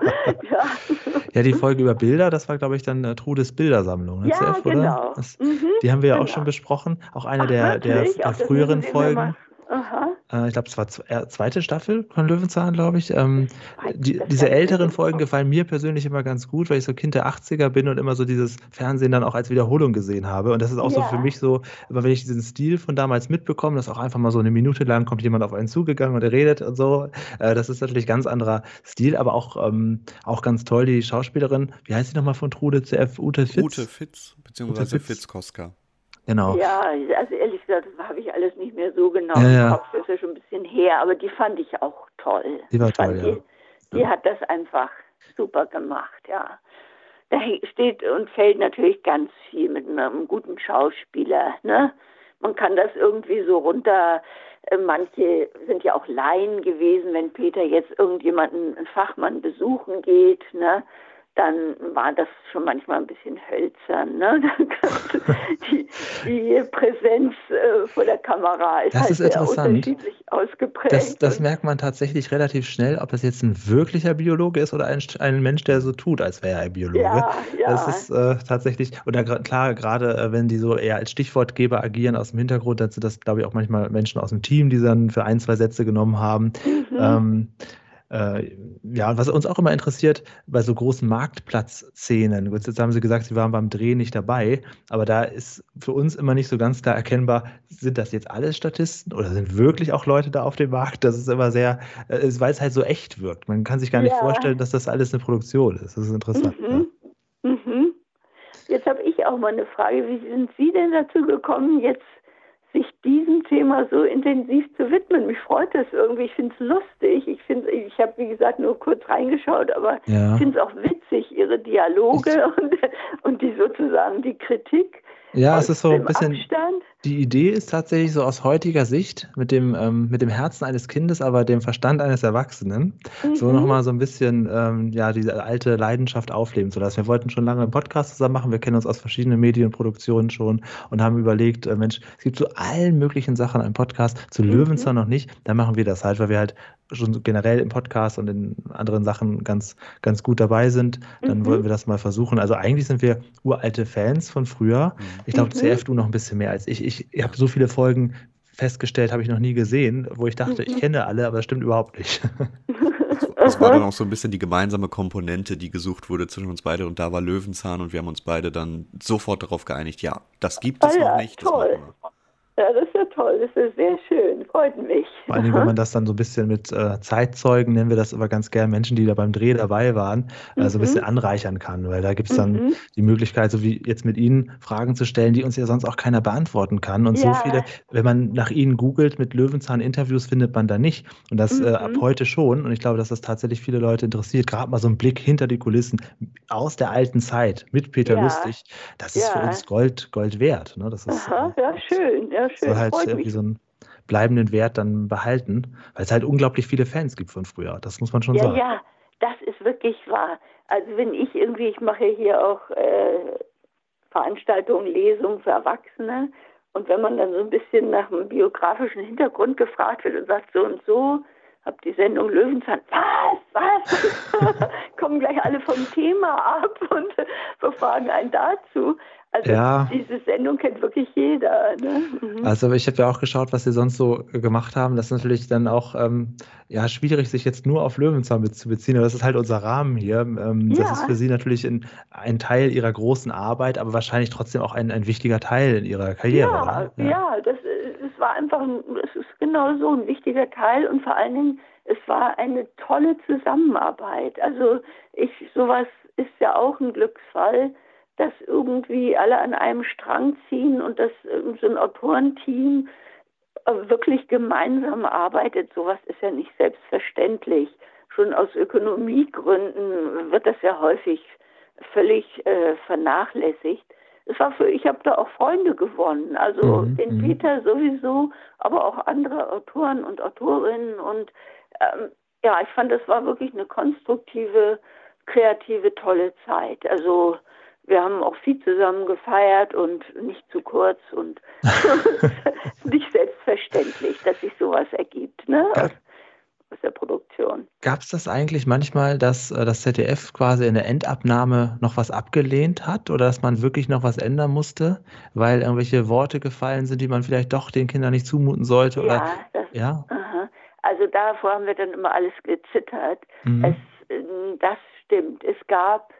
ja. 0.49 0.63
ja. 1.33 1.43
die 1.43 1.53
Folge 1.53 1.83
über 1.83 1.93
Bilder, 1.93 2.31
das 2.31 2.49
war, 2.49 2.57
glaube 2.57 2.75
ich, 2.77 2.83
dann 2.83 3.03
äh, 3.03 3.15
Trudes 3.15 3.55
Bildersammlung. 3.55 4.21
Ne, 4.21 4.29
ja, 4.29 4.53
ZF, 4.53 4.63
genau. 4.63 5.13
Das, 5.15 5.37
mhm, 5.37 5.67
die 5.83 5.91
haben 5.91 6.01
wir 6.01 6.09
ja 6.09 6.15
genau. 6.15 6.25
auch 6.25 6.33
schon 6.33 6.45
besprochen. 6.45 7.03
Auch 7.13 7.25
eine 7.25 7.43
Ach, 7.43 7.47
der, 7.47 7.77
der, 7.77 8.05
der 8.05 8.33
früheren 8.33 8.81
Folgen. 8.81 9.35
Aha. 9.69 10.15
Äh, 10.31 10.47
ich 10.47 10.53
glaube, 10.53 10.67
es 10.67 10.77
war 10.77 10.87
äh, 11.09 11.27
zweite 11.27 11.61
Staffel 11.61 12.07
von 12.11 12.27
Löwenzahn, 12.27 12.73
glaube 12.73 12.97
ich. 12.97 13.11
Ähm, 13.11 13.47
die, 13.93 14.19
diese 14.27 14.49
älteren 14.49 14.89
Folgen 14.89 15.19
gefallen 15.19 15.47
mir 15.47 15.63
persönlich 15.63 16.07
immer 16.07 16.23
ganz 16.23 16.47
gut, 16.47 16.71
weil 16.71 16.79
ich 16.79 16.85
so 16.85 16.93
Kind 16.95 17.13
der 17.13 17.27
80er 17.27 17.69
bin 17.69 17.87
und 17.87 17.99
immer 17.99 18.15
so 18.15 18.25
dieses 18.25 18.57
Fernsehen 18.71 19.11
dann 19.11 19.23
auch 19.23 19.35
als 19.35 19.51
Wiederholung 19.51 19.93
gesehen 19.93 20.25
habe. 20.25 20.53
Und 20.53 20.61
das 20.63 20.71
ist 20.71 20.79
auch 20.79 20.91
ja. 20.91 20.95
so 20.95 21.03
für 21.03 21.19
mich 21.19 21.37
so, 21.37 21.61
immer 21.87 22.03
wenn 22.03 22.11
ich 22.11 22.21
diesen 22.21 22.41
Stil 22.41 22.79
von 22.79 22.95
damals 22.95 23.29
mitbekomme, 23.29 23.75
dass 23.75 23.89
auch 23.89 23.99
einfach 23.99 24.19
mal 24.19 24.31
so 24.31 24.39
eine 24.39 24.49
Minute 24.49 24.85
lang 24.85 25.05
kommt 25.05 25.21
jemand 25.21 25.43
auf 25.43 25.53
einen 25.53 25.67
zugegangen 25.67 26.15
und 26.15 26.23
er 26.23 26.31
redet 26.31 26.61
und 26.61 26.75
so. 26.75 27.09
Äh, 27.37 27.53
das 27.53 27.69
ist 27.69 27.81
natürlich 27.81 28.07
ganz 28.07 28.25
anderer 28.25 28.63
Stil, 28.83 29.15
aber 29.15 29.35
auch, 29.35 29.67
ähm, 29.67 30.01
auch 30.23 30.41
ganz 30.41 30.63
toll, 30.63 30.87
die 30.87 31.03
Schauspielerin, 31.03 31.73
wie 31.85 31.93
heißt 31.93 32.11
sie 32.11 32.15
nochmal 32.15 32.33
von 32.33 32.49
Trude 32.49 32.81
CF? 32.81 33.19
Ute 33.19 33.45
Fitz? 33.45 33.63
Ute 33.63 33.85
Fitz, 33.85 34.35
beziehungsweise 34.43 34.95
Ute 34.95 35.05
Fitz. 35.05 35.19
Fitz 35.19 35.27
Koska. 35.27 35.73
Genau. 36.29 36.55
Ja, 36.57 36.81
also 37.17 37.33
ehrlich 37.33 37.59
gesagt, 37.65 37.87
das 37.87 38.07
habe 38.07 38.19
ich 38.19 38.31
alles 38.31 38.55
nicht 38.55 38.75
mehr 38.75 38.93
so 38.93 39.09
genau 39.09 39.33
ja, 39.39 39.65
im 39.65 39.73
Kopf. 39.73 39.87
Das 39.93 40.01
ist 40.01 40.09
ja 40.09 40.17
schon 40.19 40.29
ein 40.29 40.35
bisschen 40.35 40.63
her, 40.63 40.99
aber 41.01 41.15
die 41.15 41.29
fand 41.29 41.57
ich 41.57 41.81
auch 41.81 42.07
toll. 42.19 42.59
Die 42.71 42.79
war 42.79 42.91
toll, 42.91 43.15
ja. 43.15 43.23
Die, 43.23 43.97
die 43.97 44.05
hat 44.05 44.23
das 44.27 44.39
einfach 44.43 44.91
super 45.35 45.65
gemacht, 45.65 46.21
ja. 46.27 46.59
Da 47.31 47.39
steht 47.71 48.03
und 48.03 48.29
fällt 48.29 48.59
natürlich 48.59 49.01
ganz 49.01 49.31
viel 49.49 49.69
mit 49.69 49.89
einem 49.89 50.27
guten 50.27 50.59
Schauspieler, 50.59 51.55
ne? 51.63 51.93
Man 52.41 52.55
kann 52.55 52.75
das 52.75 52.91
irgendwie 52.93 53.41
so 53.45 53.57
runter, 53.57 54.21
äh, 54.67 54.77
manche 54.77 55.49
sind 55.65 55.83
ja 55.83 55.95
auch 55.95 56.07
Laien 56.07 56.61
gewesen, 56.61 57.11
wenn 57.11 57.33
Peter 57.33 57.63
jetzt 57.63 57.97
irgendjemanden, 57.97 58.77
einen 58.77 58.85
Fachmann 58.85 59.41
besuchen 59.41 60.03
geht, 60.03 60.43
ne? 60.53 60.83
Dann 61.39 61.95
war 61.95 62.11
das 62.11 62.27
schon 62.51 62.65
manchmal 62.65 62.97
ein 62.97 63.07
bisschen 63.07 63.39
hölzern. 63.49 64.17
Ne? 64.17 64.41
die, 65.71 65.87
die, 66.25 66.61
Präsenz 66.69 67.33
äh, 67.49 67.87
vor 67.87 68.03
der 68.03 68.17
Kamera 68.17 68.81
ist, 68.81 68.93
das 68.93 69.01
halt 69.03 69.11
ist 69.11 69.17
sehr 69.17 69.41
unterschiedlich 69.41 70.15
ausgeprägt. 70.27 70.91
Das, 70.91 71.17
das, 71.17 71.39
merkt 71.39 71.63
man 71.63 71.77
tatsächlich 71.77 72.31
relativ 72.31 72.67
schnell, 72.67 72.97
ob 72.97 73.11
das 73.11 73.21
jetzt 73.21 73.41
ein 73.41 73.55
wirklicher 73.67 74.15
Biologe 74.15 74.59
ist 74.59 74.73
oder 74.73 74.87
ein, 74.87 74.99
ein 75.19 75.41
Mensch, 75.41 75.63
der 75.63 75.79
so 75.79 75.93
tut, 75.93 76.19
als 76.19 76.43
wäre 76.43 76.59
er 76.59 76.65
ein 76.65 76.73
Biologe. 76.73 76.99
Ja, 76.99 77.31
ja. 77.57 77.69
Das 77.69 77.87
ist 77.87 78.09
äh, 78.09 78.35
tatsächlich, 78.45 78.91
oder 79.05 79.23
klar, 79.23 79.73
gerade 79.75 80.17
äh, 80.17 80.31
wenn 80.33 80.49
die 80.49 80.57
so 80.57 80.75
eher 80.75 80.97
als 80.97 81.09
Stichwortgeber 81.11 81.81
agieren 81.81 82.17
aus 82.17 82.31
dem 82.31 82.39
Hintergrund, 82.39 82.81
dann 82.81 82.91
sind 82.91 83.05
das, 83.05 83.21
glaube 83.21 83.39
ich, 83.39 83.45
auch 83.45 83.53
manchmal 83.53 83.89
Menschen 83.89 84.19
aus 84.19 84.31
dem 84.31 84.41
Team, 84.41 84.69
die 84.69 84.81
dann 84.81 85.09
für 85.09 85.23
ein, 85.23 85.39
zwei 85.39 85.55
Sätze 85.55 85.85
genommen 85.85 86.19
haben. 86.19 86.51
Mhm. 86.65 86.97
Ähm, 86.99 87.47
äh, 88.09 88.51
ja, 88.83 89.17
was 89.17 89.29
uns 89.29 89.45
auch 89.45 89.59
immer 89.59 89.71
interessiert, 89.71 90.23
bei 90.47 90.61
so 90.61 90.73
großen 90.73 91.07
Marktplatzszenen, 91.07 92.51
jetzt 92.51 92.79
haben 92.79 92.91
Sie 92.91 93.01
gesagt, 93.01 93.25
Sie 93.25 93.35
waren 93.35 93.51
beim 93.51 93.69
Dreh 93.69 93.95
nicht 93.95 94.15
dabei, 94.15 94.61
aber 94.89 95.05
da 95.05 95.23
ist 95.23 95.63
für 95.79 95.91
uns 95.93 96.15
immer 96.15 96.33
nicht 96.33 96.47
so 96.47 96.57
ganz 96.57 96.81
klar 96.81 96.95
erkennbar, 96.95 97.43
sind 97.67 97.97
das 97.97 98.11
jetzt 98.11 98.29
alles 98.29 98.57
Statisten 98.57 99.13
oder 99.13 99.29
sind 99.29 99.57
wirklich 99.57 99.93
auch 99.93 100.05
Leute 100.05 100.31
da 100.31 100.43
auf 100.43 100.55
dem 100.55 100.71
Markt? 100.71 101.03
Das 101.03 101.17
ist 101.17 101.29
immer 101.29 101.51
sehr, 101.51 101.79
äh, 102.07 102.27
weil 102.39 102.51
es 102.51 102.61
halt 102.61 102.73
so 102.73 102.83
echt 102.83 103.21
wirkt. 103.21 103.47
Man 103.47 103.63
kann 103.63 103.79
sich 103.79 103.91
gar 103.91 104.01
nicht 104.01 104.13
ja. 104.13 104.19
vorstellen, 104.19 104.57
dass 104.57 104.71
das 104.71 104.87
alles 104.87 105.13
eine 105.13 105.23
Produktion 105.23 105.75
ist. 105.75 105.97
Das 105.97 106.05
ist 106.05 106.11
interessant. 106.11 106.59
Mhm. 106.59 106.87
Ja. 107.43 107.49
Mhm. 107.51 107.93
Jetzt 108.67 108.85
habe 108.85 109.01
ich 109.01 109.25
auch 109.25 109.37
mal 109.37 109.51
eine 109.51 109.65
Frage. 109.65 110.07
Wie 110.07 110.19
sind 110.29 110.49
Sie 110.57 110.71
denn 110.71 110.91
dazu 110.91 111.25
gekommen, 111.25 111.79
jetzt 111.79 112.03
sich 112.73 112.85
diesem 113.03 113.43
Thema 113.45 113.87
so 113.89 114.03
intensiv 114.03 114.65
zu 114.77 114.91
widmen. 114.91 115.25
Mich 115.27 115.39
freut 115.39 115.73
das 115.73 115.87
irgendwie. 115.91 116.23
Ich 116.23 116.33
finde 116.33 116.53
es 116.53 116.67
lustig. 116.67 117.27
Ich 117.27 117.41
finde, 117.43 117.69
ich 117.71 117.97
habe 117.97 118.13
wie 118.17 118.27
gesagt 118.27 118.59
nur 118.59 118.77
kurz 118.77 119.01
reingeschaut, 119.07 119.71
aber 119.71 119.99
ja. 120.05 120.33
ich 120.33 120.39
finde 120.39 120.59
es 120.59 120.63
auch 120.63 120.75
witzig, 120.75 121.31
ihre 121.31 121.57
Dialoge 121.57 122.53
und, 122.57 122.75
und 123.23 123.41
die 123.41 123.53
sozusagen 123.57 124.21
die 124.21 124.37
Kritik. 124.37 125.03
Ja, 125.33 125.59
es 125.59 125.69
ist 125.69 125.81
so 125.81 125.91
ein 125.91 126.05
bisschen. 126.05 126.33
Abstand. 126.33 126.83
Die 127.05 127.21
Idee 127.21 127.49
ist 127.49 127.69
tatsächlich 127.69 128.11
so 128.11 128.23
aus 128.23 128.43
heutiger 128.43 128.85
Sicht 128.85 129.29
mit 129.37 129.51
dem, 129.51 129.73
ähm, 129.73 130.09
mit 130.09 130.21
dem 130.21 130.27
Herzen 130.27 130.65
eines 130.65 130.89
Kindes, 130.89 131.21
aber 131.21 131.45
dem 131.45 131.61
Verstand 131.61 132.01
eines 132.01 132.23
Erwachsenen, 132.23 132.99
mhm. 133.23 133.35
so 133.37 133.53
nochmal 133.53 133.83
so 133.83 133.89
ein 133.89 133.99
bisschen 133.99 134.49
ähm, 134.51 134.91
ja, 134.91 135.13
diese 135.13 135.41
alte 135.41 135.77
Leidenschaft 135.77 136.29
aufleben 136.29 136.71
zu 136.71 136.81
lassen. 136.81 136.97
Wir 136.97 137.07
wollten 137.07 137.29
schon 137.29 137.45
lange 137.45 137.61
einen 137.61 137.71
Podcast 137.71 138.11
zusammen 138.11 138.33
machen. 138.33 138.51
Wir 138.51 138.59
kennen 138.59 138.75
uns 138.75 138.85
aus 138.85 138.99
verschiedenen 138.99 139.39
Medienproduktionen 139.39 140.29
schon 140.29 140.59
und 140.89 141.01
haben 141.01 141.17
überlegt, 141.17 141.67
äh, 141.67 141.77
Mensch, 141.77 142.01
es 142.17 142.25
gibt 142.25 142.35
zu 142.35 142.53
allen 142.55 142.99
möglichen 142.99 143.37
Sachen 143.37 143.61
einen 143.61 143.73
Podcast, 143.73 144.17
zu 144.29 144.43
mhm. 144.43 144.51
Löwenzahn 144.51 144.95
noch 144.95 145.07
nicht. 145.07 145.29
Da 145.45 145.53
machen 145.53 145.77
wir 145.77 145.85
das 145.85 146.03
halt, 146.03 146.19
weil 146.19 146.27
wir 146.27 146.39
halt 146.39 146.53
schon 146.91 147.23
generell 147.23 147.59
im 147.59 147.69
Podcast 147.69 148.17
und 148.17 148.29
in 148.29 148.55
anderen 148.69 149.03
Sachen 149.03 149.43
ganz, 149.43 149.75
ganz 150.01 150.23
gut 150.23 150.39
dabei 150.39 150.69
sind, 150.69 150.99
dann 151.21 151.39
mhm. 151.39 151.45
wollen 151.45 151.63
wir 151.63 151.69
das 151.69 151.87
mal 151.87 151.97
versuchen. 151.97 152.39
Also 152.39 152.55
eigentlich 152.55 152.87
sind 152.87 153.01
wir 153.01 153.21
uralte 153.43 153.85
Fans 153.85 154.29
von 154.29 154.45
früher. 154.45 154.95
Ich 155.25 155.35
glaube, 155.35 155.49
mhm. 155.49 155.59
CF 155.59 155.83
du 155.83 155.93
noch 155.93 156.05
ein 156.05 156.11
bisschen 156.11 156.39
mehr 156.39 156.51
als 156.51 156.67
ich. 156.67 156.83
Ich, 156.89 157.07
ich 157.11 157.23
habe 157.23 157.37
so 157.37 157.47
viele 157.47 157.67
Folgen 157.67 158.15
festgestellt, 158.51 159.11
habe 159.11 159.21
ich 159.21 159.29
noch 159.29 159.37
nie 159.37 159.53
gesehen, 159.53 160.07
wo 160.11 160.25
ich 160.25 160.35
dachte, 160.35 160.63
ich 160.63 160.75
mhm. 160.75 160.79
kenne 160.79 161.05
alle, 161.05 161.27
aber 161.27 161.37
das 161.37 161.45
stimmt 161.45 161.63
überhaupt 161.63 161.97
nicht. 161.99 162.21
Das 163.35 163.61
war 163.61 163.71
dann 163.71 163.83
auch 163.83 163.93
so 163.93 164.03
ein 164.03 164.09
bisschen 164.09 164.31
die 164.31 164.39
gemeinsame 164.39 164.89
Komponente, 164.89 165.55
die 165.55 165.69
gesucht 165.69 166.09
wurde 166.09 166.27
zwischen 166.27 166.49
uns 166.49 166.63
beide 166.63 166.87
und 166.87 166.97
da 166.97 167.11
war 167.11 167.21
Löwenzahn 167.21 167.79
und 167.79 167.93
wir 167.93 167.99
haben 167.99 168.07
uns 168.07 168.21
beide 168.21 168.51
dann 168.51 168.87
sofort 169.01 169.43
darauf 169.43 169.65
geeinigt, 169.65 170.01
ja, 170.01 170.21
das 170.39 170.59
gibt 170.59 170.83
es 170.83 170.95
oh 170.95 170.99
ja, 170.99 171.11
noch 171.11 171.17
nicht. 171.21 171.39
Toll. 171.39 171.79
Ja, 172.59 172.73
das 172.73 172.83
ist 172.83 172.93
ja 172.93 173.05
toll, 173.05 173.39
das 173.39 173.63
ist 173.63 173.77
sehr 173.77 173.97
schön, 174.09 174.45
freut 174.51 174.75
mich. 174.77 175.07
Vor 175.27 175.35
allem, 175.35 175.53
wenn 175.53 175.65
man 175.65 175.75
das 175.77 175.91
dann 175.91 176.05
so 176.05 176.11
ein 176.11 176.17
bisschen 176.17 176.49
mit 176.49 176.73
äh, 176.73 176.99
Zeitzeugen, 176.99 177.73
nennen 177.73 177.89
wir 177.89 177.95
das 177.95 178.13
aber 178.13 178.27
ganz 178.27 178.51
gern, 178.51 178.69
Menschen, 178.69 178.97
die 178.97 179.05
da 179.05 179.13
beim 179.13 179.31
Dreh 179.31 179.53
dabei 179.53 179.95
waren, 179.95 180.27
äh, 180.57 180.67
so 180.67 180.77
ein 180.77 180.81
bisschen 180.81 180.99
mhm. 180.99 181.07
anreichern 181.07 181.57
kann, 181.57 181.87
weil 181.87 182.01
da 182.01 182.13
gibt 182.13 182.29
es 182.29 182.35
dann 182.35 182.51
mhm. 182.51 182.73
die 182.97 183.01
Möglichkeit, 183.01 183.51
so 183.51 183.63
wie 183.63 183.81
jetzt 183.85 184.03
mit 184.03 184.17
Ihnen, 184.17 184.51
Fragen 184.59 184.93
zu 184.95 185.05
stellen, 185.05 185.33
die 185.33 185.45
uns 185.45 185.55
ja 185.55 185.65
sonst 185.67 185.85
auch 185.85 185.95
keiner 185.95 186.19
beantworten 186.19 186.81
kann. 186.81 187.07
Und 187.07 187.17
ja. 187.17 187.33
so 187.33 187.39
viele, 187.45 187.63
wenn 187.91 188.03
man 188.03 188.33
nach 188.33 188.51
Ihnen 188.51 188.75
googelt 188.75 189.19
mit 189.19 189.33
Löwenzahn-Interviews, 189.33 190.25
findet 190.25 190.53
man 190.53 190.67
da 190.67 190.77
nicht. 190.77 191.05
Und 191.31 191.37
das 191.37 191.61
mhm. 191.61 191.67
äh, 191.67 191.69
ab 191.69 191.91
mhm. 191.91 192.01
heute 192.01 192.25
schon. 192.25 192.65
Und 192.65 192.73
ich 192.73 192.79
glaube, 192.79 192.97
dass 192.97 193.07
das 193.07 193.21
tatsächlich 193.21 193.61
viele 193.61 193.79
Leute 193.79 194.03
interessiert, 194.03 194.47
gerade 194.47 194.69
mal 194.69 194.79
so 194.79 194.89
ein 194.89 194.97
Blick 194.97 195.17
hinter 195.17 195.47
die 195.47 195.59
Kulissen 195.59 196.01
aus 196.49 196.75
der 196.75 196.91
alten 196.91 197.21
Zeit 197.21 197.65
mit 197.71 197.93
Peter 197.93 198.15
ja. 198.15 198.23
Lustig, 198.23 198.65
das 198.97 199.15
ist 199.15 199.29
für 199.29 199.39
uns 199.39 199.65
Gold, 199.65 200.11
Gold 200.11 200.41
wert. 200.41 200.75
Ne? 200.75 200.89
Das 200.89 201.05
ist, 201.05 201.29
Aha, 201.29 201.53
ja, 201.57 201.73
schön, 201.87 202.29
ja, 202.31 202.48
schön. 202.49 202.69
Soll 202.69 202.77
halt 202.77 202.93
irgendwie 203.07 203.29
so 203.29 203.39
einen 203.39 203.59
bleibenden 204.07 204.51
Wert 204.51 204.77
dann 204.77 205.07
behalten, 205.07 205.77
weil 205.93 206.03
es 206.03 206.11
halt 206.11 206.23
unglaublich 206.23 206.67
viele 206.67 206.85
Fans 206.85 207.15
gibt 207.15 207.31
von 207.31 207.45
früher. 207.45 207.79
Das 207.81 208.01
muss 208.01 208.11
man 208.11 208.21
schon 208.21 208.35
ja, 208.35 208.43
sagen. 208.43 208.57
Ja, 208.57 208.81
das 209.19 209.35
ist 209.45 209.63
wirklich 209.63 209.95
wahr. 210.07 210.39
Also 210.67 210.97
wenn 210.97 211.13
ich 211.13 211.33
irgendwie, 211.35 211.67
ich 211.67 211.79
mache 211.79 212.05
hier 212.05 212.43
auch 212.45 212.69
äh, 212.71 213.37
Veranstaltungen, 214.11 214.87
Lesungen 214.87 215.41
für 215.41 215.51
Erwachsene 215.51 216.29
und 216.73 216.87
wenn 216.87 217.01
man 217.01 217.17
dann 217.17 217.31
so 217.31 217.39
ein 217.39 217.49
bisschen 217.49 217.89
nach 217.89 218.09
dem 218.09 218.29
biografischen 218.29 219.03
Hintergrund 219.03 219.57
gefragt 219.57 220.03
wird 220.03 220.15
und 220.15 220.27
sagt 220.27 220.51
so 220.53 220.65
und 220.65 220.81
so, 220.85 221.23
hab 221.65 221.81
die 221.81 221.93
Sendung 221.93 222.29
Löwenzahn, 222.29 222.81
was, 222.89 223.39
was? 223.53 224.69
Kommen 224.97 225.19
gleich 225.19 225.43
alle 225.43 225.59
vom 225.59 225.85
Thema 225.91 226.35
ab 226.35 226.79
und 226.89 227.13
befragen 227.59 228.09
einen 228.09 228.31
dazu. 228.31 228.97
Also 229.31 229.51
ja. 229.51 229.87
diese 229.93 230.19
Sendung 230.25 230.57
kennt 230.57 230.81
wirklich 230.81 231.07
jeder. 231.13 231.75
Ne? 231.79 232.01
Mhm. 232.19 232.45
Also 232.45 232.71
ich 232.71 232.87
habe 232.87 232.97
ja 232.97 233.09
auch 233.09 233.19
geschaut, 233.19 233.53
was 233.53 233.63
sie 233.63 233.71
sonst 233.71 233.95
so 233.95 234.23
gemacht 234.33 234.75
haben. 234.75 234.95
Das 234.95 235.05
ist 235.05 235.11
natürlich 235.11 235.47
dann 235.47 235.67
auch 235.67 235.93
ähm, 235.93 236.35
ja, 236.67 236.87
schwierig, 236.87 237.29
sich 237.29 237.45
jetzt 237.45 237.67
nur 237.67 237.83
auf 237.83 237.97
Löwenzahn 237.97 238.43
zu 238.45 238.69
beziehen. 238.69 238.95
Aber 238.95 239.03
das 239.03 239.13
ist 239.13 239.23
halt 239.23 239.35
unser 239.35 239.57
Rahmen 239.57 239.97
hier. 239.97 240.21
Ähm, 240.21 240.71
ja. 240.71 240.77
Das 240.79 240.93
ist 240.93 241.05
für 241.05 241.13
sie 241.13 241.27
natürlich 241.27 241.63
in, 241.63 241.85
ein 242.09 242.39
Teil 242.39 242.71
ihrer 242.71 242.91
großen 242.91 243.31
Arbeit, 243.31 243.77
aber 243.77 243.93
wahrscheinlich 243.93 244.31
trotzdem 244.31 244.63
auch 244.63 244.73
ein, 244.73 244.89
ein 244.89 245.05
wichtiger 245.05 245.39
Teil 245.39 245.75
in 245.77 245.85
ihrer 245.85 246.15
Karriere. 246.15 246.49
Ja, 246.49 246.91
ja. 246.97 247.05
ja 247.05 247.41
das, 247.43 247.57
das 248.01 248.19
war 248.19 248.33
einfach, 248.33 248.61
es 249.03 249.15
ist 249.15 249.39
genau 249.39 249.77
so 249.77 249.93
ein 249.93 250.07
wichtiger 250.07 250.49
Teil 250.49 250.87
und 250.87 251.03
vor 251.03 251.15
allen 251.15 251.35
Dingen, 251.35 251.59
es 251.85 251.97
war 252.07 252.37
eine 252.39 252.67
tolle 252.77 253.15
Zusammenarbeit. 253.27 254.41
Also 254.41 254.79
ich, 255.13 255.29
sowas 255.53 255.87
ist 256.17 256.29
ja 256.39 256.55
auch 256.55 256.79
ein 256.79 256.93
Glücksfall 256.93 257.71
dass 258.19 258.33
irgendwie 258.47 259.15
alle 259.15 259.39
an 259.39 259.53
einem 259.53 259.83
Strang 259.83 260.35
ziehen 260.49 260.81
und 260.81 260.99
dass 260.99 261.11
so 261.61 261.67
ein 261.67 261.77
Autorenteam 261.77 262.89
äh, 263.65 263.89
wirklich 263.89 264.27
gemeinsam 264.27 265.05
arbeitet. 265.05 265.71
Sowas 265.73 265.97
ist 266.05 266.21
ja 266.21 266.29
nicht 266.29 266.51
selbstverständlich. 266.57 267.69
Schon 268.09 268.33
aus 268.33 268.53
Ökonomiegründen 268.55 270.31
wird 270.31 270.45
das 270.45 270.57
ja 270.61 270.79
häufig 270.81 271.21
völlig 271.93 272.25
äh, 272.45 272.75
vernachlässigt. 272.87 273.85
Es 274.25 274.37
war 274.39 274.51
für, 274.51 274.69
ich 274.69 274.85
habe 274.85 274.99
da 275.03 275.15
auch 275.15 275.29
Freunde 275.29 275.73
gewonnen, 275.73 276.35
also 276.35 276.81
mhm, 276.81 276.97
den 276.97 277.17
mhm. 277.17 277.21
Peter 277.21 277.61
sowieso, 277.63 278.31
aber 278.57 278.85
auch 278.85 279.07
andere 279.07 279.49
Autoren 279.51 280.03
und 280.03 280.21
Autorinnen 280.21 280.99
und 280.99 281.31
ähm, 281.79 282.11
ja, 282.43 282.59
ich 282.61 282.69
fand, 282.69 282.91
das 282.91 283.01
war 283.07 283.25
wirklich 283.25 283.53
eine 283.53 283.65
konstruktive, 283.65 284.79
kreative, 285.25 285.93
tolle 285.95 286.33
Zeit. 286.45 286.85
Also 286.89 287.37
wir 287.89 288.01
haben 288.01 288.23
auch 288.23 288.35
viel 288.37 288.59
zusammen 288.63 289.05
gefeiert 289.05 289.73
und 289.73 290.03
nicht 290.21 290.43
zu 290.51 290.61
kurz 290.61 290.99
und 291.11 291.41
nicht 292.83 293.11
selbstverständlich, 293.11 294.21
dass 294.23 294.39
sich 294.41 294.53
sowas 294.59 294.87
ergibt 294.91 295.47
ne? 295.49 295.65
aus, 295.75 295.91
aus 296.71 296.77
der 296.83 296.91
Produktion. 296.91 297.67
Gab 297.81 297.99
es 297.99 298.09
das 298.09 298.27
eigentlich 298.27 298.67
manchmal, 298.67 299.17
dass 299.17 299.51
äh, 299.51 299.65
das 299.65 299.81
ZDF 299.81 300.33
quasi 300.33 300.67
in 300.67 300.75
der 300.75 300.85
Endabnahme 300.85 301.77
noch 301.81 301.97
was 301.97 302.11
abgelehnt 302.11 302.85
hat 302.87 303.09
oder 303.09 303.25
dass 303.25 303.41
man 303.41 303.61
wirklich 303.61 303.89
noch 303.89 304.03
was 304.03 304.17
ändern 304.17 304.51
musste, 304.51 305.03
weil 305.33 305.61
irgendwelche 305.61 306.07
Worte 306.07 306.39
gefallen 306.39 306.85
sind, 306.85 307.01
die 307.01 307.07
man 307.07 307.23
vielleicht 307.23 307.51
doch 307.53 307.71
den 307.71 307.87
Kindern 307.87 308.11
nicht 308.11 308.27
zumuten 308.27 308.63
sollte? 308.63 309.01
Oder, 309.01 309.15
ja, 309.15 309.31
das, 309.53 309.65
ja? 309.73 310.05
also 310.83 311.07
davor 311.07 311.51
haben 311.53 311.65
wir 311.65 311.75
dann 311.75 311.91
immer 311.91 312.13
alles 312.13 312.33
gezittert. 312.43 313.19
Mhm. 313.43 313.63
Es, 313.65 313.75
äh, 314.09 314.23
das 314.59 314.77
stimmt. 315.05 315.43
Es 315.43 315.55
gab 315.67 316.13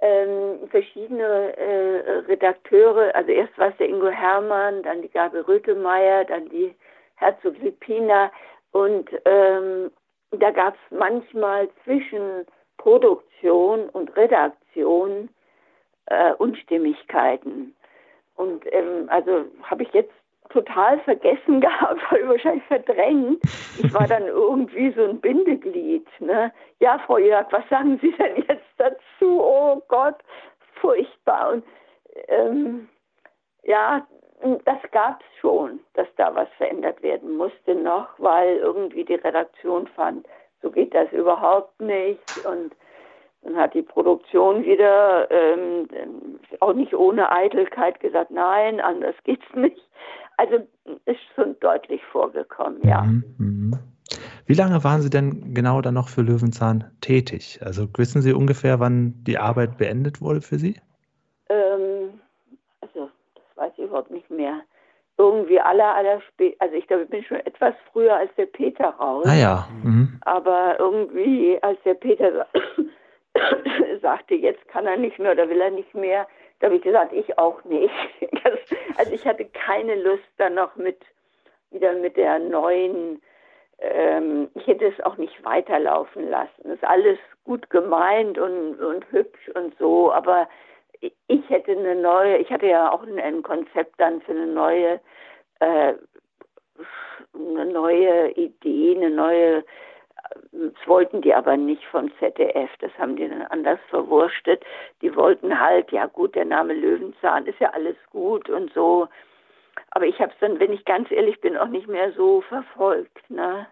ähm, 0.00 0.68
verschiedene 0.70 1.56
äh, 1.56 2.10
Redakteure, 2.28 3.14
also 3.14 3.30
erst 3.30 3.56
war 3.58 3.68
es 3.68 3.76
der 3.78 3.88
Ingo 3.88 4.08
Hermann, 4.08 4.82
dann 4.82 5.02
die 5.02 5.08
Gabi 5.08 5.38
Rötemeyer, 5.38 6.24
dann 6.24 6.48
die 6.48 6.74
Herzog 7.16 7.58
Lipina 7.58 8.30
und 8.72 9.10
ähm, 9.24 9.90
da 10.30 10.50
gab 10.50 10.74
es 10.74 10.96
manchmal 10.96 11.68
zwischen 11.84 12.46
Produktion 12.76 13.88
und 13.90 14.14
Redaktion 14.16 15.28
äh, 16.06 16.32
Unstimmigkeiten. 16.34 17.74
Und 18.36 18.64
ähm, 18.72 19.08
also 19.08 19.46
habe 19.62 19.82
ich 19.82 19.92
jetzt 19.92 20.12
total 20.50 20.98
vergessen 21.00 21.60
gehabt, 21.60 22.00
ich 22.12 22.28
wahrscheinlich 22.28 22.64
verdrängt. 22.64 23.42
Ich 23.82 23.92
war 23.94 24.06
dann 24.06 24.26
irgendwie 24.26 24.90
so 24.92 25.04
ein 25.04 25.20
Bindeglied. 25.20 26.06
Ne? 26.20 26.52
Ja, 26.80 26.98
Frau 27.06 27.18
Jörg, 27.18 27.46
was 27.50 27.68
sagen 27.68 27.98
Sie 28.00 28.12
denn 28.12 28.44
jetzt 28.48 28.66
dazu? 28.76 29.40
Oh 29.40 29.82
Gott, 29.88 30.16
furchtbar. 30.80 31.52
Und 31.52 31.64
ähm, 32.28 32.88
ja, 33.62 34.06
das 34.64 34.78
gab 34.92 35.20
es 35.20 35.40
schon, 35.40 35.80
dass 35.94 36.06
da 36.16 36.34
was 36.34 36.48
verändert 36.56 37.02
werden 37.02 37.36
musste 37.36 37.74
noch, 37.74 38.08
weil 38.18 38.56
irgendwie 38.56 39.04
die 39.04 39.14
Redaktion 39.14 39.86
fand, 39.88 40.26
so 40.62 40.70
geht 40.70 40.94
das 40.94 41.10
überhaupt 41.12 41.80
nicht. 41.80 42.46
Und 42.46 42.74
dann 43.42 43.56
hat 43.56 43.74
die 43.74 43.82
Produktion 43.82 44.64
wieder 44.64 45.30
ähm, 45.30 45.88
auch 46.60 46.72
nicht 46.72 46.94
ohne 46.94 47.30
Eitelkeit 47.30 48.00
gesagt, 48.00 48.30
nein, 48.30 48.80
anders 48.80 49.14
geht's 49.24 49.54
nicht. 49.54 49.82
Also 50.38 50.66
ist 51.04 51.20
schon 51.34 51.58
deutlich 51.60 52.00
vorgekommen, 52.12 52.78
ja. 52.82 53.02
Mhm, 53.02 53.24
mhm. 53.38 53.78
Wie 54.46 54.54
lange 54.54 54.82
waren 54.84 55.02
Sie 55.02 55.10
denn 55.10 55.52
genau 55.52 55.82
dann 55.82 55.94
noch 55.94 56.08
für 56.08 56.22
Löwenzahn 56.22 56.84
tätig? 57.00 57.58
Also 57.62 57.86
wissen 57.96 58.22
Sie 58.22 58.32
ungefähr, 58.32 58.80
wann 58.80 59.14
die 59.24 59.36
Arbeit 59.36 59.76
beendet 59.78 60.22
wurde 60.22 60.40
für 60.40 60.56
Sie? 60.56 60.80
Ähm, 61.48 62.20
also 62.80 63.10
das 63.34 63.56
weiß 63.56 63.72
ich 63.76 63.84
überhaupt 63.84 64.12
nicht 64.12 64.30
mehr. 64.30 64.60
Irgendwie 65.18 65.60
aller, 65.60 65.96
aller 65.96 66.20
spät. 66.20 66.56
Also 66.60 66.76
ich 66.76 66.86
glaube, 66.86 67.02
ich 67.02 67.10
bin 67.10 67.24
schon 67.24 67.38
etwas 67.38 67.74
früher 67.92 68.16
als 68.16 68.30
der 68.36 68.46
Peter 68.46 68.90
raus. 68.90 69.26
Ah 69.26 69.34
ja. 69.34 69.68
Mhm. 69.82 70.20
Aber 70.20 70.76
irgendwie, 70.78 71.58
als 71.62 71.78
der 71.84 71.94
Peter 71.94 72.46
sagte, 74.02 74.36
jetzt 74.36 74.66
kann 74.68 74.86
er 74.86 74.96
nicht 74.96 75.18
mehr 75.18 75.32
oder 75.32 75.48
will 75.48 75.60
er 75.60 75.72
nicht 75.72 75.92
mehr, 75.94 76.28
da 76.60 76.66
habe 76.66 76.76
ich 76.76 76.82
gesagt, 76.82 77.12
ich 77.12 77.38
auch 77.38 77.62
nicht. 77.64 77.92
Das, 78.44 78.58
also 78.98 79.12
ich 79.12 79.24
hatte 79.26 79.44
keine 79.46 79.94
Lust 79.94 80.28
dann 80.36 80.54
noch 80.54 80.76
mit 80.76 80.98
wieder 81.70 81.92
mit 81.94 82.16
der 82.16 82.38
neuen, 82.38 83.22
ähm, 83.78 84.50
ich 84.54 84.66
hätte 84.66 84.86
es 84.86 85.00
auch 85.04 85.16
nicht 85.16 85.44
weiterlaufen 85.44 86.28
lassen. 86.28 86.62
Das 86.64 86.74
ist 86.74 86.84
alles 86.84 87.18
gut 87.44 87.68
gemeint 87.70 88.38
und, 88.38 88.80
und 88.80 89.10
hübsch 89.12 89.48
und 89.54 89.76
so, 89.78 90.12
aber 90.12 90.48
ich 91.00 91.48
hätte 91.48 91.72
eine 91.72 91.94
neue, 91.94 92.38
ich 92.38 92.50
hatte 92.50 92.66
ja 92.66 92.90
auch 92.90 93.02
ein, 93.02 93.20
ein 93.20 93.42
Konzept 93.42 94.00
dann 94.00 94.20
für 94.22 94.32
eine 94.32 94.46
neue, 94.46 95.00
äh, 95.60 95.94
eine 97.34 97.66
neue 97.66 98.30
Idee, 98.32 98.96
eine 98.96 99.10
neue 99.10 99.64
das 100.52 100.86
wollten 100.86 101.22
die 101.22 101.34
aber 101.34 101.56
nicht 101.56 101.84
vom 101.86 102.10
ZDF, 102.18 102.70
das 102.80 102.90
haben 102.98 103.16
die 103.16 103.28
dann 103.28 103.42
anders 103.42 103.78
verwurstet. 103.88 104.64
Die 105.02 105.14
wollten 105.14 105.58
halt, 105.58 105.92
ja 105.92 106.06
gut, 106.06 106.34
der 106.34 106.44
Name 106.44 106.74
Löwenzahn 106.74 107.46
ist 107.46 107.60
ja 107.60 107.70
alles 107.70 107.96
gut 108.10 108.48
und 108.48 108.72
so. 108.72 109.08
Aber 109.90 110.06
ich 110.06 110.18
habe 110.20 110.32
es 110.32 110.38
dann, 110.40 110.58
wenn 110.58 110.72
ich 110.72 110.84
ganz 110.84 111.10
ehrlich 111.10 111.40
bin, 111.40 111.56
auch 111.56 111.68
nicht 111.68 111.88
mehr 111.88 112.12
so 112.12 112.40
verfolgt. 112.42 113.30
Ne? 113.30 113.66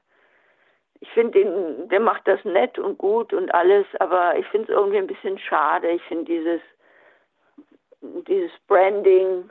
Ich 1.00 1.10
finde, 1.10 1.86
der 1.90 2.00
macht 2.00 2.26
das 2.26 2.42
nett 2.44 2.78
und 2.78 2.98
gut 2.98 3.32
und 3.32 3.52
alles, 3.54 3.86
aber 3.98 4.38
ich 4.38 4.46
finde 4.46 4.72
es 4.72 4.78
irgendwie 4.78 4.98
ein 4.98 5.06
bisschen 5.06 5.38
schade. 5.38 5.90
Ich 5.90 6.02
finde 6.02 6.24
dieses, 6.24 6.60
dieses 8.00 8.52
Branding, 8.68 9.50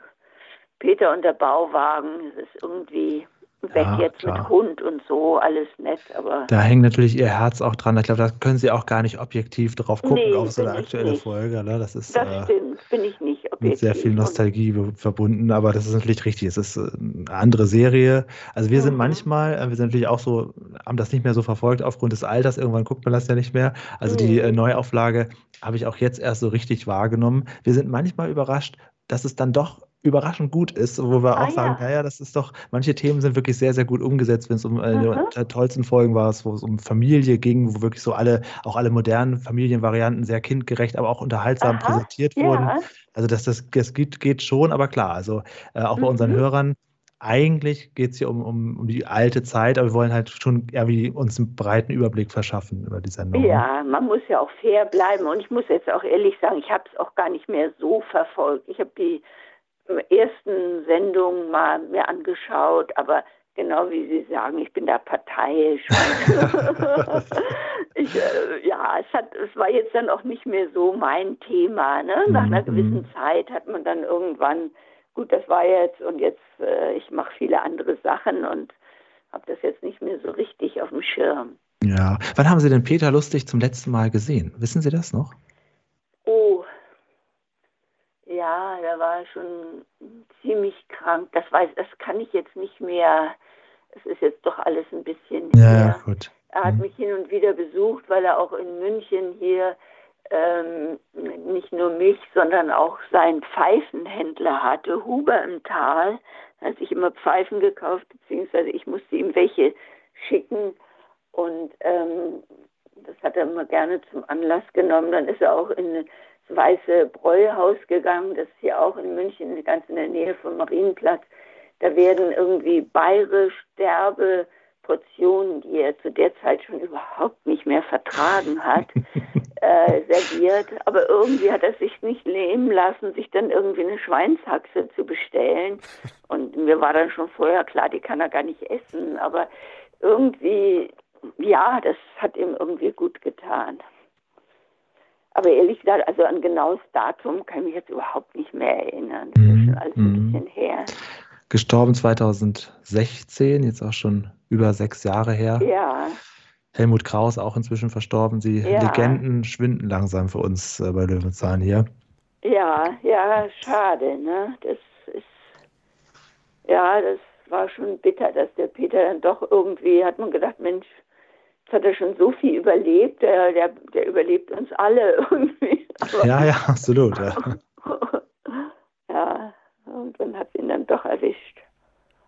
Peter 0.78 1.12
und 1.12 1.22
der 1.22 1.34
Bauwagen, 1.34 2.32
das 2.34 2.44
ist 2.44 2.62
irgendwie 2.62 3.26
weg 3.74 3.86
ja, 3.86 4.00
jetzt 4.00 4.18
klar. 4.18 4.38
mit 4.38 4.48
Hund 4.48 4.82
und 4.82 5.02
so, 5.08 5.38
alles 5.38 5.68
nett, 5.78 6.00
aber. 6.16 6.46
Da 6.48 6.60
hängt 6.60 6.82
natürlich 6.82 7.18
ihr 7.18 7.28
Herz 7.28 7.60
auch 7.60 7.76
dran. 7.76 7.96
Ich 7.96 8.04
glaube, 8.04 8.22
da 8.22 8.30
können 8.30 8.58
Sie 8.58 8.70
auch 8.70 8.86
gar 8.86 9.02
nicht 9.02 9.18
objektiv 9.18 9.74
drauf 9.74 10.02
gucken 10.02 10.30
nee, 10.30 10.34
auf 10.34 10.52
so 10.52 10.62
eine 10.62 10.78
aktuelle 10.78 11.12
nicht. 11.12 11.22
Folge. 11.22 11.62
Ne? 11.62 11.78
Das 11.78 11.94
ist 11.94 12.14
das 12.14 12.28
äh, 12.28 12.44
stimmt, 12.44 12.80
bin 12.90 13.04
ich 13.04 13.20
nicht 13.20 13.44
objektiv. 13.46 13.70
Mit 13.70 13.78
sehr 13.78 13.94
viel 13.94 14.12
Nostalgie 14.12 14.74
verbunden, 14.94 15.50
aber 15.50 15.72
das 15.72 15.86
ist 15.86 15.94
natürlich 15.94 16.24
richtig. 16.24 16.48
Es 16.48 16.56
ist 16.56 16.76
äh, 16.76 16.90
eine 16.98 17.30
andere 17.30 17.66
Serie. 17.66 18.26
Also 18.54 18.70
wir 18.70 18.78
mhm. 18.78 18.82
sind 18.82 18.96
manchmal, 18.96 19.54
äh, 19.54 19.68
wir 19.68 19.76
sind 19.76 19.86
natürlich 19.86 20.08
auch 20.08 20.18
so, 20.20 20.54
haben 20.84 20.96
das 20.96 21.12
nicht 21.12 21.24
mehr 21.24 21.34
so 21.34 21.42
verfolgt 21.42 21.82
aufgrund 21.82 22.12
des 22.12 22.24
Alters. 22.24 22.58
Irgendwann 22.58 22.84
guckt 22.84 23.04
man 23.04 23.12
das 23.12 23.28
ja 23.28 23.34
nicht 23.34 23.54
mehr. 23.54 23.74
Also 24.00 24.14
mhm. 24.14 24.18
die 24.18 24.40
äh, 24.40 24.52
Neuauflage 24.52 25.28
habe 25.62 25.76
ich 25.76 25.86
auch 25.86 25.96
jetzt 25.96 26.18
erst 26.18 26.40
so 26.40 26.48
richtig 26.48 26.86
wahrgenommen. 26.86 27.44
Wir 27.64 27.74
sind 27.74 27.88
manchmal 27.88 28.30
überrascht, 28.30 28.76
dass 29.08 29.24
es 29.24 29.36
dann 29.36 29.52
doch 29.52 29.85
überraschend 30.06 30.50
gut 30.50 30.72
ist, 30.72 31.02
wo 31.02 31.22
wir 31.22 31.36
ah, 31.36 31.44
auch 31.44 31.50
sagen, 31.50 31.76
ja. 31.80 31.86
naja, 31.86 32.02
das 32.02 32.20
ist 32.20 32.36
doch, 32.36 32.52
manche 32.70 32.94
Themen 32.94 33.20
sind 33.20 33.36
wirklich 33.36 33.58
sehr, 33.58 33.74
sehr 33.74 33.84
gut 33.84 34.02
umgesetzt, 34.02 34.48
wenn 34.48 34.56
es 34.56 34.64
um 34.64 34.80
äh, 34.80 35.16
der 35.34 35.48
tollsten 35.48 35.84
Folgen 35.84 36.14
war, 36.14 36.34
wo 36.44 36.54
es 36.54 36.62
um 36.62 36.78
Familie 36.78 37.38
ging, 37.38 37.74
wo 37.74 37.82
wirklich 37.82 38.02
so 38.02 38.12
alle, 38.12 38.42
auch 38.64 38.76
alle 38.76 38.90
modernen 38.90 39.38
Familienvarianten 39.38 40.24
sehr 40.24 40.40
kindgerecht, 40.40 40.96
aber 40.96 41.08
auch 41.08 41.20
unterhaltsam 41.20 41.76
Aha, 41.76 41.84
präsentiert 41.84 42.36
wurden. 42.36 42.68
Also 43.14 43.26
das, 43.26 43.44
das, 43.44 43.68
das 43.70 43.94
geht, 43.94 44.20
geht 44.20 44.42
schon, 44.42 44.72
aber 44.72 44.88
klar, 44.88 45.12
also 45.12 45.42
äh, 45.74 45.82
auch 45.82 45.98
bei 45.98 46.06
unseren 46.06 46.32
mhm. 46.32 46.36
Hörern, 46.36 46.74
eigentlich 47.18 47.94
geht 47.94 48.10
es 48.10 48.18
hier 48.18 48.28
um, 48.28 48.42
um, 48.42 48.76
um 48.78 48.86
die 48.86 49.06
alte 49.06 49.42
Zeit, 49.42 49.78
aber 49.78 49.88
wir 49.88 49.94
wollen 49.94 50.12
halt 50.12 50.28
schon 50.28 50.66
irgendwie 50.70 51.10
uns 51.10 51.38
einen 51.38 51.56
breiten 51.56 51.92
Überblick 51.92 52.30
verschaffen 52.30 52.84
über 52.84 53.00
die 53.00 53.10
Sendung. 53.10 53.42
Ne? 53.42 53.48
Ja, 53.48 53.82
man 53.84 54.04
muss 54.04 54.20
ja 54.28 54.40
auch 54.40 54.50
fair 54.60 54.84
bleiben 54.84 55.26
und 55.26 55.40
ich 55.40 55.50
muss 55.50 55.64
jetzt 55.68 55.90
auch 55.90 56.04
ehrlich 56.04 56.34
sagen, 56.40 56.58
ich 56.58 56.70
habe 56.70 56.84
es 56.92 57.00
auch 57.00 57.14
gar 57.14 57.30
nicht 57.30 57.48
mehr 57.48 57.72
so 57.78 58.02
verfolgt. 58.10 58.68
Ich 58.68 58.78
habe 58.78 58.90
die 58.98 59.22
ersten 60.10 60.84
Sendung 60.86 61.50
mal 61.50 61.78
mir 61.80 62.08
angeschaut, 62.08 62.90
aber 62.96 63.24
genau 63.54 63.90
wie 63.90 64.06
Sie 64.06 64.26
sagen, 64.32 64.58
ich 64.58 64.72
bin 64.72 64.86
da 64.86 64.98
parteiisch. 64.98 65.86
ich, 67.94 68.14
äh, 68.14 68.66
ja, 68.66 68.98
es, 69.00 69.12
hat, 69.12 69.34
es 69.34 69.56
war 69.56 69.70
jetzt 69.70 69.94
dann 69.94 70.08
auch 70.08 70.22
nicht 70.24 70.46
mehr 70.46 70.68
so 70.72 70.92
mein 70.92 71.40
Thema. 71.40 72.02
Ne? 72.02 72.14
Nach 72.28 72.44
einer 72.44 72.60
mhm. 72.62 72.66
gewissen 72.66 73.08
Zeit 73.14 73.50
hat 73.50 73.66
man 73.66 73.82
dann 73.84 74.04
irgendwann, 74.04 74.70
gut, 75.14 75.32
das 75.32 75.48
war 75.48 75.66
jetzt 75.66 76.00
und 76.00 76.18
jetzt, 76.20 76.40
äh, 76.60 76.94
ich 76.94 77.10
mache 77.10 77.32
viele 77.36 77.60
andere 77.62 77.96
Sachen 78.02 78.44
und 78.44 78.72
habe 79.32 79.44
das 79.46 79.58
jetzt 79.62 79.82
nicht 79.82 80.00
mehr 80.00 80.18
so 80.22 80.30
richtig 80.30 80.80
auf 80.80 80.90
dem 80.90 81.02
Schirm. 81.02 81.56
Ja, 81.82 82.18
wann 82.36 82.48
haben 82.48 82.60
Sie 82.60 82.70
denn 82.70 82.84
Peter 82.84 83.10
Lustig 83.10 83.46
zum 83.46 83.60
letzten 83.60 83.90
Mal 83.90 84.10
gesehen? 84.10 84.54
Wissen 84.58 84.82
Sie 84.82 84.90
das 84.90 85.12
noch? 85.12 85.32
Oh, 86.24 86.64
ja, 88.36 88.78
der 88.80 88.98
war 88.98 89.24
schon 89.32 89.84
ziemlich 90.42 90.74
krank. 90.88 91.28
Das 91.32 91.44
weiß, 91.50 91.70
das 91.76 91.86
kann 91.98 92.20
ich 92.20 92.32
jetzt 92.32 92.54
nicht 92.56 92.80
mehr. 92.80 93.34
Es 93.90 94.04
ist 94.06 94.20
jetzt 94.20 94.44
doch 94.44 94.58
alles 94.58 94.86
ein 94.92 95.04
bisschen. 95.04 95.50
Ja, 95.54 95.62
her. 95.62 96.00
gut. 96.04 96.30
Er 96.50 96.64
hat 96.64 96.74
mhm. 96.74 96.82
mich 96.82 96.96
hin 96.96 97.12
und 97.14 97.30
wieder 97.30 97.52
besucht, 97.52 98.08
weil 98.08 98.24
er 98.24 98.38
auch 98.38 98.52
in 98.52 98.78
München 98.78 99.34
hier 99.38 99.76
ähm, 100.30 100.98
nicht 101.46 101.72
nur 101.72 101.90
mich, 101.90 102.18
sondern 102.34 102.70
auch 102.70 102.98
seinen 103.10 103.42
Pfeifenhändler 103.42 104.62
hatte, 104.62 105.04
Huber 105.04 105.42
im 105.42 105.62
Tal. 105.62 106.18
Er 106.60 106.70
hat 106.70 106.78
sich 106.78 106.90
immer 106.92 107.10
Pfeifen 107.10 107.60
gekauft, 107.60 108.06
beziehungsweise 108.08 108.70
ich 108.70 108.86
musste 108.86 109.16
ihm 109.16 109.34
welche 109.34 109.74
schicken. 110.28 110.74
Und 111.32 111.72
ähm, 111.80 112.42
das 112.96 113.16
hat 113.22 113.36
er 113.36 113.42
immer 113.42 113.64
gerne 113.66 114.00
zum 114.10 114.24
Anlass 114.28 114.64
genommen. 114.72 115.12
Dann 115.12 115.28
ist 115.28 115.40
er 115.40 115.54
auch 115.54 115.70
in 115.70 116.06
Weiße 116.48 117.06
Bräuhaus 117.12 117.76
gegangen, 117.88 118.34
das 118.34 118.46
ist 118.46 118.60
hier 118.60 118.80
auch 118.80 118.96
in 118.96 119.14
München, 119.14 119.62
ganz 119.64 119.88
in 119.88 119.96
der 119.96 120.08
Nähe 120.08 120.34
vom 120.36 120.56
Marienplatz. 120.56 121.22
Da 121.80 121.94
werden 121.94 122.32
irgendwie 122.32 122.80
bayerisch 122.80 123.54
Sterbe 123.74 124.46
Portionen, 124.86 125.60
die 125.62 125.80
er 125.80 125.98
zu 125.98 126.10
der 126.10 126.34
Zeit 126.36 126.62
schon 126.62 126.80
überhaupt 126.80 127.44
nicht 127.44 127.66
mehr 127.66 127.82
vertragen 127.82 128.62
hat, 128.62 128.86
äh, 129.60 130.00
serviert. 130.08 130.68
Aber 130.86 131.08
irgendwie 131.08 131.50
hat 131.50 131.62
er 131.62 131.74
sich 131.74 132.00
nicht 132.02 132.24
nehmen 132.24 132.70
lassen, 132.70 133.12
sich 133.14 133.30
dann 133.32 133.50
irgendwie 133.50 133.84
eine 133.84 133.98
Schweinshaxe 133.98 134.88
zu 134.94 135.04
bestellen. 135.04 135.80
Und 136.28 136.56
mir 136.56 136.80
war 136.80 136.92
dann 136.92 137.10
schon 137.10 137.28
vorher 137.30 137.64
klar, 137.64 137.88
die 137.88 138.00
kann 138.00 138.20
er 138.20 138.28
gar 138.28 138.44
nicht 138.44 138.62
essen. 138.70 139.18
Aber 139.18 139.48
irgendwie, 140.00 140.90
ja, 141.38 141.80
das 141.80 141.96
hat 142.18 142.36
ihm 142.36 142.56
irgendwie 142.58 142.92
gut 142.92 143.20
getan. 143.20 143.80
Aber 145.36 145.50
ehrlich 145.50 145.78
gesagt, 145.80 146.08
also 146.08 146.24
an 146.24 146.40
genaues 146.40 146.80
Datum 146.94 147.44
kann 147.44 147.58
ich 147.58 147.64
mich 147.66 147.74
jetzt 147.74 147.90
überhaupt 147.90 148.34
nicht 148.34 148.54
mehr 148.54 148.86
erinnern. 148.86 149.28
Das 149.34 149.44
ist 149.44 149.50
mhm. 149.50 149.64
schon 149.66 149.74
alles 149.74 149.96
ein 149.96 150.02
mhm. 150.02 150.32
bisschen 150.32 150.46
her. 150.46 150.84
Gestorben 151.50 151.94
2016, 151.94 153.62
jetzt 153.62 153.82
auch 153.82 153.92
schon 153.92 154.30
über 154.48 154.72
sechs 154.72 155.04
Jahre 155.04 155.32
her. 155.32 155.60
Ja. 155.62 156.06
Helmut 156.74 157.04
Kraus 157.04 157.36
auch 157.36 157.54
inzwischen 157.54 157.90
verstorben. 157.90 158.40
Die 158.40 158.60
ja. 158.60 158.80
Legenden 158.80 159.44
schwinden 159.44 159.90
langsam 159.90 160.30
für 160.30 160.38
uns 160.38 160.80
äh, 160.80 160.90
bei 160.90 161.04
Löwenzahn 161.04 161.60
hier. 161.60 161.84
Ja, 162.42 162.94
ja, 163.02 163.46
schade, 163.60 164.16
ne? 164.16 164.56
Das 164.62 164.78
ist, 165.14 165.24
ja, 166.66 167.02
das 167.02 167.18
war 167.50 167.68
schon 167.68 167.98
bitter, 167.98 168.32
dass 168.32 168.48
der 168.54 168.68
Peter 168.68 169.04
dann 169.04 169.20
doch 169.20 169.46
irgendwie, 169.50 170.02
hat 170.02 170.18
man 170.18 170.30
gedacht, 170.30 170.58
Mensch, 170.60 170.86
jetzt 171.66 171.72
hat 171.72 171.84
er 171.84 171.94
schon 171.94 172.16
so 172.16 172.32
viel 172.32 172.56
überlebt, 172.56 173.22
der, 173.22 173.52
der, 173.52 173.68
der 173.92 174.06
überlebt 174.06 174.50
uns 174.50 174.70
alle 174.72 175.14
irgendwie. 175.30 175.86
Aber, 176.00 176.26
ja, 176.26 176.44
ja, 176.44 176.54
absolut, 176.68 177.18
ja. 177.18 177.34
ja, 179.08 179.52
und 179.86 180.18
dann 180.20 180.38
hat 180.38 180.54
ihn 180.54 180.68
dann 180.68 180.86
doch 180.86 181.04
erwischt. 181.04 181.58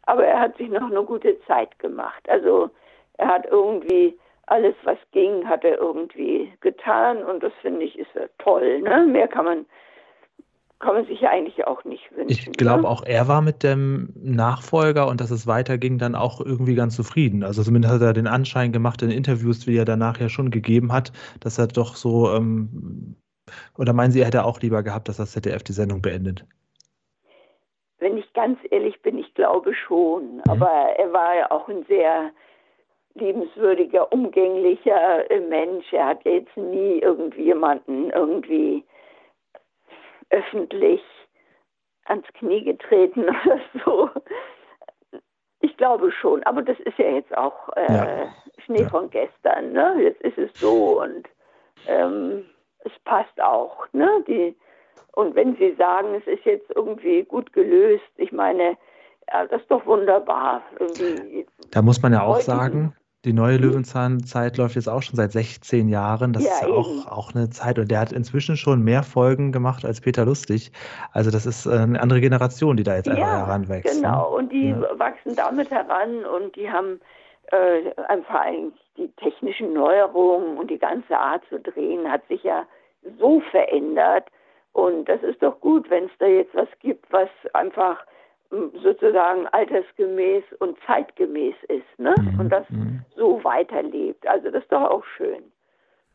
Aber 0.03 0.24
er 0.24 0.41
hat 0.41 0.57
sich 0.57 0.68
noch 0.70 0.91
eine 0.91 1.05
gute 1.05 1.39
Zeit 1.47 1.78
gemacht. 1.78 2.28
Also 2.28 2.70
er 3.18 3.28
hat 3.28 3.47
irgendwie 3.47 4.18
alles, 4.47 4.74
was 4.84 4.97
ging, 5.12 5.47
hat 5.47 5.64
er 5.64 5.78
irgendwie 5.78 6.51
getan 6.61 7.22
und 7.22 7.43
das 7.43 7.53
finde 7.61 7.84
ich 7.84 7.99
ist 7.99 8.09
toll. 8.39 8.80
Ne? 8.80 9.05
Mehr 9.07 9.28
kann 9.28 9.45
man 9.45 9.66
kann 10.81 10.95
man 10.95 11.07
sich 11.07 11.20
ja 11.20 11.31
eigentlich 11.31 11.66
auch 11.66 11.85
nicht 11.85 12.11
wünschen. 12.12 12.31
Ich 12.31 12.53
glaube, 12.53 12.83
ne? 12.83 12.89
auch 12.89 13.03
er 13.05 13.26
war 13.26 13.43
mit 13.43 13.62
dem 13.62 14.12
Nachfolger 14.14 15.09
und 15.09 15.20
dass 15.20 15.31
es 15.31 15.47
weiterging, 15.47 15.99
dann 15.99 16.14
auch 16.14 16.41
irgendwie 16.41 16.76
ganz 16.76 16.95
zufrieden. 16.95 17.43
Also 17.43 17.62
zumindest 17.62 17.95
hat 17.95 18.03
er 18.03 18.12
den 18.12 18.29
Anschein 18.29 18.70
gemacht 18.70 19.03
in 19.03 19.11
Interviews, 19.11 19.66
wie 19.66 19.76
er 19.76 19.85
danach 19.85 20.20
ja 20.20 20.29
schon 20.29 20.51
gegeben 20.51 20.93
hat, 20.93 21.12
dass 21.41 21.59
er 21.59 21.66
doch 21.66 21.97
so, 21.97 22.33
ähm, 22.33 23.16
oder 23.76 23.93
meinen 23.93 24.12
Sie, 24.12 24.20
er 24.20 24.26
hätte 24.26 24.45
auch 24.45 24.61
lieber 24.61 24.83
gehabt, 24.83 25.09
dass 25.09 25.16
das 25.16 25.33
ZDF 25.33 25.64
die 25.64 25.72
Sendung 25.72 26.01
beendet? 26.01 26.45
Wenn 27.99 28.16
ich 28.16 28.33
ganz 28.33 28.61
ehrlich 28.70 29.03
bin, 29.03 29.18
ich 29.18 29.35
glaube 29.35 29.74
schon. 29.74 30.37
Mhm. 30.37 30.43
Aber 30.49 30.70
er 30.70 31.12
war 31.12 31.35
ja 31.35 31.51
auch 31.51 31.68
ein 31.68 31.85
sehr 31.89 32.31
liebenswürdiger, 33.14 34.12
umgänglicher 34.12 35.29
äh, 35.29 35.41
Mensch. 35.41 35.93
Er 35.93 36.07
hat 36.07 36.24
jetzt 36.24 36.57
nie 36.57 37.01
irgendwie 37.01 37.47
jemanden 37.47 38.11
irgendwie 38.11 38.85
öffentlich 40.31 41.03
ans 42.05 42.26
Knie 42.35 42.64
getreten 42.64 43.24
oder 43.45 43.61
so. 43.85 44.11
Ich 45.61 45.76
glaube 45.76 46.12
schon, 46.12 46.43
aber 46.45 46.62
das 46.62 46.79
ist 46.81 46.99
ja 46.99 47.11
jetzt 47.11 47.37
auch 47.37 47.68
äh, 47.76 47.93
ja. 47.93 48.35
Schnee 48.64 48.83
ja. 48.83 48.89
von 48.89 49.11
gestern. 49.11 49.72
Ne? 49.72 49.97
Jetzt 50.01 50.20
ist 50.22 50.39
es 50.39 50.51
so 50.55 51.01
und 51.03 51.29
ähm, 51.87 52.45
es 52.85 52.93
passt 53.05 53.41
auch. 53.41 53.87
Ne? 53.93 54.09
Die, 54.26 54.57
und 55.12 55.35
wenn 55.35 55.57
Sie 55.57 55.74
sagen, 55.74 56.14
es 56.14 56.26
ist 56.26 56.45
jetzt 56.45 56.70
irgendwie 56.74 57.24
gut 57.24 57.53
gelöst, 57.53 58.05
ich 58.16 58.31
meine, 58.31 58.76
ja, 59.33 59.47
das 59.47 59.61
ist 59.61 59.70
doch 59.70 59.85
wunderbar. 59.85 60.62
Irgendwie 60.79 61.47
da 61.70 61.83
muss 61.83 62.01
man 62.03 62.12
ja 62.12 62.22
auch 62.22 62.41
sagen, 62.41 62.95
die 63.24 63.32
neue 63.32 63.56
Löwenzahnzeit 63.56 64.56
läuft 64.58 64.76
jetzt 64.76 64.88
auch 64.88 65.02
schon 65.02 65.16
seit 65.16 65.32
16 65.32 65.88
Jahren. 65.88 66.32
Das 66.32 66.44
ja, 66.44 66.52
ist 66.52 66.62
ja 66.62 66.68
auch, 66.68 67.06
auch 67.06 67.34
eine 67.34 67.50
Zeit. 67.50 67.78
Und 67.78 67.90
der 67.90 67.98
hat 67.98 68.12
inzwischen 68.12 68.56
schon 68.56 68.82
mehr 68.82 69.02
Folgen 69.02 69.50
gemacht 69.50 69.84
als 69.84 70.00
Peter 70.00 70.24
Lustig. 70.24 70.70
Also 71.12 71.30
das 71.30 71.44
ist 71.44 71.66
äh, 71.66 71.70
eine 71.70 72.00
andere 72.00 72.20
Generation, 72.20 72.76
die 72.76 72.84
da 72.84 72.94
jetzt 72.94 73.08
einfach 73.08 73.20
ja, 73.20 73.46
heranwächst. 73.46 73.92
Ne? 73.96 74.02
Genau, 74.02 74.30
ne? 74.30 74.36
und 74.36 74.52
die 74.52 74.68
ja. 74.68 74.98
wachsen 74.98 75.34
damit 75.34 75.70
heran 75.70 76.24
und 76.24 76.54
die 76.54 76.70
haben 76.70 77.00
äh, 77.50 77.92
einfach 78.08 78.36
eigentlich 78.36 78.80
die 78.96 79.10
technischen 79.16 79.72
Neuerungen 79.72 80.56
und 80.56 80.70
die 80.70 80.78
ganze 80.78 81.18
Art 81.18 81.42
zu 81.48 81.58
drehen 81.58 82.10
hat 82.10 82.26
sich 82.28 82.44
ja 82.44 82.66
so 83.18 83.40
verändert. 83.50 84.26
Und 84.72 85.08
das 85.08 85.22
ist 85.22 85.42
doch 85.42 85.60
gut, 85.60 85.90
wenn 85.90 86.04
es 86.04 86.12
da 86.20 86.26
jetzt 86.26 86.54
was 86.54 86.68
gibt, 86.80 87.10
was 87.12 87.28
einfach 87.52 87.98
sozusagen 88.51 89.46
altersgemäß 89.49 90.44
und 90.59 90.78
zeitgemäß 90.86 91.55
ist 91.68 91.99
ne? 91.99 92.14
Mhm. 92.18 92.40
und 92.40 92.49
das 92.51 92.68
mhm. 92.70 93.05
so 93.16 93.42
weiterlebt. 93.44 94.26
Also 94.26 94.51
das 94.51 94.62
ist 94.62 94.72
doch 94.72 94.90
auch 94.90 95.05
schön 95.16 95.53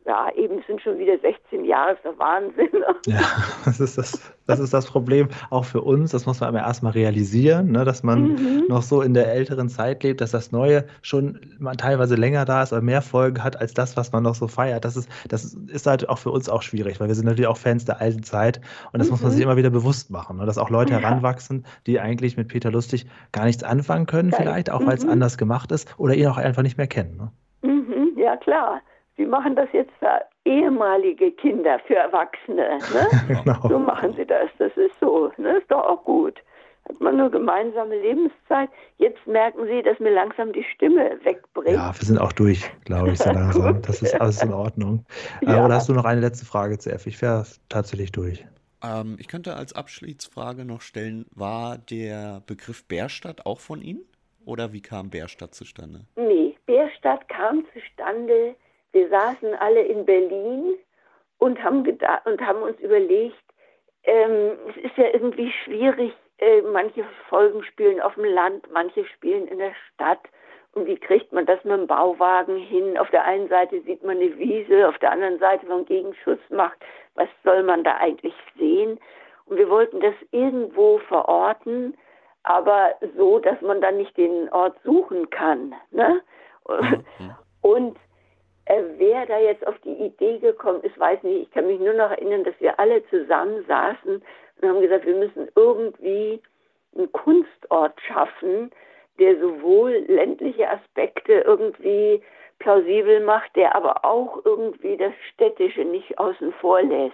ja, 0.05 0.29
eben 0.35 0.61
sind 0.67 0.81
schon 0.81 0.99
wieder 0.99 1.17
16 1.19 1.63
Jahre, 1.63 1.93
ist 1.93 2.03
der 2.03 2.17
Wahnsinn. 2.19 2.69
Ja, 3.05 3.21
das 3.65 3.79
ist 3.79 3.97
das, 3.97 4.33
das 4.45 4.59
ist 4.59 4.73
das 4.73 4.85
Problem 4.85 5.29
auch 5.49 5.63
für 5.63 5.81
uns. 5.81 6.11
Das 6.11 6.25
muss 6.25 6.41
man 6.41 6.49
aber 6.49 6.59
erstmal 6.59 6.91
realisieren, 6.91 7.71
ne, 7.71 7.85
dass 7.85 8.03
man 8.03 8.33
mhm. 8.33 8.65
noch 8.67 8.81
so 8.81 9.01
in 9.01 9.13
der 9.13 9.31
älteren 9.31 9.69
Zeit 9.69 10.03
lebt, 10.03 10.19
dass 10.19 10.31
das 10.31 10.51
Neue 10.51 10.85
schon 11.01 11.39
man 11.57 11.77
teilweise 11.77 12.15
länger 12.15 12.43
da 12.43 12.63
ist 12.63 12.73
oder 12.73 12.81
mehr 12.81 13.01
Folgen 13.01 13.43
hat 13.43 13.59
als 13.59 13.73
das, 13.73 13.95
was 13.95 14.11
man 14.11 14.23
noch 14.23 14.35
so 14.35 14.47
feiert. 14.47 14.83
Das 14.83 14.97
ist, 14.97 15.09
das 15.29 15.53
ist 15.53 15.87
halt 15.87 16.09
auch 16.09 16.17
für 16.17 16.31
uns 16.31 16.49
auch 16.49 16.63
schwierig, 16.63 16.99
weil 16.99 17.07
wir 17.07 17.15
sind 17.15 17.25
natürlich 17.25 17.47
auch 17.47 17.57
Fans 17.57 17.85
der 17.85 18.01
alten 18.01 18.23
Zeit 18.23 18.59
und 18.91 18.99
das 18.99 19.07
mhm. 19.07 19.13
muss 19.13 19.21
man 19.21 19.31
sich 19.31 19.39
mhm. 19.39 19.51
immer 19.51 19.57
wieder 19.57 19.69
bewusst 19.69 20.11
machen, 20.11 20.37
ne, 20.37 20.45
dass 20.45 20.57
auch 20.57 20.69
Leute 20.69 20.93
ja. 20.93 20.99
heranwachsen, 20.99 21.65
die 21.87 22.01
eigentlich 22.01 22.35
mit 22.35 22.49
Peter 22.49 22.71
Lustig 22.71 23.05
gar 23.31 23.45
nichts 23.45 23.63
anfangen 23.63 24.05
können, 24.05 24.31
ja. 24.31 24.37
vielleicht, 24.37 24.69
auch 24.69 24.85
weil 24.85 24.95
es 24.95 25.05
mhm. 25.05 25.11
anders 25.11 25.37
gemacht 25.37 25.71
ist 25.71 25.97
oder 25.97 26.13
ihn 26.15 26.27
auch 26.27 26.37
einfach 26.37 26.63
nicht 26.63 26.77
mehr 26.77 26.87
kennen. 26.87 27.15
Ne? 27.17 27.31
Mhm. 27.61 28.17
Ja, 28.17 28.35
klar. 28.35 28.81
Sie 29.18 29.26
machen 29.26 29.55
das 29.55 29.70
jetzt 29.74 29.91
für 29.99 30.22
ehemalige 30.45 31.32
Kinder, 31.32 31.80
für 31.86 31.95
Erwachsene. 31.95 32.80
Ne? 32.93 33.07
genau. 33.43 33.68
So 33.68 33.80
machen 33.80 34.14
Sie 34.18 34.26
das. 34.26 34.49
Das 34.57 34.76
ist 34.76 34.99
so. 34.99 35.32
Ne? 35.38 35.57
Ist 35.57 35.72
doch 35.72 35.86
auch 35.86 36.03
gut. 36.03 36.39
Hat 36.89 36.99
man 36.99 37.20
eine 37.20 37.30
gemeinsame 37.30 37.95
Lebenszeit. 38.01 38.70
Jetzt 38.97 39.26
merken 39.26 39.66
Sie, 39.68 39.82
dass 39.84 39.99
mir 39.99 40.11
langsam 40.11 40.51
die 40.51 40.66
Stimme 40.76 41.18
wegbricht. 41.24 41.76
Ja, 41.76 41.93
wir 41.97 42.05
sind 42.05 42.18
auch 42.18 42.34
durch, 42.34 42.70
glaube 42.84 43.11
ich, 43.11 43.20
so 43.20 43.30
langsam. 43.32 43.82
Das 43.84 44.01
ist 44.01 44.20
alles 44.20 44.41
in 44.41 44.51
Ordnung. 44.51 45.05
Ja. 45.41 45.66
Oder 45.66 45.76
hast 45.76 45.89
du 45.89 45.93
noch 45.93 46.05
eine 46.05 46.22
letzte 46.22 46.45
Frage 46.45 46.78
zu 46.78 46.91
F? 46.91 47.05
Ich 47.07 47.22
wäre 47.22 47.45
tatsächlich 47.70 48.11
durch. 48.11 48.45
Ähm, 48.84 49.16
ich 49.20 49.28
könnte 49.28 49.55
als 49.55 49.74
Abschließfrage 49.74 50.66
noch 50.66 50.82
stellen, 50.82 51.26
war 51.34 51.78
der 51.78 52.41
Begriff 52.45 52.86
Bärstadt 52.88 53.45
auch 53.45 53.59
von 53.59 53.82
Ihnen? 53.82 54.01
Oder 54.45 54.74
wie 54.74 54.82
kam 54.82 55.09
Bärstadt 55.09 55.55
zustande? 55.55 56.01
Nee, 56.16 56.55
Bärstadt 56.66 57.28
kam 57.30 57.64
zustande 57.74 58.55
wir 58.93 59.09
saßen 59.09 59.55
alle 59.55 59.81
in 59.81 60.05
Berlin 60.05 60.75
und 61.39 61.61
haben, 61.63 61.79
und 62.25 62.41
haben 62.41 62.61
uns 62.61 62.79
überlegt, 62.79 63.35
ähm, 64.03 64.57
es 64.69 64.77
ist 64.77 64.97
ja 64.97 65.05
irgendwie 65.11 65.51
schwierig, 65.63 66.13
äh, 66.37 66.61
manche 66.61 67.03
Folgen 67.29 67.63
spielen 67.63 68.01
auf 68.01 68.15
dem 68.15 68.25
Land, 68.25 68.71
manche 68.71 69.05
spielen 69.05 69.47
in 69.47 69.59
der 69.59 69.73
Stadt. 69.93 70.21
Und 70.73 70.87
wie 70.87 70.97
kriegt 70.97 71.31
man 71.31 71.45
das 71.45 71.63
mit 71.63 71.73
dem 71.73 71.87
Bauwagen 71.87 72.57
hin? 72.57 72.97
Auf 72.97 73.09
der 73.11 73.23
einen 73.25 73.47
Seite 73.47 73.81
sieht 73.81 74.03
man 74.03 74.17
eine 74.17 74.37
Wiese, 74.37 74.87
auf 74.87 74.97
der 74.99 75.11
anderen 75.11 75.39
Seite, 75.39 75.63
wenn 75.63 75.77
man 75.77 75.85
Gegenschuss 75.85 76.39
macht, 76.49 76.77
was 77.15 77.29
soll 77.43 77.63
man 77.63 77.83
da 77.83 77.97
eigentlich 77.97 78.33
sehen? 78.57 78.99
Und 79.45 79.57
wir 79.57 79.69
wollten 79.69 79.99
das 79.99 80.15
irgendwo 80.31 80.97
verorten, 80.99 81.95
aber 82.43 82.95
so, 83.15 83.39
dass 83.39 83.61
man 83.61 83.81
dann 83.81 83.97
nicht 83.97 84.17
den 84.17 84.49
Ort 84.49 84.75
suchen 84.83 85.29
kann. 85.29 85.75
Ne? 85.91 86.21
Mhm. 86.67 87.35
Und 87.61 87.97
äh, 88.66 88.82
wer 88.97 89.26
da 89.26 89.39
jetzt 89.39 89.66
auf 89.68 89.78
die 89.80 89.93
Idee 89.93 90.39
gekommen 90.39 90.82
ist, 90.82 90.97
weiß 90.97 91.24
nicht. 91.24 91.43
Ich 91.43 91.51
kann 91.51 91.68
mich 91.68 91.80
nur 91.80 91.93
noch 91.93 92.11
erinnern, 92.11 92.43
dass 92.43 92.59
wir 92.59 92.80
alle 92.80 93.05
zusammen 93.09 93.64
saßen 93.68 94.24
und 94.61 94.70
haben 94.70 94.82
gesagt, 94.82 95.05
wir 95.05 95.16
müssen 95.16 95.49
irgendwie 95.55 96.41
einen 96.95 97.11
Kunstort 97.11 97.99
schaffen, 98.01 98.72
der 99.20 99.38
sowohl 99.39 100.05
ländliche 100.07 100.70
Aspekte 100.70 101.34
irgendwie 101.45 102.22
plausibel 102.59 103.20
macht, 103.20 103.55
der 103.55 103.76
aber 103.76 104.05
auch 104.05 104.39
irgendwie 104.45 104.97
das 104.97 105.14
Städtische 105.34 105.84
nicht 105.84 106.18
außen 106.18 106.53
vor 106.53 106.82
lässt. 106.82 107.14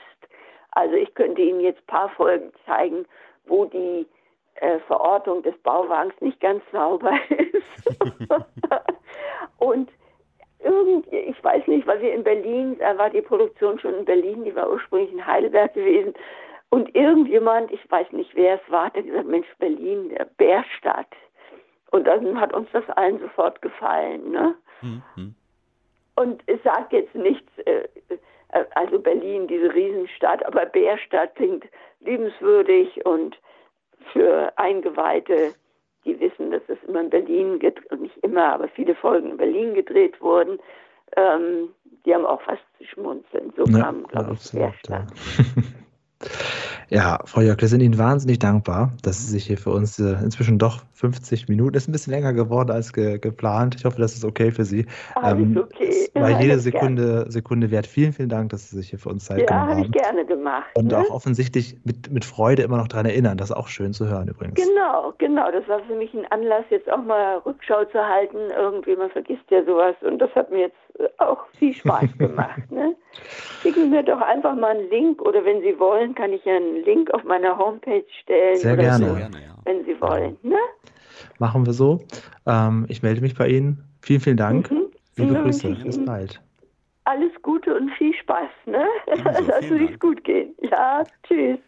Also 0.71 0.95
ich 0.95 1.13
könnte 1.15 1.41
Ihnen 1.41 1.61
jetzt 1.61 1.79
ein 1.79 1.87
paar 1.87 2.09
Folgen 2.09 2.51
zeigen, 2.65 3.05
wo 3.45 3.65
die 3.65 4.05
äh, 4.55 4.79
Verortung 4.81 5.41
des 5.41 5.57
Bauwagens 5.59 6.13
nicht 6.21 6.39
ganz 6.39 6.63
sauber 6.71 7.13
ist. 7.29 8.29
und 9.57 9.89
irgendwie, 10.59 11.15
ich 11.15 11.43
weiß 11.43 11.67
nicht, 11.67 11.87
weil 11.87 12.01
wir 12.01 12.13
in 12.13 12.23
Berlin, 12.23 12.77
da 12.79 12.97
war 12.97 13.09
die 13.09 13.21
Produktion 13.21 13.79
schon 13.79 13.95
in 13.95 14.05
Berlin, 14.05 14.43
die 14.43 14.55
war 14.55 14.69
ursprünglich 14.69 15.11
in 15.11 15.25
Heidelberg 15.25 15.73
gewesen. 15.73 16.13
Und 16.69 16.93
irgendjemand, 16.95 17.71
ich 17.71 17.89
weiß 17.89 18.11
nicht, 18.11 18.35
wer 18.35 18.55
es 18.55 18.71
war, 18.71 18.85
hat 18.85 18.93
gesagt, 18.93 19.27
Mensch, 19.27 19.47
Berlin, 19.57 20.09
der 20.09 20.25
Bärstadt. 20.25 21.07
Und 21.91 22.05
dann 22.05 22.39
hat 22.39 22.53
uns 22.53 22.69
das 22.71 22.87
allen 22.91 23.19
sofort 23.19 23.61
gefallen. 23.61 24.31
Ne? 24.31 24.55
Mhm. 24.81 25.33
Und 26.15 26.43
es 26.45 26.61
sagt 26.63 26.93
jetzt 26.93 27.15
nichts, 27.15 27.49
äh, 27.65 27.87
äh, 28.49 28.65
also 28.75 28.99
Berlin, 28.99 29.47
diese 29.47 29.73
Riesenstadt, 29.73 30.45
aber 30.45 30.65
Bärstadt 30.65 31.35
klingt 31.35 31.65
liebenswürdig 32.01 33.05
und 33.05 33.39
für 34.11 34.51
Eingeweihte, 34.57 35.53
die 36.05 36.19
wissen, 36.19 36.51
dass 36.51 36.61
es 36.67 36.77
immer 36.87 37.01
in 37.01 37.09
Berlin, 37.09 37.59
nicht 37.99 38.17
immer, 38.23 38.53
aber 38.53 38.67
viele 38.69 38.95
Folgen 38.95 39.31
in 39.31 39.37
Berlin 39.37 39.73
gedreht 39.73 40.19
wurden, 40.21 40.59
ähm, 41.15 41.69
die 42.05 42.13
haben 42.13 42.25
auch 42.25 42.41
fast 42.41 42.63
zu 42.77 42.85
schmunzeln. 42.85 43.51
So 43.57 43.63
ja, 43.65 43.83
kam, 43.83 44.03
glaube 44.07 44.33
ich, 44.33 44.51
Bärstadt. 44.51 45.07
Ja. 45.37 45.63
Ja, 46.91 47.19
Frau 47.25 47.41
Jörg, 47.41 47.61
wir 47.61 47.67
sind 47.67 47.81
Ihnen 47.81 47.99
wahnsinnig 47.99 48.39
dankbar, 48.39 48.91
dass 49.03 49.19
Sie 49.19 49.31
sich 49.31 49.45
hier 49.45 49.57
für 49.57 49.69
uns 49.69 49.99
äh, 49.99 50.15
inzwischen 50.23 50.57
doch 50.57 50.81
50 50.93 51.47
Minuten, 51.47 51.77
ist 51.77 51.87
ein 51.87 51.91
bisschen 51.91 52.13
länger 52.13 52.33
geworden 52.33 52.71
als 52.71 52.93
ge 52.93 53.19
geplant. 53.19 53.75
Ich 53.77 53.85
hoffe, 53.85 54.01
das 54.01 54.15
ist 54.15 54.25
okay 54.25 54.49
für 54.49 54.65
Sie. 54.65 54.87
Alles 55.13 55.43
ähm, 55.43 55.57
okay. 55.57 56.09
War 56.15 56.41
jede 56.41 56.57
Sekunde, 56.57 57.25
Sekunde 57.29 57.69
wert. 57.69 57.85
Vielen, 57.85 58.11
vielen 58.11 58.29
Dank, 58.29 58.49
dass 58.49 58.69
Sie 58.69 58.77
sich 58.77 58.89
hier 58.89 58.97
für 58.97 59.09
uns 59.09 59.25
Zeit 59.25 59.39
ja, 59.39 59.45
genommen 59.45 59.61
haben. 59.61 59.69
Ja, 59.69 59.85
habe 59.85 59.85
ich 59.85 60.01
gerne 60.01 60.25
gemacht. 60.25 60.69
Und 60.73 60.87
ne? 60.87 60.97
auch 60.97 61.11
offensichtlich 61.11 61.77
mit, 61.83 62.11
mit 62.11 62.25
Freude 62.25 62.63
immer 62.63 62.77
noch 62.77 62.87
daran 62.87 63.05
erinnern. 63.05 63.37
Das 63.37 63.51
ist 63.51 63.55
auch 63.55 63.67
schön 63.67 63.93
zu 63.93 64.07
hören 64.07 64.27
übrigens. 64.27 64.55
Genau, 64.59 65.13
genau. 65.19 65.51
Das 65.51 65.67
war 65.67 65.81
für 65.83 65.95
mich 65.95 66.13
ein 66.15 66.25
Anlass, 66.31 66.65
jetzt 66.71 66.91
auch 66.91 67.03
mal 67.03 67.37
Rückschau 67.45 67.85
zu 67.85 67.99
halten. 67.99 68.37
Irgendwie, 68.57 68.95
man 68.95 69.11
vergisst 69.11 69.45
ja 69.51 69.63
sowas. 69.63 69.95
Und 70.01 70.17
das 70.17 70.33
hat 70.33 70.49
mir 70.49 70.61
jetzt 70.61 70.77
auch 71.17 71.45
viel 71.57 71.73
Spaß 71.73 72.17
gemacht. 72.17 72.71
Ne? 72.71 72.95
Schicken 73.61 73.83
Sie 73.83 73.89
mir 73.89 74.03
doch 74.03 74.21
einfach 74.21 74.55
mal 74.55 74.77
einen 74.77 74.89
Link 74.89 75.21
oder 75.21 75.43
wenn 75.45 75.61
Sie 75.61 75.77
wollen, 75.79 76.15
kann 76.15 76.33
ich 76.33 76.43
ja 76.45 76.55
einen 76.55 76.83
Link 76.83 77.11
auf 77.11 77.23
meiner 77.23 77.57
Homepage 77.57 78.05
stellen. 78.21 78.57
Sehr 78.57 78.77
gerne. 78.77 79.05
So, 79.05 79.65
wenn 79.65 79.85
Sie 79.85 79.99
wollen. 80.01 80.37
Ne? 80.43 80.57
Machen 81.39 81.65
wir 81.65 81.73
so. 81.73 82.01
Ähm, 82.45 82.85
ich 82.89 83.01
melde 83.01 83.21
mich 83.21 83.35
bei 83.35 83.47
Ihnen. 83.47 83.83
Vielen, 84.01 84.21
vielen 84.21 84.37
Dank. 84.37 84.71
Mhm. 84.71 84.87
Liebe 85.15 85.33
ja, 85.33 85.41
Grüße. 85.41 85.75
Bis 85.83 86.03
bald. 86.05 86.41
Alles 87.05 87.31
Gute 87.41 87.75
und 87.75 87.89
viel 87.97 88.13
Spaß. 88.13 88.49
Ne? 88.65 88.85
Lass 89.47 89.65
es 89.65 89.99
gut 89.99 90.23
gehen. 90.23 90.53
Ja, 90.61 91.03
tschüss. 91.23 91.59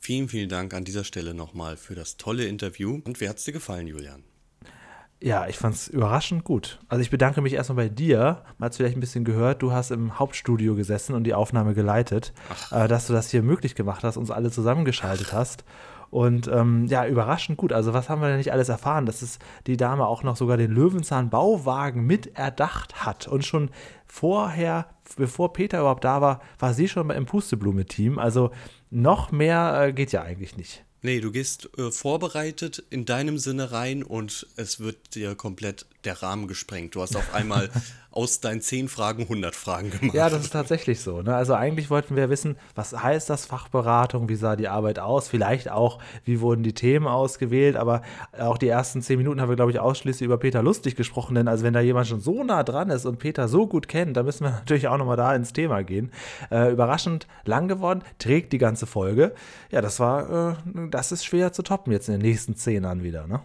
Vielen, 0.00 0.28
vielen 0.28 0.48
Dank 0.48 0.72
an 0.72 0.84
dieser 0.84 1.02
Stelle 1.04 1.34
nochmal 1.34 1.76
für 1.76 1.94
das 1.94 2.16
tolle 2.16 2.46
Interview. 2.46 3.00
Und 3.04 3.20
wie 3.20 3.28
hat 3.28 3.38
es 3.38 3.44
dir 3.44 3.52
gefallen, 3.52 3.88
Julian? 3.88 4.22
Ja, 5.22 5.46
ich 5.46 5.56
fand 5.56 5.74
es 5.74 5.88
überraschend 5.88 6.44
gut. 6.44 6.78
Also 6.88 7.00
ich 7.00 7.10
bedanke 7.10 7.40
mich 7.40 7.54
erstmal 7.54 7.86
bei 7.86 7.88
dir. 7.88 8.42
Man 8.58 8.66
hat 8.66 8.72
es 8.72 8.76
vielleicht 8.76 8.96
ein 8.96 9.00
bisschen 9.00 9.24
gehört, 9.24 9.62
du 9.62 9.72
hast 9.72 9.90
im 9.90 10.18
Hauptstudio 10.18 10.74
gesessen 10.74 11.14
und 11.14 11.24
die 11.24 11.32
Aufnahme 11.32 11.72
geleitet, 11.72 12.34
äh, 12.70 12.86
dass 12.86 13.06
du 13.06 13.14
das 13.14 13.30
hier 13.30 13.42
möglich 13.42 13.74
gemacht 13.74 14.04
hast, 14.04 14.18
uns 14.18 14.30
alle 14.30 14.50
zusammengeschaltet 14.50 15.32
hast. 15.32 15.64
Und 16.10 16.48
ähm, 16.48 16.86
ja, 16.86 17.06
überraschend 17.06 17.58
gut. 17.58 17.72
Also, 17.72 17.92
was 17.92 18.08
haben 18.08 18.20
wir 18.20 18.28
denn 18.28 18.38
nicht 18.38 18.52
alles 18.52 18.68
erfahren? 18.68 19.06
Dass 19.06 19.22
es 19.22 19.38
die 19.66 19.76
Dame 19.76 20.06
auch 20.06 20.22
noch 20.22 20.36
sogar 20.36 20.56
den 20.56 20.70
Löwenzahn-Bauwagen 20.70 22.06
mit 22.06 22.38
erdacht 22.38 23.04
hat. 23.04 23.26
Und 23.26 23.44
schon 23.44 23.70
vorher, 24.06 24.86
bevor 25.16 25.52
Peter 25.52 25.80
überhaupt 25.80 26.04
da 26.04 26.20
war, 26.20 26.40
war 26.58 26.74
sie 26.74 26.88
schon 26.88 27.10
im 27.10 27.26
Pusteblume-Team. 27.26 28.18
Also, 28.18 28.50
noch 28.90 29.32
mehr 29.32 29.78
äh, 29.82 29.92
geht 29.92 30.12
ja 30.12 30.22
eigentlich 30.22 30.56
nicht. 30.56 30.85
Nee, 31.06 31.20
du 31.20 31.30
gehst 31.30 31.68
äh, 31.78 31.92
vorbereitet 31.92 32.82
in 32.90 33.04
deinem 33.04 33.38
Sinne 33.38 33.70
rein 33.70 34.02
und 34.02 34.44
es 34.56 34.80
wird 34.80 35.14
dir 35.14 35.36
komplett 35.36 35.86
der 36.02 36.20
Rahmen 36.20 36.48
gesprengt. 36.48 36.96
Du 36.96 37.00
hast 37.00 37.14
auf 37.14 37.32
einmal 37.32 37.70
aus 38.16 38.40
deinen 38.40 38.62
zehn 38.62 38.88
Fragen 38.88 39.24
100 39.24 39.54
Fragen 39.54 39.90
gemacht. 39.90 40.14
Ja, 40.14 40.30
das 40.30 40.44
ist 40.44 40.52
tatsächlich 40.52 41.00
so. 41.00 41.20
Ne? 41.20 41.36
Also 41.36 41.52
eigentlich 41.52 41.90
wollten 41.90 42.16
wir 42.16 42.30
wissen, 42.30 42.56
was 42.74 42.92
heißt 42.92 43.28
das 43.28 43.44
Fachberatung, 43.44 44.30
wie 44.30 44.36
sah 44.36 44.56
die 44.56 44.68
Arbeit 44.68 44.98
aus, 44.98 45.28
vielleicht 45.28 45.70
auch, 45.70 46.00
wie 46.24 46.40
wurden 46.40 46.62
die 46.62 46.72
Themen 46.72 47.06
ausgewählt, 47.06 47.76
aber 47.76 48.00
auch 48.38 48.56
die 48.56 48.68
ersten 48.68 49.02
zehn 49.02 49.18
Minuten 49.18 49.42
haben 49.42 49.50
wir, 49.50 49.56
glaube 49.56 49.70
ich, 49.70 49.78
ausschließlich 49.78 50.24
über 50.24 50.38
Peter 50.38 50.62
Lustig 50.62 50.96
gesprochen, 50.96 51.34
denn 51.34 51.46
also 51.46 51.62
wenn 51.62 51.74
da 51.74 51.80
jemand 51.80 52.06
schon 52.06 52.20
so 52.20 52.42
nah 52.42 52.62
dran 52.62 52.88
ist 52.88 53.04
und 53.04 53.18
Peter 53.18 53.48
so 53.48 53.66
gut 53.66 53.86
kennt, 53.86 54.16
dann 54.16 54.24
müssen 54.24 54.44
wir 54.44 54.50
natürlich 54.58 54.88
auch 54.88 54.96
nochmal 54.96 55.18
da 55.18 55.34
ins 55.34 55.52
Thema 55.52 55.84
gehen. 55.84 56.10
Äh, 56.50 56.72
überraschend 56.72 57.26
lang 57.44 57.68
geworden, 57.68 58.02
trägt 58.18 58.52
die 58.54 58.58
ganze 58.58 58.86
Folge. 58.86 59.34
Ja, 59.70 59.82
das 59.82 60.00
war, 60.00 60.52
äh, 60.52 60.88
das 60.90 61.12
ist 61.12 61.26
schwer 61.26 61.52
zu 61.52 61.62
toppen 61.62 61.92
jetzt 61.92 62.08
in 62.08 62.14
den 62.14 62.22
nächsten 62.22 62.56
zehn 62.56 62.84
Jahren 62.84 63.02
wieder, 63.02 63.26
ne? 63.26 63.40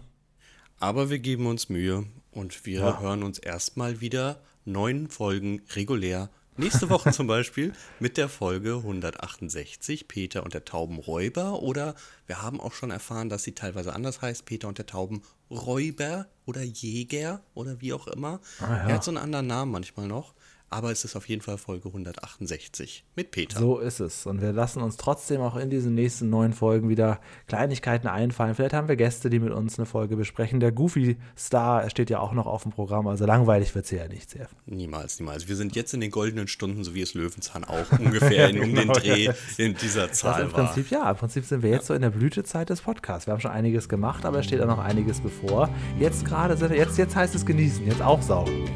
Aber 0.80 1.10
wir 1.10 1.20
geben 1.20 1.46
uns 1.46 1.68
Mühe 1.68 2.06
und 2.32 2.66
wir 2.66 2.80
ja. 2.80 3.00
hören 3.02 3.22
uns 3.24 3.38
erstmal 3.38 4.02
wieder 4.02 4.38
neun 4.66 5.10
Folgen 5.10 5.62
regulär. 5.76 6.30
Nächste 6.58 6.90
Woche 6.90 7.12
zum 7.12 7.28
Beispiel 7.28 7.74
mit 8.00 8.18
der 8.18 8.30
Folge 8.30 8.76
168, 8.76 10.08
Peter 10.08 10.44
und 10.44 10.54
der 10.54 10.66
Taubenräuber. 10.66 11.62
Oder 11.62 11.96
wir 12.28 12.42
haben 12.42 12.60
auch 12.60 12.74
schon 12.74 12.92
erfahren, 12.92 13.30
dass 13.30 13.44
sie 13.44 13.54
teilweise 13.54 13.94
anders 13.94 14.22
heißt, 14.22 14.46
Peter 14.46 14.68
und 14.68 14.78
der 14.78 14.86
Taubenräuber 14.86 16.28
oder 16.46 16.62
Jäger 16.62 17.42
oder 17.54 17.80
wie 17.82 17.94
auch 17.94 18.08
immer. 18.08 18.42
Ah, 18.60 18.68
ja. 18.68 18.88
Er 18.90 18.96
hat 18.96 19.04
so 19.04 19.12
einen 19.12 19.18
anderen 19.18 19.48
Namen 19.48 19.72
manchmal 19.72 20.08
noch 20.08 20.34
aber 20.72 20.90
es 20.90 21.04
ist 21.04 21.18
auf 21.18 21.28
jeden 21.28 21.42
Fall 21.42 21.58
Folge 21.58 21.90
168 21.90 23.04
mit 23.16 23.32
Peter. 23.32 23.60
So 23.60 23.80
ist 23.80 24.00
es. 24.00 24.26
Und 24.26 24.42
wir 24.42 24.54
lassen 24.54 24.82
uns 24.82 24.96
trotzdem 24.96 25.42
auch 25.42 25.58
in 25.58 25.70
diesen 25.70 25.94
nächsten 25.96 26.30
neun 26.30 26.54
Folgen 26.54 26.88
wieder 26.88 27.20
Kleinigkeiten 27.48 28.08
einfallen. 28.08 28.56
Vielleicht 28.56 28.74
haben 28.74 28.88
wir 28.88 28.96
Gäste, 28.96 29.30
die 29.30 29.40
mit 29.40 29.52
uns 29.52 29.78
eine 29.78 29.86
Folge 29.86 30.16
besprechen. 30.16 30.62
Der 30.62 30.72
Goofy 30.72 31.18
Star 31.38 31.90
steht 31.90 32.10
ja 32.10 32.20
auch 32.20 32.32
noch 32.32 32.46
auf 32.46 32.64
dem 32.64 32.72
Programm, 32.72 33.06
also 33.08 33.26
langweilig 33.26 33.76
wird 33.76 33.84
es 33.84 33.92
ja 33.92 34.08
nicht 34.08 34.30
sehr. 34.30 34.48
Niemals, 34.66 35.20
niemals. 35.20 35.50
Wir 35.50 35.58
sind 35.58 35.76
jetzt 35.76 35.94
in 35.94 36.00
den 36.00 36.10
goldenen 36.10 36.48
Stunden, 36.48 36.86
so 36.86 36.96
wie 36.96 37.02
es 37.02 37.16
Löwenzahn 37.16 37.66
auch 37.66 38.00
ungefähr 38.00 38.50
in, 38.50 38.62
um 38.62 38.74
genau, 38.74 38.94
den 38.94 39.04
Dreh 39.04 39.34
in 39.58 39.76
dieser 39.76 40.14
Zahl 40.14 40.44
im 40.44 40.52
Prinzip, 40.52 40.90
war. 40.90 41.00
Ja, 41.00 41.12
im 41.12 41.18
Prinzip 41.18 41.44
sind 41.44 41.64
wir 41.64 41.70
jetzt 41.70 41.84
ja. 41.84 41.88
so 41.88 41.94
in 41.96 42.02
der 42.02 42.12
Blütezeit 42.12 42.70
des 42.70 42.82
Podcasts. 42.82 43.28
Wir 43.28 43.34
haben 43.34 43.42
schon 43.42 43.52
einiges 43.52 43.90
gemacht, 43.90 44.24
aber 44.24 44.40
es 44.40 44.46
steht 44.46 44.62
auch 44.62 44.68
noch 44.68 44.80
einiges 44.80 45.20
bevor. 45.20 45.70
Jetzt 46.00 46.24
gerade, 46.24 46.54
jetzt, 46.74 46.98
jetzt 46.98 47.14
heißt 47.14 47.36
es 47.36 47.46
genießen, 47.46 47.86
jetzt 47.86 48.02
auch 48.02 48.22
saugen. 48.22 48.70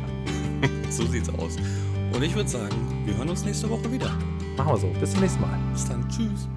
so 0.89 1.05
sieht's 1.05 1.29
aus. 1.29 1.55
Und 2.13 2.23
ich 2.23 2.35
würde 2.35 2.49
sagen, 2.49 2.75
wir 3.05 3.17
hören 3.17 3.29
uns 3.29 3.43
nächste 3.43 3.69
Woche 3.69 3.91
wieder. 3.91 4.11
Machen 4.57 4.73
wir 4.73 4.77
so. 4.77 4.87
Bis 4.99 5.11
zum 5.11 5.21
nächsten 5.21 5.41
Mal. 5.41 5.59
Bis 5.73 5.85
dann. 5.85 6.07
Tschüss. 6.09 6.47